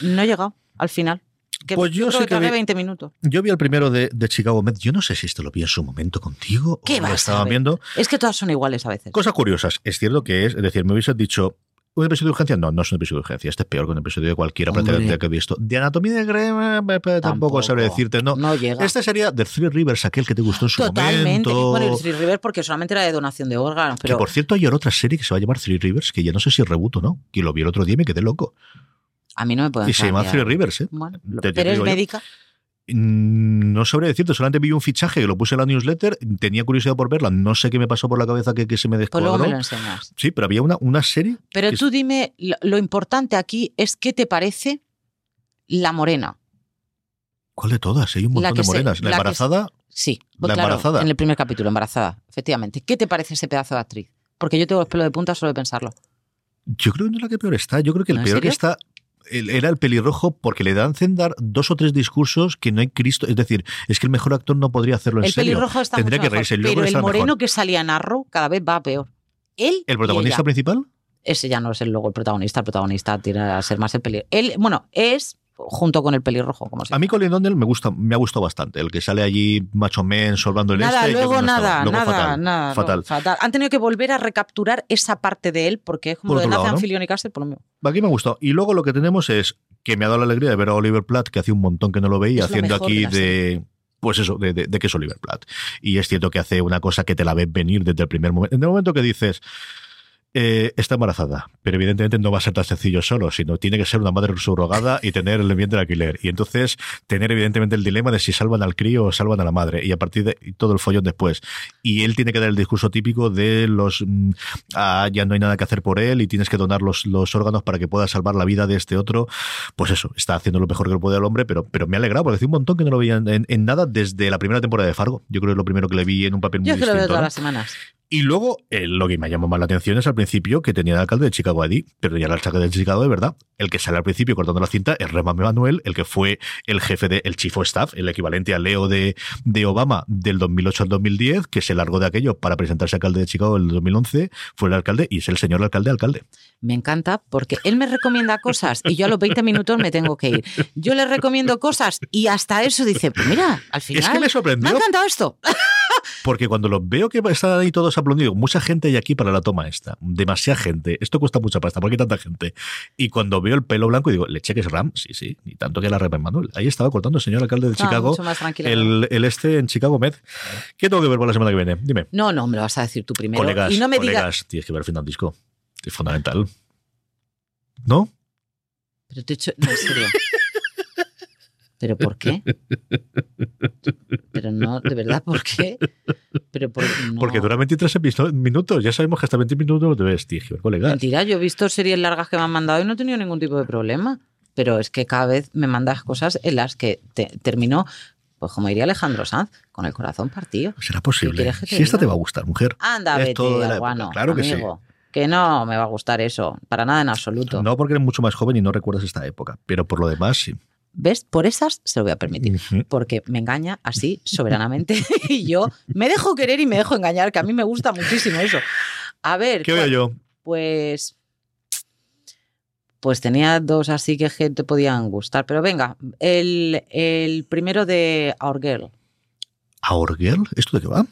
No 0.00 0.22
he 0.22 0.26
llegado 0.26 0.56
al 0.78 0.88
final. 0.88 1.20
Que 1.66 1.74
Pues 1.74 1.90
yo 1.92 2.06
creo 2.08 2.12
sí 2.12 2.18
que 2.18 2.24
que 2.26 2.28
tragué 2.30 2.46
vi- 2.46 2.52
20 2.52 2.74
minutos. 2.74 3.12
Yo 3.22 3.42
vi 3.42 3.50
el 3.50 3.58
primero 3.58 3.90
de, 3.90 4.08
de 4.12 4.28
Chicago 4.28 4.62
Med. 4.62 4.76
Yo 4.78 4.92
no 4.92 5.02
sé 5.02 5.14
si 5.14 5.26
esto 5.26 5.42
lo 5.42 5.50
vi 5.50 5.62
en 5.62 5.68
su 5.68 5.82
momento 5.82 6.20
contigo 6.20 6.80
¿Qué 6.84 6.98
o 6.98 7.00
lo 7.02 7.08
vas 7.08 7.28
a 7.28 7.40
ver? 7.44 7.50
viendo. 7.50 7.80
Es 7.96 8.08
que 8.08 8.18
todas 8.18 8.36
son 8.36 8.50
iguales 8.50 8.86
a 8.86 8.88
veces. 8.90 9.12
Cosas 9.12 9.32
curiosas. 9.32 9.80
Es 9.84 9.98
cierto 9.98 10.22
que 10.24 10.46
es, 10.46 10.54
es 10.54 10.62
decir, 10.62 10.84
me 10.84 10.92
hubieses 10.94 11.16
dicho. 11.16 11.58
¿Un 11.96 12.04
episodio 12.04 12.26
de 12.26 12.32
urgencia? 12.32 12.56
No, 12.58 12.70
no 12.72 12.82
es 12.82 12.92
un 12.92 12.96
episodio 12.96 13.20
de 13.20 13.20
urgencia. 13.22 13.48
Este 13.48 13.62
es 13.62 13.68
peor 13.68 13.86
que 13.86 13.92
un 13.92 13.98
episodio 13.98 14.28
de 14.28 14.34
cualquiera 14.34 14.70
prácticamente 14.70 15.18
que 15.18 15.24
he 15.24 15.28
visto. 15.30 15.56
De 15.58 15.78
Anatomía 15.78 16.12
de 16.12 16.24
Grey, 16.26 16.48
eh, 16.48 16.52
tampoco, 16.82 17.20
Tampoco. 17.22 17.62
sabré 17.62 17.84
decirte. 17.84 18.22
No. 18.22 18.36
No 18.36 18.54
llega. 18.54 18.84
Este 18.84 19.02
sería 19.02 19.34
The 19.34 19.46
Three 19.46 19.70
Rivers, 19.70 20.04
aquel 20.04 20.26
que 20.26 20.34
te 20.34 20.42
gustó 20.42 20.66
en 20.66 20.68
su 20.68 20.82
Totalmente. 20.82 21.48
momento. 21.48 21.70
Bueno, 21.70 21.94
y 21.94 21.98
Three 21.98 22.12
River 22.12 22.38
porque 22.38 22.62
solamente 22.62 22.92
era 22.92 23.02
de 23.02 23.12
donación 23.12 23.48
de 23.48 23.56
órganos. 23.56 23.98
Que 23.98 24.08
Pero 24.08 24.18
por 24.18 24.28
cierto 24.28 24.54
hay 24.54 24.66
otra 24.66 24.90
serie 24.90 25.16
que 25.16 25.24
se 25.24 25.32
va 25.32 25.38
a 25.38 25.40
llamar 25.40 25.58
Three 25.58 25.78
Rivers, 25.78 26.12
que 26.12 26.22
ya 26.22 26.32
no 26.32 26.38
sé 26.38 26.50
si 26.50 26.62
reboot 26.62 26.96
o 26.96 27.00
no. 27.00 27.18
Que 27.32 27.40
lo 27.42 27.54
vi 27.54 27.62
el 27.62 27.68
otro 27.68 27.82
día 27.86 27.94
y 27.94 27.96
me 27.96 28.04
quedé 28.04 28.20
loco. 28.20 28.52
a 29.34 29.46
mí 29.46 29.56
no 29.56 29.62
me 29.62 29.70
pueden 29.70 29.88
Y 29.88 29.94
se 29.94 30.04
llama. 30.04 30.22
Three 30.30 30.44
Rivers, 30.44 30.82
¿eh? 30.82 30.88
Bueno, 30.90 31.18
pero 31.40 31.70
es 31.70 31.78
yo. 31.78 31.84
Mm, 32.88 33.72
No 33.72 33.84
sabré 33.84 34.06
decirte, 34.08 34.32
solamente 34.34 34.58
vi 34.60 34.72
un 34.72 34.80
fichaje 34.80 35.20
que 35.20 35.26
lo 35.26 35.36
puse 35.36 35.54
en 35.54 35.60
la 35.60 35.66
newsletter, 35.66 36.18
tenía 36.38 36.64
curiosidad 36.64 36.94
por 36.96 37.08
verla, 37.08 37.30
no 37.30 37.54
sé 37.54 37.68
qué 37.70 37.78
me 37.78 37.88
pasó 37.88 38.08
por 38.08 38.18
la 38.18 38.26
cabeza 38.26 38.54
que, 38.54 38.66
que 38.66 38.76
se 38.76 38.88
me 38.88 38.96
Pues 38.96 39.08
luego 39.12 39.38
descuadró. 39.38 39.44
me 39.44 39.50
lo 39.50 39.56
enseñas. 39.56 40.12
Sí, 40.16 40.30
pero 40.30 40.44
había 40.44 40.62
una, 40.62 40.76
una 40.80 41.02
serie. 41.02 41.36
Pero 41.52 41.72
tú 41.72 41.90
dime, 41.90 42.34
lo, 42.38 42.56
lo 42.62 42.78
importante 42.78 43.36
aquí 43.36 43.74
es 43.76 43.96
qué 43.96 44.12
te 44.12 44.26
parece 44.26 44.82
la 45.66 45.92
morena. 45.92 46.36
¿Cuál 47.54 47.72
de 47.72 47.78
todas? 47.78 48.14
Hay 48.16 48.26
un 48.26 48.34
montón 48.34 48.54
de 48.54 48.62
se- 48.62 48.66
morenas. 48.68 49.00
La, 49.02 49.10
embarazada, 49.10 49.68
Sí, 49.88 50.20
pues 50.38 50.48
La 50.48 50.54
claro, 50.54 50.68
embarazada. 50.74 51.00
en 51.02 51.08
el 51.08 51.16
primer 51.16 51.36
capítulo, 51.36 51.68
embarazada, 51.68 52.18
efectivamente. 52.28 52.82
¿Qué 52.82 52.96
te 52.98 53.06
parece 53.08 53.32
ese 53.34 53.48
pedazo 53.48 53.74
de 53.74 53.80
actriz? 53.80 54.10
Porque 54.36 54.58
yo 54.58 54.66
tengo 54.66 54.82
el 54.82 54.88
pelo 54.88 55.04
de 55.04 55.10
punta 55.10 55.34
solo 55.34 55.50
de 55.50 55.54
pensarlo. 55.54 55.90
yo 56.66 56.92
creo 56.92 57.06
que 57.06 57.12
no 57.12 57.16
es 57.16 57.22
la 57.22 57.28
que 57.30 57.38
peor 57.38 57.54
está. 57.54 57.80
Yo 57.80 57.94
creo 57.94 58.04
que 58.04 58.12
el 58.12 58.16
¿No, 58.16 58.22
en 58.22 58.26
peor 58.26 58.40
que 58.42 58.48
está 58.48 58.76
era 59.30 59.68
el 59.68 59.76
pelirrojo 59.76 60.32
porque 60.36 60.64
le 60.64 60.74
dan 60.74 60.94
dar 61.14 61.34
dos 61.38 61.70
o 61.70 61.76
tres 61.76 61.92
discursos 61.92 62.56
que 62.56 62.72
no 62.72 62.80
hay 62.80 62.88
Cristo. 62.88 63.26
Es 63.26 63.36
decir, 63.36 63.64
es 63.88 63.98
que 63.98 64.06
el 64.06 64.10
mejor 64.10 64.34
actor 64.34 64.56
no 64.56 64.70
podría 64.70 64.96
hacerlo 64.96 65.20
en 65.20 65.26
el 65.26 65.32
serio. 65.32 65.52
pelirrojo 65.52 65.80
está 65.80 65.96
Tendría 65.96 66.18
mucho 66.18 66.30
que 66.30 66.36
mejor, 66.36 66.36
reírse. 66.36 66.56
Luego 66.56 66.80
pero 66.82 66.86
el 66.96 67.02
moreno 67.02 67.24
mejor. 67.26 67.38
que 67.38 67.48
salía 67.48 67.80
en 67.80 67.90
Arrow 67.90 68.26
cada 68.30 68.48
vez 68.48 68.62
va 68.66 68.82
peor. 68.82 69.08
Él 69.56 69.84
¿El 69.86 69.94
y 69.94 69.96
protagonista 69.96 70.36
ella. 70.36 70.44
principal? 70.44 70.84
Ese 71.22 71.48
ya 71.48 71.60
no 71.60 71.72
es 71.72 71.80
el, 71.80 71.90
luego 71.90 72.08
el 72.08 72.14
protagonista. 72.14 72.60
El 72.60 72.64
protagonista 72.64 73.18
tiene 73.18 73.40
a 73.40 73.60
ser 73.62 73.78
más 73.78 73.94
el 73.94 74.00
pelirrojo. 74.00 74.28
Él, 74.30 74.54
bueno, 74.58 74.88
es 74.92 75.38
junto 75.56 76.02
con 76.02 76.14
el 76.14 76.22
pelirrojo. 76.22 76.66
Como 76.68 76.82
a 76.88 76.98
mí 76.98 77.08
Colin 77.08 77.30
Donnell 77.30 77.56
me 77.56 77.64
gusta, 77.64 77.90
me 77.90 78.14
ha 78.14 78.18
gustado 78.18 78.42
bastante. 78.44 78.78
El 78.80 78.90
que 78.90 79.00
sale 79.00 79.22
allí 79.22 79.66
macho 79.72 80.04
men 80.04 80.36
solvando 80.36 80.74
el 80.74 80.80
nada, 80.80 81.00
este. 81.06 81.12
Luego 81.12 81.40
nada, 81.42 81.82
luego 81.82 81.92
nada, 81.98 82.04
fatal, 82.12 82.42
nada. 82.42 82.74
fatal. 82.74 82.96
no, 82.98 83.02
fatal. 83.04 83.36
Han 83.40 83.52
tenido 83.52 83.70
que 83.70 83.78
volver 83.78 84.12
a 84.12 84.18
recapturar 84.18 84.84
esa 84.88 85.20
parte 85.20 85.52
de 85.52 85.66
él 85.68 85.78
porque 85.78 86.12
es 86.12 86.18
como 86.18 86.34
Por 86.34 86.36
lo 86.36 86.40
de 86.42 86.48
lado, 86.48 86.62
Nathan 86.62 86.74
¿no? 86.76 86.80
Fillion 86.80 87.02
y 87.02 87.06
Castle, 87.06 87.30
por 87.30 87.42
lo 87.42 87.46
mismo. 87.46 87.64
Aquí 87.84 88.00
me 88.00 88.06
ha 88.06 88.10
gustado. 88.10 88.38
Y 88.40 88.52
luego 88.52 88.74
lo 88.74 88.82
que 88.82 88.92
tenemos 88.92 89.30
es 89.30 89.56
que 89.82 89.96
me 89.96 90.04
ha 90.04 90.08
dado 90.08 90.18
la 90.20 90.26
alegría 90.26 90.50
de 90.50 90.56
ver 90.56 90.68
a 90.68 90.74
Oliver 90.74 91.04
Platt, 91.04 91.28
que 91.28 91.38
hace 91.38 91.52
un 91.52 91.60
montón 91.60 91.90
que 91.92 92.00
no 92.00 92.08
lo 92.08 92.18
veía, 92.18 92.40
Es 92.44 92.50
haciendo 92.50 92.74
aquí 92.74 93.06
de 93.06 93.18
de. 93.18 93.64
Pues 94.00 94.18
eso, 94.18 94.36
de, 94.36 94.52
de- 94.52 94.66
de 94.66 94.78
que 94.78 94.88
es 94.88 94.94
Oliver 94.94 95.16
Platt. 95.20 95.46
Y 95.80 95.96
es 95.98 96.06
cierto 96.06 96.28
que 96.30 96.38
hace 96.38 96.60
una 96.60 96.80
cosa 96.80 97.04
que 97.04 97.14
te 97.16 97.24
la 97.24 97.32
ves 97.34 97.50
venir 97.50 97.82
desde 97.82 98.02
el 98.02 98.08
primer 98.08 98.32
momento. 98.32 98.54
En 98.54 98.62
el 98.62 98.68
momento 98.68 98.92
que 98.92 99.00
dices. 99.02 99.40
Eh, 100.38 100.74
está 100.76 100.96
embarazada, 100.96 101.48
pero 101.62 101.76
evidentemente 101.76 102.18
no 102.18 102.30
va 102.30 102.36
a 102.36 102.40
ser 102.42 102.52
tan 102.52 102.64
sencillo 102.64 103.00
solo, 103.00 103.30
sino 103.30 103.56
tiene 103.56 103.78
que 103.78 103.86
ser 103.86 104.02
una 104.02 104.12
madre 104.12 104.36
subrogada 104.36 105.00
y 105.02 105.10
tener 105.10 105.40
el 105.40 105.54
bien 105.54 105.70
del 105.70 105.80
alquiler. 105.80 106.18
Y 106.22 106.28
entonces 106.28 106.76
tener 107.06 107.32
evidentemente 107.32 107.74
el 107.74 107.82
dilema 107.82 108.10
de 108.10 108.18
si 108.18 108.32
salvan 108.32 108.62
al 108.62 108.76
crío 108.76 109.06
o 109.06 109.12
salvan 109.12 109.40
a 109.40 109.44
la 109.44 109.50
madre. 109.52 109.86
Y 109.86 109.92
a 109.92 109.96
partir 109.96 110.24
de 110.24 110.36
todo 110.58 110.74
el 110.74 110.78
follón 110.78 111.04
después. 111.04 111.40
Y 111.82 112.04
él 112.04 112.14
tiene 112.16 112.34
que 112.34 112.40
dar 112.40 112.50
el 112.50 112.54
discurso 112.54 112.90
típico 112.90 113.30
de 113.30 113.66
los 113.66 114.04
mm, 114.06 114.32
ah, 114.74 115.08
ya 115.10 115.24
no 115.24 115.32
hay 115.32 115.40
nada 115.40 115.56
que 115.56 115.64
hacer 115.64 115.80
por 115.80 115.98
él 115.98 116.20
y 116.20 116.26
tienes 116.26 116.50
que 116.50 116.58
donar 116.58 116.82
los, 116.82 117.06
los 117.06 117.34
órganos 117.34 117.62
para 117.62 117.78
que 117.78 117.88
pueda 117.88 118.06
salvar 118.06 118.34
la 118.34 118.44
vida 118.44 118.66
de 118.66 118.76
este 118.76 118.98
otro. 118.98 119.28
Pues 119.74 119.90
eso, 119.90 120.10
está 120.16 120.34
haciendo 120.34 120.60
lo 120.60 120.66
mejor 120.66 120.90
que 120.90 120.98
puede 120.98 121.16
el 121.16 121.24
hombre, 121.24 121.46
pero, 121.46 121.64
pero 121.64 121.86
me 121.86 121.96
ha 121.96 121.98
alegrado 121.98 122.24
porque 122.24 122.36
hace 122.36 122.44
un 122.44 122.50
montón 122.50 122.76
que 122.76 122.84
no 122.84 122.90
lo 122.90 122.98
veía 122.98 123.16
en, 123.16 123.46
en 123.48 123.64
nada 123.64 123.86
desde 123.86 124.28
la 124.30 124.38
primera 124.38 124.60
temporada 124.60 124.86
de 124.86 124.92
Fargo. 124.92 125.22
Yo 125.30 125.40
creo 125.40 125.48
que 125.48 125.52
es 125.52 125.56
lo 125.56 125.64
primero 125.64 125.88
que 125.88 125.96
le 125.96 126.04
vi 126.04 126.26
en 126.26 126.34
un 126.34 126.42
papel 126.42 126.60
muy 126.60 126.68
Yo 126.68 126.74
que 126.74 126.80
lo 126.80 126.86
veo 126.88 126.94
distinto. 126.94 127.08
todas 127.08 127.20
¿no? 127.20 127.24
las 127.24 127.32
semanas. 127.32 127.95
Y 128.08 128.22
luego, 128.22 128.58
eh, 128.70 128.86
lo 128.86 129.08
que 129.08 129.18
me 129.18 129.28
llamó 129.28 129.48
más 129.48 129.58
la 129.58 129.64
atención 129.64 129.98
es 129.98 130.06
al 130.06 130.14
principio 130.14 130.62
que 130.62 130.72
tenía 130.72 130.94
el 130.94 131.00
alcalde 131.00 131.24
de 131.24 131.30
Chicago 131.32 131.62
allí, 131.62 131.86
pero 131.98 132.16
ya 132.16 132.26
el 132.26 132.32
alcalde 132.32 132.60
de 132.60 132.70
Chicago 132.70 133.02
de 133.02 133.08
verdad. 133.08 133.36
El 133.58 133.70
que 133.70 133.78
sale 133.78 133.96
al 133.96 134.04
principio 134.04 134.36
cortando 134.36 134.60
la 134.60 134.66
cinta 134.66 134.96
es 134.98 135.10
Rema 135.10 135.34
Manuel, 135.34 135.80
el 135.84 135.94
que 135.94 136.04
fue 136.04 136.38
el 136.66 136.80
jefe 136.80 137.08
del 137.08 137.36
Chief 137.36 137.56
of 137.56 137.66
Staff, 137.66 137.94
el 137.94 138.08
equivalente 138.08 138.54
a 138.54 138.58
Leo 138.58 138.86
de, 138.86 139.16
de 139.44 139.66
Obama 139.66 140.04
del 140.06 140.38
2008 140.38 140.84
al 140.84 140.88
2010, 140.88 141.46
que 141.48 141.62
se 141.62 141.74
largó 141.74 141.98
de 141.98 142.06
aquello 142.06 142.38
para 142.38 142.56
presentarse 142.56 142.96
alcalde 142.96 143.20
de 143.20 143.26
Chicago 143.26 143.56
en 143.56 143.64
el 143.64 143.68
2011, 143.70 144.30
fue 144.54 144.68
el 144.68 144.74
alcalde 144.74 145.08
y 145.10 145.18
es 145.18 145.28
el 145.28 145.38
señor 145.38 145.62
alcalde 145.62 145.90
alcalde. 145.90 146.22
Me 146.60 146.74
encanta 146.74 147.22
porque 147.28 147.56
él 147.64 147.76
me 147.76 147.86
recomienda 147.86 148.38
cosas 148.38 148.82
y 148.84 148.94
yo 148.94 149.06
a 149.06 149.08
los 149.08 149.18
20 149.18 149.42
minutos 149.42 149.78
me 149.78 149.90
tengo 149.90 150.16
que 150.16 150.28
ir. 150.28 150.44
Yo 150.74 150.94
le 150.94 151.06
recomiendo 151.06 151.58
cosas 151.58 151.98
y 152.10 152.28
hasta 152.28 152.62
eso 152.62 152.84
dice, 152.84 153.10
pues 153.10 153.26
mira, 153.26 153.62
al 153.70 153.80
final 153.80 154.02
Es 154.02 154.08
que 154.08 154.14
me 154.14 154.26
me 154.26 154.28
sorprendió 154.28 154.68
ha 154.68 154.76
encantado 154.76 155.06
esto. 155.06 155.38
Porque 156.22 156.48
cuando 156.48 156.68
los 156.68 156.80
veo 156.88 157.08
que 157.08 157.20
están 157.30 157.58
ahí 157.58 157.70
todos 157.70 157.96
aplaudidos, 157.98 158.34
mucha 158.34 158.60
gente 158.60 158.88
hay 158.88 158.96
aquí 158.96 159.14
para 159.14 159.30
la 159.32 159.40
toma 159.40 159.68
esta, 159.68 159.96
demasiada 160.00 160.58
gente, 160.58 160.98
esto 161.00 161.20
cuesta 161.20 161.38
mucha 161.40 161.60
pasta, 161.60 161.80
¿por 161.80 161.90
qué 161.90 161.96
tanta 161.96 162.18
gente? 162.18 162.54
Y 162.96 163.08
cuando 163.10 163.40
veo 163.40 163.54
el 163.54 163.62
pelo 163.64 163.86
blanco 163.88 164.10
digo, 164.10 164.26
¿le 164.26 164.40
cheques 164.40 164.66
Ram? 164.66 164.92
Sí, 164.94 165.14
sí, 165.14 165.36
y 165.44 165.54
tanto 165.56 165.80
que 165.80 165.88
la 165.90 165.98
Rema 165.98 166.18
Manuel. 166.18 166.50
Ahí 166.54 166.66
estaba 166.66 166.90
cortando 166.90 167.18
el 167.18 167.22
señor 167.22 167.42
alcalde 167.42 167.68
de 167.68 167.74
Ah, 167.74 167.76
Chicago, 167.76 168.10
mucho 168.10 168.22
más 168.22 168.38
tranquila. 168.38 168.70
el, 168.70 169.06
el 169.10 169.24
este 169.24 169.58
en 169.58 169.66
Chicago 169.66 169.98
Med. 169.98 170.14
¿Qué 170.76 170.88
tengo 170.88 171.02
que 171.02 171.08
ver 171.08 171.18
por 171.18 171.26
la 171.26 171.32
semana 171.32 171.50
que 171.50 171.56
viene? 171.56 171.76
Dime. 171.82 172.06
No, 172.12 172.32
no, 172.32 172.46
me 172.46 172.56
lo 172.56 172.62
vas 172.62 172.76
a 172.78 172.82
decir 172.82 173.04
tú 173.04 173.14
primero. 173.14 173.42
colegas, 173.42 173.72
y 173.72 173.78
no 173.78 173.88
me 173.88 173.98
digas, 173.98 174.44
tienes 174.46 174.66
que 174.66 174.72
ver 174.72 174.84
Final 174.84 175.04
Disco. 175.04 175.34
Es 175.84 175.92
fundamental. 175.92 176.46
¿No? 177.84 178.08
pero 179.08 179.24
te 179.24 179.32
he 179.32 179.34
hecho, 179.34 179.52
no, 179.56 179.70
en 179.70 179.76
serio. 179.76 180.06
¿Pero 181.78 181.96
por 181.98 182.16
qué? 182.16 182.42
Pero 184.32 184.50
no, 184.52 184.80
de 184.80 184.94
verdad, 184.94 185.22
¿por 185.22 185.42
qué? 185.42 185.78
Pero 186.50 186.70
por, 186.70 186.84
no. 187.12 187.18
Porque 187.20 187.40
dura 187.40 187.56
23 187.56 187.96
episo- 187.96 188.32
minutos. 188.32 188.82
Ya 188.82 188.92
sabemos 188.92 189.20
que 189.20 189.26
hasta 189.26 189.36
20 189.36 189.56
minutos 189.56 189.88
lo 189.88 189.96
te 189.96 190.02
ves, 190.02 190.26
tienes 190.26 190.48
que 190.48 190.54
ver, 190.54 190.62
colegas. 190.62 190.90
Mentira, 190.92 191.22
yo 191.22 191.36
he 191.36 191.40
visto 191.40 191.68
series 191.68 191.98
largas 191.98 192.28
que 192.28 192.36
me 192.36 192.42
han 192.42 192.50
mandado 192.50 192.80
y 192.82 192.84
no 192.84 192.94
he 192.94 192.96
tenido 192.96 193.18
ningún 193.18 193.40
tipo 193.40 193.58
de 193.58 193.64
problema. 193.64 194.20
Pero 194.54 194.78
es 194.78 194.88
que 194.88 195.04
cada 195.04 195.26
vez 195.26 195.50
me 195.52 195.66
mandas 195.66 196.02
cosas 196.02 196.40
en 196.42 196.56
las 196.56 196.76
que 196.76 197.00
te, 197.12 197.26
termino, 197.42 197.84
pues 198.38 198.52
como 198.52 198.68
diría 198.68 198.84
Alejandro 198.84 199.26
Sanz, 199.26 199.50
con 199.70 199.84
el 199.84 199.92
corazón 199.92 200.30
partido. 200.30 200.72
¿Será 200.80 201.00
¿Qué 201.00 201.02
posible? 201.02 201.52
Si 201.66 201.82
esta 201.82 201.98
te 201.98 202.06
va 202.06 202.12
a 202.14 202.16
gustar, 202.16 202.46
mujer. 202.46 202.74
Anda, 202.78 203.20
Es 203.20 203.28
vete, 203.28 203.42
de 203.42 203.74
época, 203.76 204.08
claro 204.12 204.34
que 204.34 204.44
sí. 204.44 204.54
Que 205.12 205.28
no 205.28 205.66
me 205.66 205.76
va 205.76 205.82
a 205.84 205.86
gustar 205.86 206.20
eso, 206.22 206.58
para 206.68 206.84
nada 206.86 207.02
en 207.02 207.08
absoluto. 207.10 207.62
No 207.62 207.76
porque 207.76 207.94
eres 207.94 208.04
mucho 208.04 208.22
más 208.22 208.34
joven 208.34 208.56
y 208.56 208.62
no 208.62 208.72
recuerdas 208.72 209.04
esta 209.04 209.26
época, 209.26 209.58
pero 209.66 209.86
por 209.86 210.00
lo 210.00 210.08
demás 210.08 210.38
sí. 210.38 210.54
¿Ves? 210.98 211.24
Por 211.28 211.44
esas 211.44 211.82
se 211.84 212.00
lo 212.00 212.04
voy 212.04 212.12
a 212.12 212.16
permitir. 212.16 212.58
Porque 212.88 213.22
me 213.26 213.38
engaña 213.38 213.78
así 213.82 214.20
soberanamente 214.24 214.96
y 215.28 215.46
yo 215.46 215.68
me 215.88 216.08
dejo 216.08 216.34
querer 216.34 216.58
y 216.60 216.66
me 216.66 216.76
dejo 216.78 216.96
engañar, 216.96 217.30
que 217.32 217.38
a 217.38 217.42
mí 217.42 217.52
me 217.52 217.64
gusta 217.64 217.92
muchísimo 217.92 218.40
eso. 218.40 218.58
A 219.22 219.36
ver, 219.36 219.62
¿Qué 219.62 219.72
veo 219.72 219.86
yo? 219.86 220.12
Pues. 220.42 221.16
Pues 223.00 223.20
tenía 223.20 223.60
dos 223.60 223.88
así 223.90 224.16
que 224.16 224.28
te 224.30 224.64
podían 224.64 225.10
gustar. 225.10 225.44
Pero 225.46 225.60
venga, 225.62 225.96
el, 226.18 226.82
el 226.90 227.44
primero 227.44 227.84
de 227.86 228.34
Our 228.40 228.60
Girl. 228.60 228.90
¿Our 229.90 230.16
Girl? 230.16 230.48
¿Esto 230.56 230.76
de 230.78 230.80
qué 230.82 230.88
va? 230.88 231.06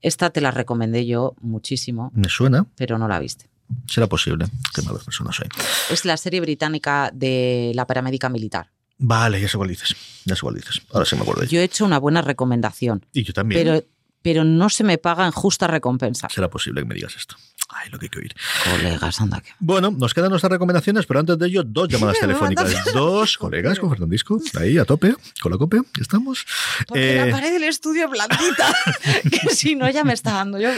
Esta 0.00 0.30
te 0.30 0.40
la 0.40 0.50
recomendé 0.50 1.06
yo 1.06 1.34
muchísimo, 1.40 2.10
Me 2.14 2.28
suena. 2.28 2.66
pero 2.76 2.98
no 2.98 3.06
la 3.06 3.20
viste. 3.20 3.48
Será 3.86 4.06
posible. 4.08 4.46
Qué 4.74 4.82
malas 4.82 5.04
personas 5.04 5.36
soy. 5.36 5.48
Es 5.90 6.04
la 6.04 6.16
serie 6.16 6.40
británica 6.40 7.10
de 7.14 7.72
la 7.74 7.86
paramédica 7.86 8.28
militar. 8.28 8.70
Vale, 8.98 9.40
ya 9.40 9.48
sé 9.48 9.56
cuál 9.56 9.68
dices. 9.70 9.94
Ya 10.24 10.34
sé 10.36 10.40
cuál 10.42 10.54
dices. 10.54 10.80
Ahora 10.92 11.04
sí 11.04 11.16
me 11.16 11.22
acuerdo. 11.22 11.44
Yo 11.44 11.60
he 11.60 11.64
hecho 11.64 11.84
una 11.84 11.98
buena 11.98 12.22
recomendación, 12.22 13.04
Y 13.12 13.24
yo 13.24 13.32
también. 13.32 13.62
pero, 13.64 13.84
pero 14.22 14.44
no 14.44 14.68
se 14.68 14.84
me 14.84 14.98
paga 14.98 15.26
en 15.26 15.32
justa 15.32 15.66
recompensa. 15.66 16.28
Será 16.30 16.48
posible 16.48 16.82
que 16.82 16.86
me 16.86 16.94
digas 16.94 17.16
esto. 17.16 17.36
Ay, 17.74 17.88
lo 17.90 17.98
que 17.98 18.04
hay 18.04 18.10
que 18.10 18.18
oír. 18.18 18.34
Colegas, 18.70 19.18
anda 19.22 19.40
que. 19.40 19.48
Bueno, 19.58 19.90
nos 19.90 20.12
quedan 20.12 20.28
nuestras 20.28 20.52
recomendaciones, 20.52 21.06
pero 21.06 21.20
antes 21.20 21.38
de 21.38 21.46
ello, 21.46 21.62
dos 21.64 21.88
llamadas 21.88 22.18
telefónicas. 22.20 22.92
Dos 22.92 23.38
colegas 23.38 23.78
con 23.78 23.88
Fernandisco. 23.88 24.38
Ahí, 24.60 24.76
a 24.76 24.84
tope, 24.84 25.14
con 25.40 25.50
la 25.52 25.56
copia. 25.56 25.82
¿Estamos? 25.98 26.44
Porque 26.86 27.14
Eh, 27.22 27.26
la 27.26 27.32
pared 27.32 27.50
del 27.50 27.64
estudio 27.64 28.04
es 28.04 28.10
blandita. 28.10 28.74
que 29.30 29.54
si 29.54 29.74
no, 29.74 29.88
ya 29.88 30.04
me 30.04 30.12
está 30.12 30.32
dando 30.32 30.60
yo. 30.60 30.68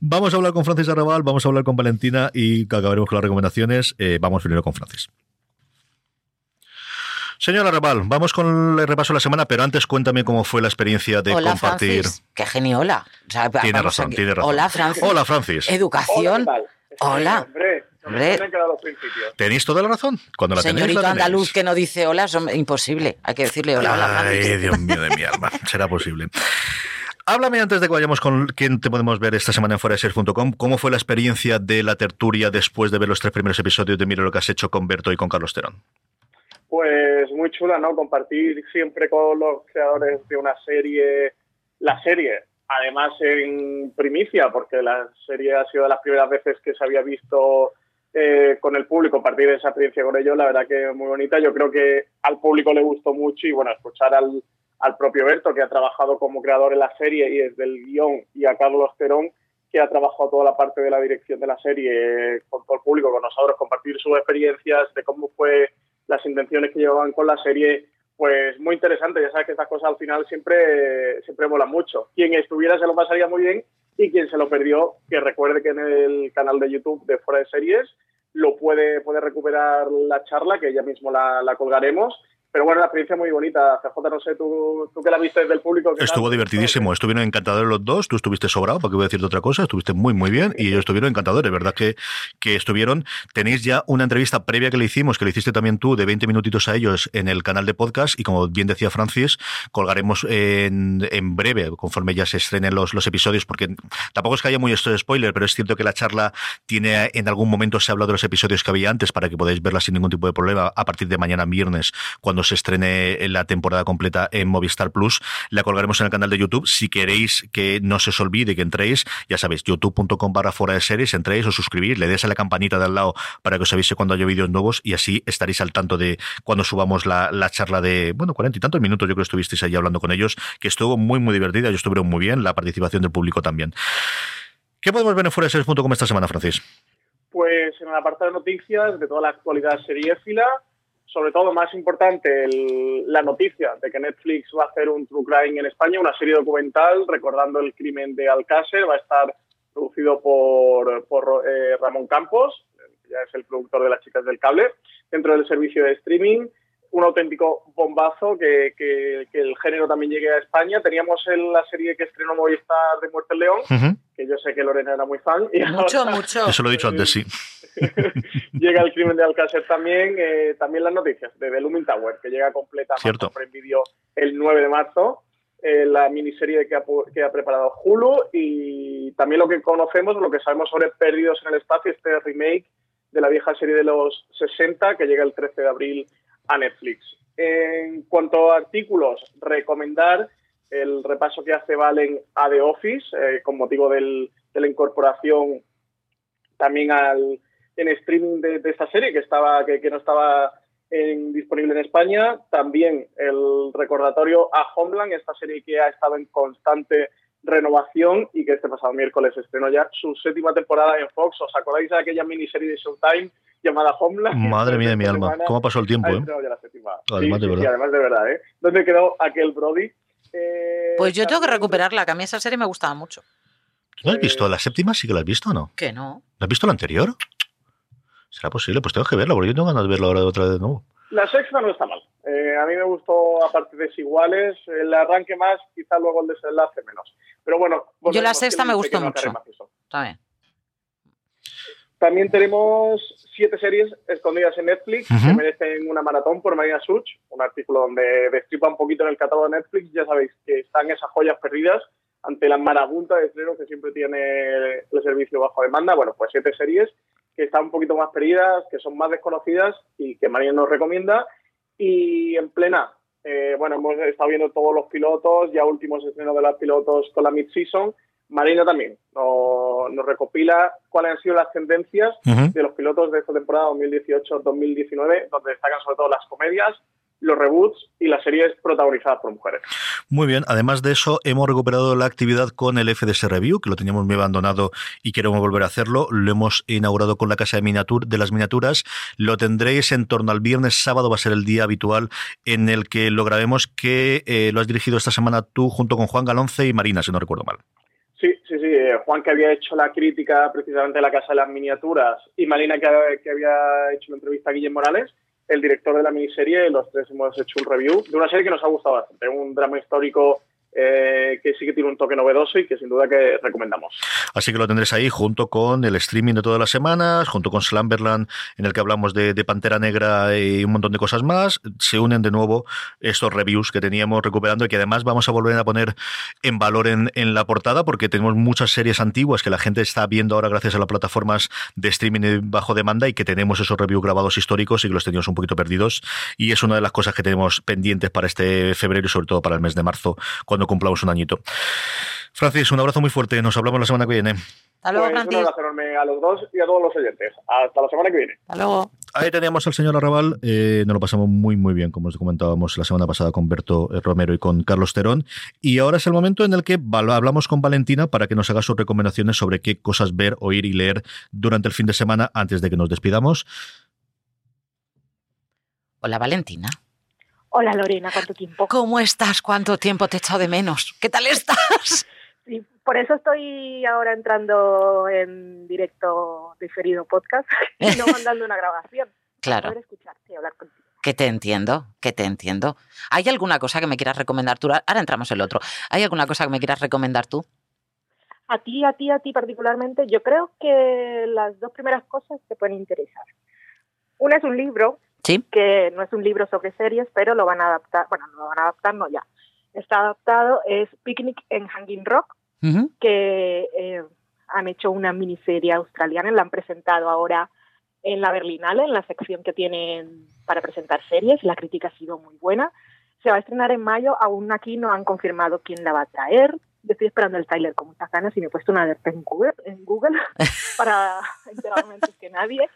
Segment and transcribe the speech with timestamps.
[0.00, 3.22] Vamos a hablar con Francis Arrabal, vamos a hablar con Valentina y acabaremos con las
[3.22, 3.94] recomendaciones.
[3.98, 5.08] Eh, vamos primero con Francis.
[7.38, 10.68] Señor Arrabal, vamos con el repaso de la semana, pero antes cuéntame cómo fue la
[10.68, 12.02] experiencia de Hola, compartir.
[12.02, 12.24] Francis.
[12.34, 13.04] Qué geniola.
[13.28, 14.16] O sea, Tiene razón, aquí.
[14.16, 14.50] tiene razón.
[14.50, 15.02] Hola, Francis.
[15.02, 15.70] Hola, Francis.
[15.70, 16.46] Educación.
[17.00, 17.42] Hola.
[17.46, 18.38] Hombre, Hombre.
[19.36, 20.20] Tenéis toda la razón.
[20.36, 21.24] Cuando la tenéis, Señorito la tenéis.
[21.24, 23.18] andaluz que no dice hola, es imposible.
[23.22, 24.60] Hay que decirle hola, hola, Ay, Francis.
[24.60, 25.50] Dios mío de mi alma.
[25.66, 26.28] Será posible.
[27.26, 30.52] Háblame antes de que vayamos con quién te podemos ver esta semana en fueradeseries.com.
[30.52, 34.04] ¿Cómo fue la experiencia de la tertulia después de ver los tres primeros episodios de
[34.04, 35.82] Mira lo que has hecho con Berto y con Carlos Terón?
[36.74, 37.94] Pues muy chula, ¿no?
[37.94, 41.32] Compartir siempre con los creadores de una serie,
[41.78, 46.74] la serie, además en primicia, porque la serie ha sido de las primeras veces que
[46.74, 47.74] se había visto
[48.12, 51.38] eh, con el público, compartir esa experiencia con ellos, la verdad que muy bonita.
[51.38, 54.42] Yo creo que al público le gustó mucho y bueno, escuchar al,
[54.80, 58.24] al propio Berto, que ha trabajado como creador en la serie y desde el guion,
[58.34, 59.30] y a Carlos Terón,
[59.70, 61.92] que ha trabajado toda la parte de la dirección de la serie
[62.34, 65.70] eh, con todo el público, con nosotros, compartir sus experiencias de cómo fue
[66.06, 67.86] las intenciones que llevaban con la serie,
[68.16, 69.20] pues muy interesante.
[69.20, 72.08] Ya sabes que estas cosas al final siempre, siempre molan mucho.
[72.14, 73.64] Quien estuviera se lo pasaría muy bien
[73.96, 77.40] y quien se lo perdió, que recuerde que en el canal de YouTube de Fuera
[77.40, 77.88] de Series
[78.32, 82.14] lo puede, puede recuperar la charla, que ya mismo la, la colgaremos.
[82.54, 83.80] Pero bueno, la experiencia muy bonita.
[83.82, 85.92] CJ, no sé, tú, tú que la viste desde el público.
[85.98, 89.40] Estuvo divertidísimo, estuvieron encantadores los dos, tú estuviste sobrado, para que voy a decirte otra
[89.40, 91.74] cosa, estuviste muy, muy bien y ellos estuvieron encantadores, ¿verdad?
[91.74, 91.96] Que,
[92.38, 93.06] que estuvieron.
[93.32, 96.28] Tenéis ya una entrevista previa que le hicimos, que le hiciste también tú, de 20
[96.28, 99.36] minutitos a ellos en el canal de podcast y como bien decía Francis,
[99.72, 103.74] colgaremos en, en breve, conforme ya se estrenen los, los episodios, porque
[104.12, 106.32] tampoco es que haya muy esto de spoiler, pero es cierto que la charla
[106.66, 109.36] tiene, en algún momento se ha hablado de los episodios que había antes para que
[109.36, 111.90] podáis verla sin ningún tipo de problema a partir de mañana viernes,
[112.20, 115.20] cuando se estrene la temporada completa en Movistar Plus.
[115.50, 116.66] La colgaremos en el canal de YouTube.
[116.66, 120.80] Si queréis que no se os olvide que entréis, ya sabéis, youtube.com barra fuera de
[120.80, 123.72] series, entréis, o suscribís, le des a la campanita de al lado para que os
[123.72, 127.50] avise cuando haya vídeos nuevos y así estaréis al tanto de cuando subamos la, la
[127.50, 130.36] charla de, bueno, cuarenta y tantos minutos yo creo que estuvisteis ahí hablando con ellos,
[130.60, 133.74] que estuvo muy, muy divertida, ellos estuvieron muy bien, la participación del público también.
[134.80, 136.62] ¿Qué podemos ver en fuera de series.com esta semana, Francis?
[137.30, 140.44] Pues en el apartado de noticias de toda la actualidad seriéfila,
[141.14, 142.48] sobre todo más importante
[143.06, 146.34] la noticia de que Netflix va a hacer un True Crime en España, una serie
[146.34, 149.34] documental recordando el crimen de Alcácer, va a estar
[149.72, 152.66] producido por, por eh, Ramón Campos,
[153.04, 154.72] que ya es el productor de Las Chicas del Cable,
[155.08, 156.48] dentro del servicio de streaming.
[156.94, 160.80] Un auténtico bombazo que, que, que el género también llegue a España.
[160.80, 163.96] Teníamos el, la serie que estrenó Movistar de Muerte en León, uh -huh.
[164.16, 165.48] que yo sé que Lorena era muy fan.
[165.52, 166.46] Y mucho, ahora, mucho.
[166.46, 167.24] Eso lo he dicho antes, sí.
[168.52, 172.30] llega el crimen de Alcácer también, eh, también las noticias de The Looming Tower, que
[172.30, 173.32] llega completa Cierto.
[173.52, 173.82] vídeo
[174.14, 175.22] el 9 de marzo,
[175.62, 180.30] eh, la miniserie que ha, que ha, preparado Hulu y también lo que conocemos, lo
[180.30, 182.66] que sabemos sobre Perdidos en el Espacio, este remake
[183.10, 186.06] de la vieja serie de los 60 que llega el 13 de abril
[186.48, 187.04] a Netflix.
[187.36, 190.28] En cuanto a artículos, recomendar
[190.70, 195.62] el repaso que hace Valen a The Office eh, con motivo del, de la incorporación
[196.56, 197.40] también al,
[197.76, 200.52] en streaming de, esta serie que estaba que, que no estaba
[201.32, 202.38] disponible en España.
[202.50, 207.08] También el recordatorio a Homeland, esta serie que ha estado en constante
[207.42, 211.40] renovación y que este pasado miércoles estrenó ya su séptima temporada en Fox.
[211.40, 213.30] ¿Os acordáis de aquella miniserie de Showtime
[213.64, 214.36] llamada Homeland?
[214.36, 216.08] Madre mía de mi alma, ¿cómo ha pasado el tiempo?
[216.08, 216.22] Eh?
[216.26, 216.58] La.
[217.16, 217.62] Además, sí, de verdad.
[217.62, 218.40] Sí, además de verdad, ¿eh?
[218.60, 219.90] ¿Dónde quedó aquel Brody?
[220.32, 223.22] Eh, pues yo tengo que recuperarla, que a mí esa serie me gustaba mucho.
[224.04, 224.92] ¿No has visto la séptima?
[224.92, 225.72] ¿Sí que la has visto o no?
[225.76, 226.22] Que no.
[226.38, 227.14] ¿No has visto la anterior?
[228.28, 228.80] ¿Será posible?
[228.80, 230.58] Pues tengo que verla, porque yo tengo ganas de verla ahora de otra vez de
[230.58, 230.84] nuevo.
[231.10, 232.02] La sexta no está mal.
[232.26, 234.58] Eh, a mí me gustó a partes desiguales.
[234.66, 237.14] El arranque más, quizá luego el desenlace menos.
[237.44, 237.84] Pero bueno.
[238.12, 239.32] Yo la sexta me gustó mucho.
[239.84, 240.18] Está bien.
[242.04, 243.00] También tenemos
[243.34, 245.26] siete series escondidas en Netflix uh -huh.
[245.26, 249.16] que merecen una maratón por Marina Such, un artículo donde destripa un poquito en el
[249.16, 249.90] catálogo de Netflix.
[249.90, 251.82] Ya sabéis que están esas joyas perdidas
[252.22, 254.18] ante la marabunta de estreno que siempre tiene
[254.92, 255.94] el servicio bajo demanda.
[255.94, 256.90] Bueno, pues siete series
[257.34, 261.26] que están un poquito más perdidas, que son más desconocidas y que Marina nos recomienda.
[261.78, 262.92] Y en plena,
[263.24, 267.24] eh, bueno, hemos estado viendo todos los pilotos, ya últimos estrenos de los pilotos con
[267.24, 267.94] la mid-season.
[268.28, 272.52] Marina también nos, nos, recopila cuáles han sido las tendencias uh -huh.
[272.52, 276.74] de los pilotos de esta temporada 2018-2019, donde destacan sobre todo las comedias,
[277.24, 279.62] los reboots y las series protagonizadas por mujeres.
[280.08, 283.76] Muy bien, además de eso, hemos recuperado la actividad con el FDS Review, que lo
[283.76, 284.70] teníamos muy abandonado
[285.02, 286.06] y queremos volver a hacerlo.
[286.10, 288.84] Lo hemos inaugurado con la Casa de, miniatur de las Miniaturas.
[289.16, 292.10] Lo tendréis en torno al viernes, sábado va a ser el día habitual
[292.44, 296.06] en el que lo grabemos, que eh, lo has dirigido esta semana tú junto con
[296.06, 297.56] Juan Galonce y Marina, si no recuerdo mal.
[298.24, 298.64] Sí, sí, sí.
[298.64, 302.46] Eh, Juan que había hecho la crítica precisamente de la Casa de las Miniaturas y
[302.46, 305.12] Marina que, que había hecho una entrevista a Guillermo Morales
[305.46, 308.50] el director de la miniserie, los tres hemos hecho un review de una serie que
[308.50, 310.40] nos ha gustado bastante, un drama histórico
[310.74, 313.94] eh, que sí que tiene un toque novedoso y que sin duda que recomendamos.
[314.34, 317.62] Así que lo tendréis ahí junto con el streaming de todas las semanas, junto con
[317.62, 321.60] Slamberland, en el que hablamos de, Pantera Negra y un montón de cosas más.
[321.78, 322.64] Se unen de nuevo
[323.00, 325.94] estos reviews que teníamos recuperando y que además vamos a volver a poner
[326.42, 330.06] en valor en, en la portada porque tenemos muchas series antiguas que la gente está
[330.06, 334.02] viendo ahora gracias a las plataformas de streaming bajo demanda y que tenemos esos reviews
[334.02, 336.02] grabados históricos y que los teníamos un poquito perdidos.
[336.36, 339.42] Y es una de las cosas que tenemos pendientes para este febrero y sobre todo
[339.42, 340.16] para el mes de marzo,
[340.46, 341.40] cuando cumplamos un añito.
[342.32, 343.40] Francis, un abrazo muy fuerte.
[343.42, 344.30] Nos hablamos la semana que viene.
[344.30, 345.38] Hasta luego, pues Francis.
[345.38, 347.32] Un abrazo enorme a los dos y a todos los oyentes.
[347.46, 348.34] Hasta la semana que viene.
[348.48, 348.90] Hasta luego.
[349.14, 350.38] Ahí teníamos al señor Arrabal.
[350.42, 353.88] Eh, nos lo pasamos muy, muy bien, como os comentábamos la semana pasada con Berto
[354.02, 355.24] Romero y con Carlos Terón.
[355.60, 358.62] Y ahora es el momento en el que hablamos con Valentina para que nos haga
[358.62, 362.60] sus recomendaciones sobre qué cosas ver, oír y leer durante el fin de semana antes
[362.60, 363.46] de que nos despidamos.
[366.00, 366.68] Hola, Valentina.
[367.56, 368.66] Hola Lorena, ¿cuánto tiempo?
[368.66, 369.40] ¿Cómo estás?
[369.40, 370.92] ¿Cuánto tiempo te he echado de menos?
[371.00, 372.04] ¿Qué tal estás?
[372.46, 377.48] Sí, por eso estoy ahora entrando en directo diferido podcast
[377.78, 379.08] y no mandando una grabación.
[379.40, 379.62] Claro.
[379.62, 380.82] Para poder escucharte y hablar contigo.
[381.02, 382.76] Que te entiendo, que te entiendo.
[383.10, 384.68] ¿Hay alguna cosa que me quieras recomendar tú?
[384.68, 385.60] Ahora entramos en el otro.
[385.90, 387.44] ¿Hay alguna cosa que me quieras recomendar tú?
[388.48, 392.56] A ti, a ti, a ti particularmente, yo creo que las dos primeras cosas te
[392.56, 393.24] pueden interesar.
[394.18, 395.42] Una es un libro, ¿Sí?
[395.50, 398.48] que no es un libro sobre series, pero lo van a adaptar, bueno, no lo
[398.48, 399.24] van a adaptar, no ya.
[399.72, 402.90] Está adaptado, es Picnic en Hanging Rock, Ujú.
[403.00, 404.02] que eh,
[404.48, 407.50] han hecho una miniserie australiana, la han presentado ahora
[408.02, 411.42] en la Berlinale, en la sección que tienen para presentar series.
[411.42, 412.70] La crítica ha sido muy buena.
[413.22, 416.06] Se va a estrenar en mayo, aún aquí no han confirmado quién la va a
[416.06, 416.54] traer.
[416.82, 419.22] Yo estoy esperando el trailer con muchas ganas y me he puesto una alerta en
[419.22, 420.18] Google, en Google
[420.76, 421.20] para
[421.50, 422.68] enterarme antes que nadie.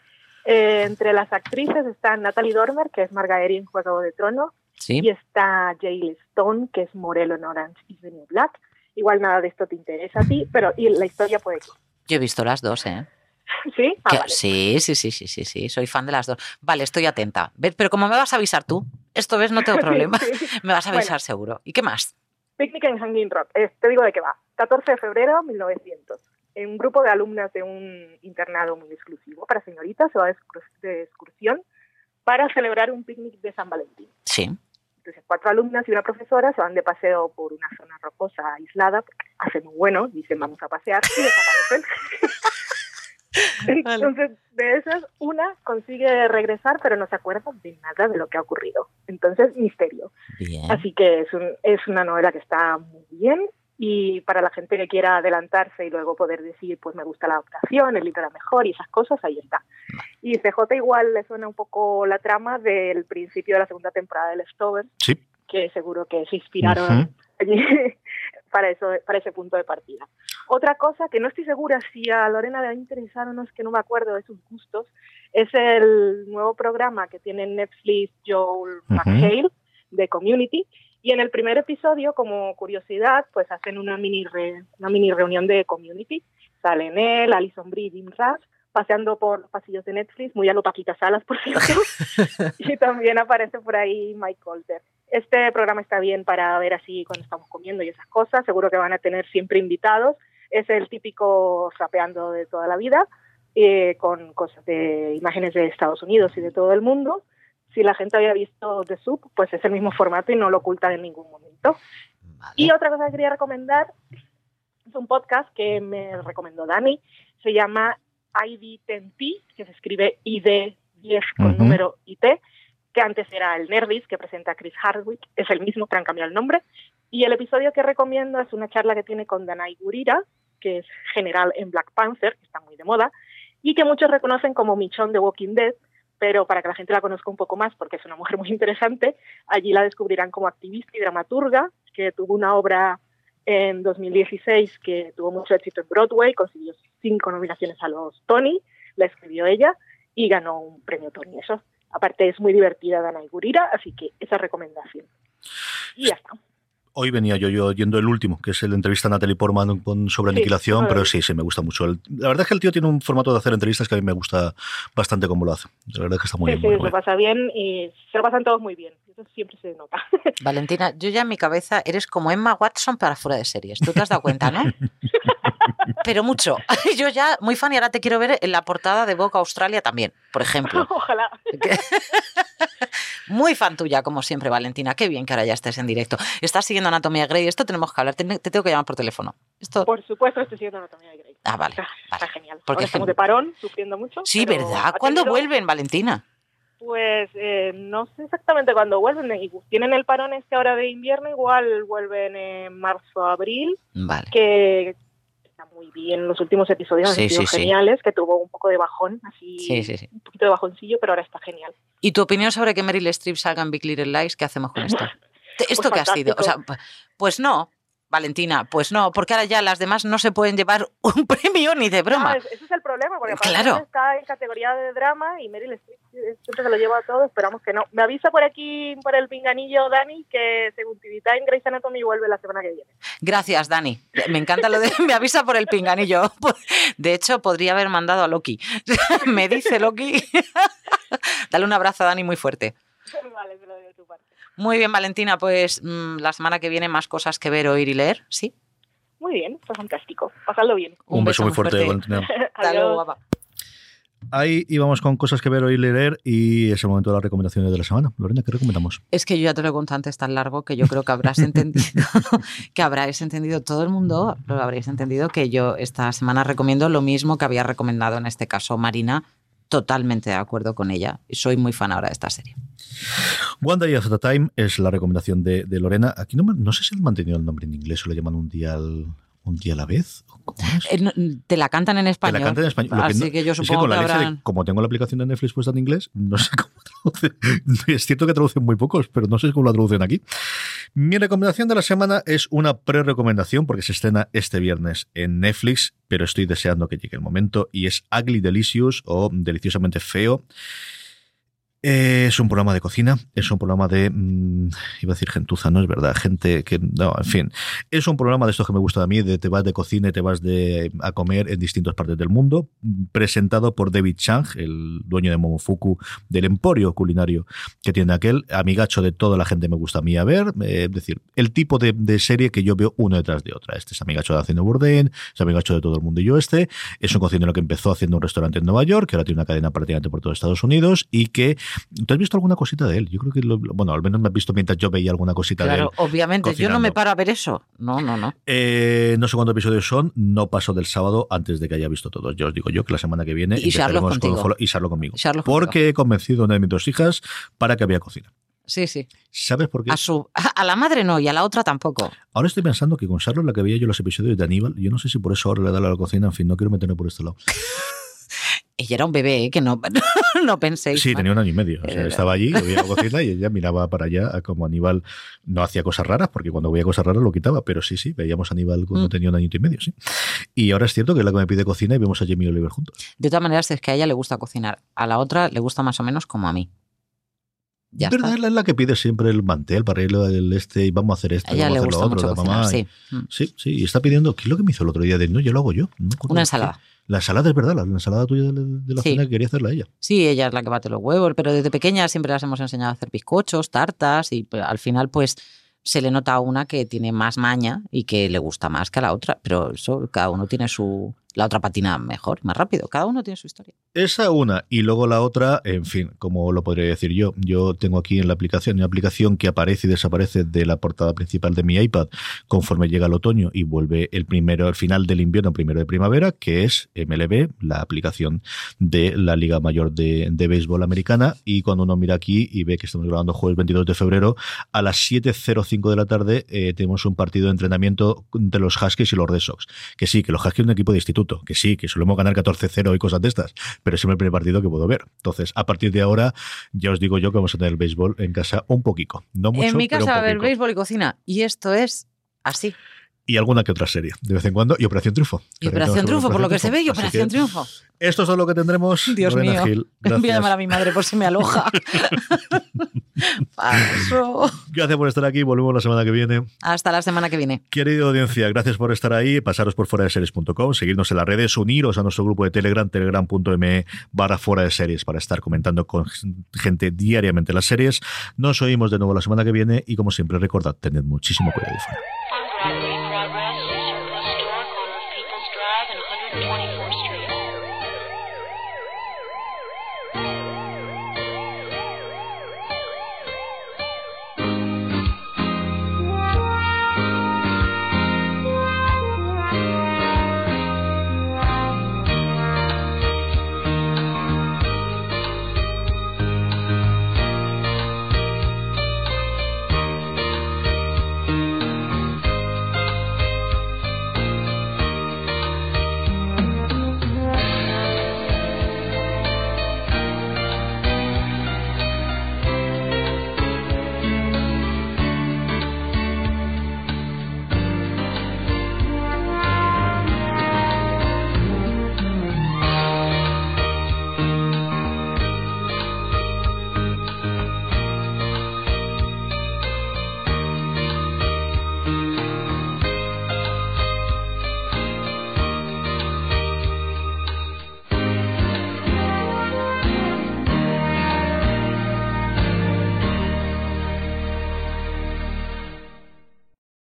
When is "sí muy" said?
166.61-166.77, 248.29-249.35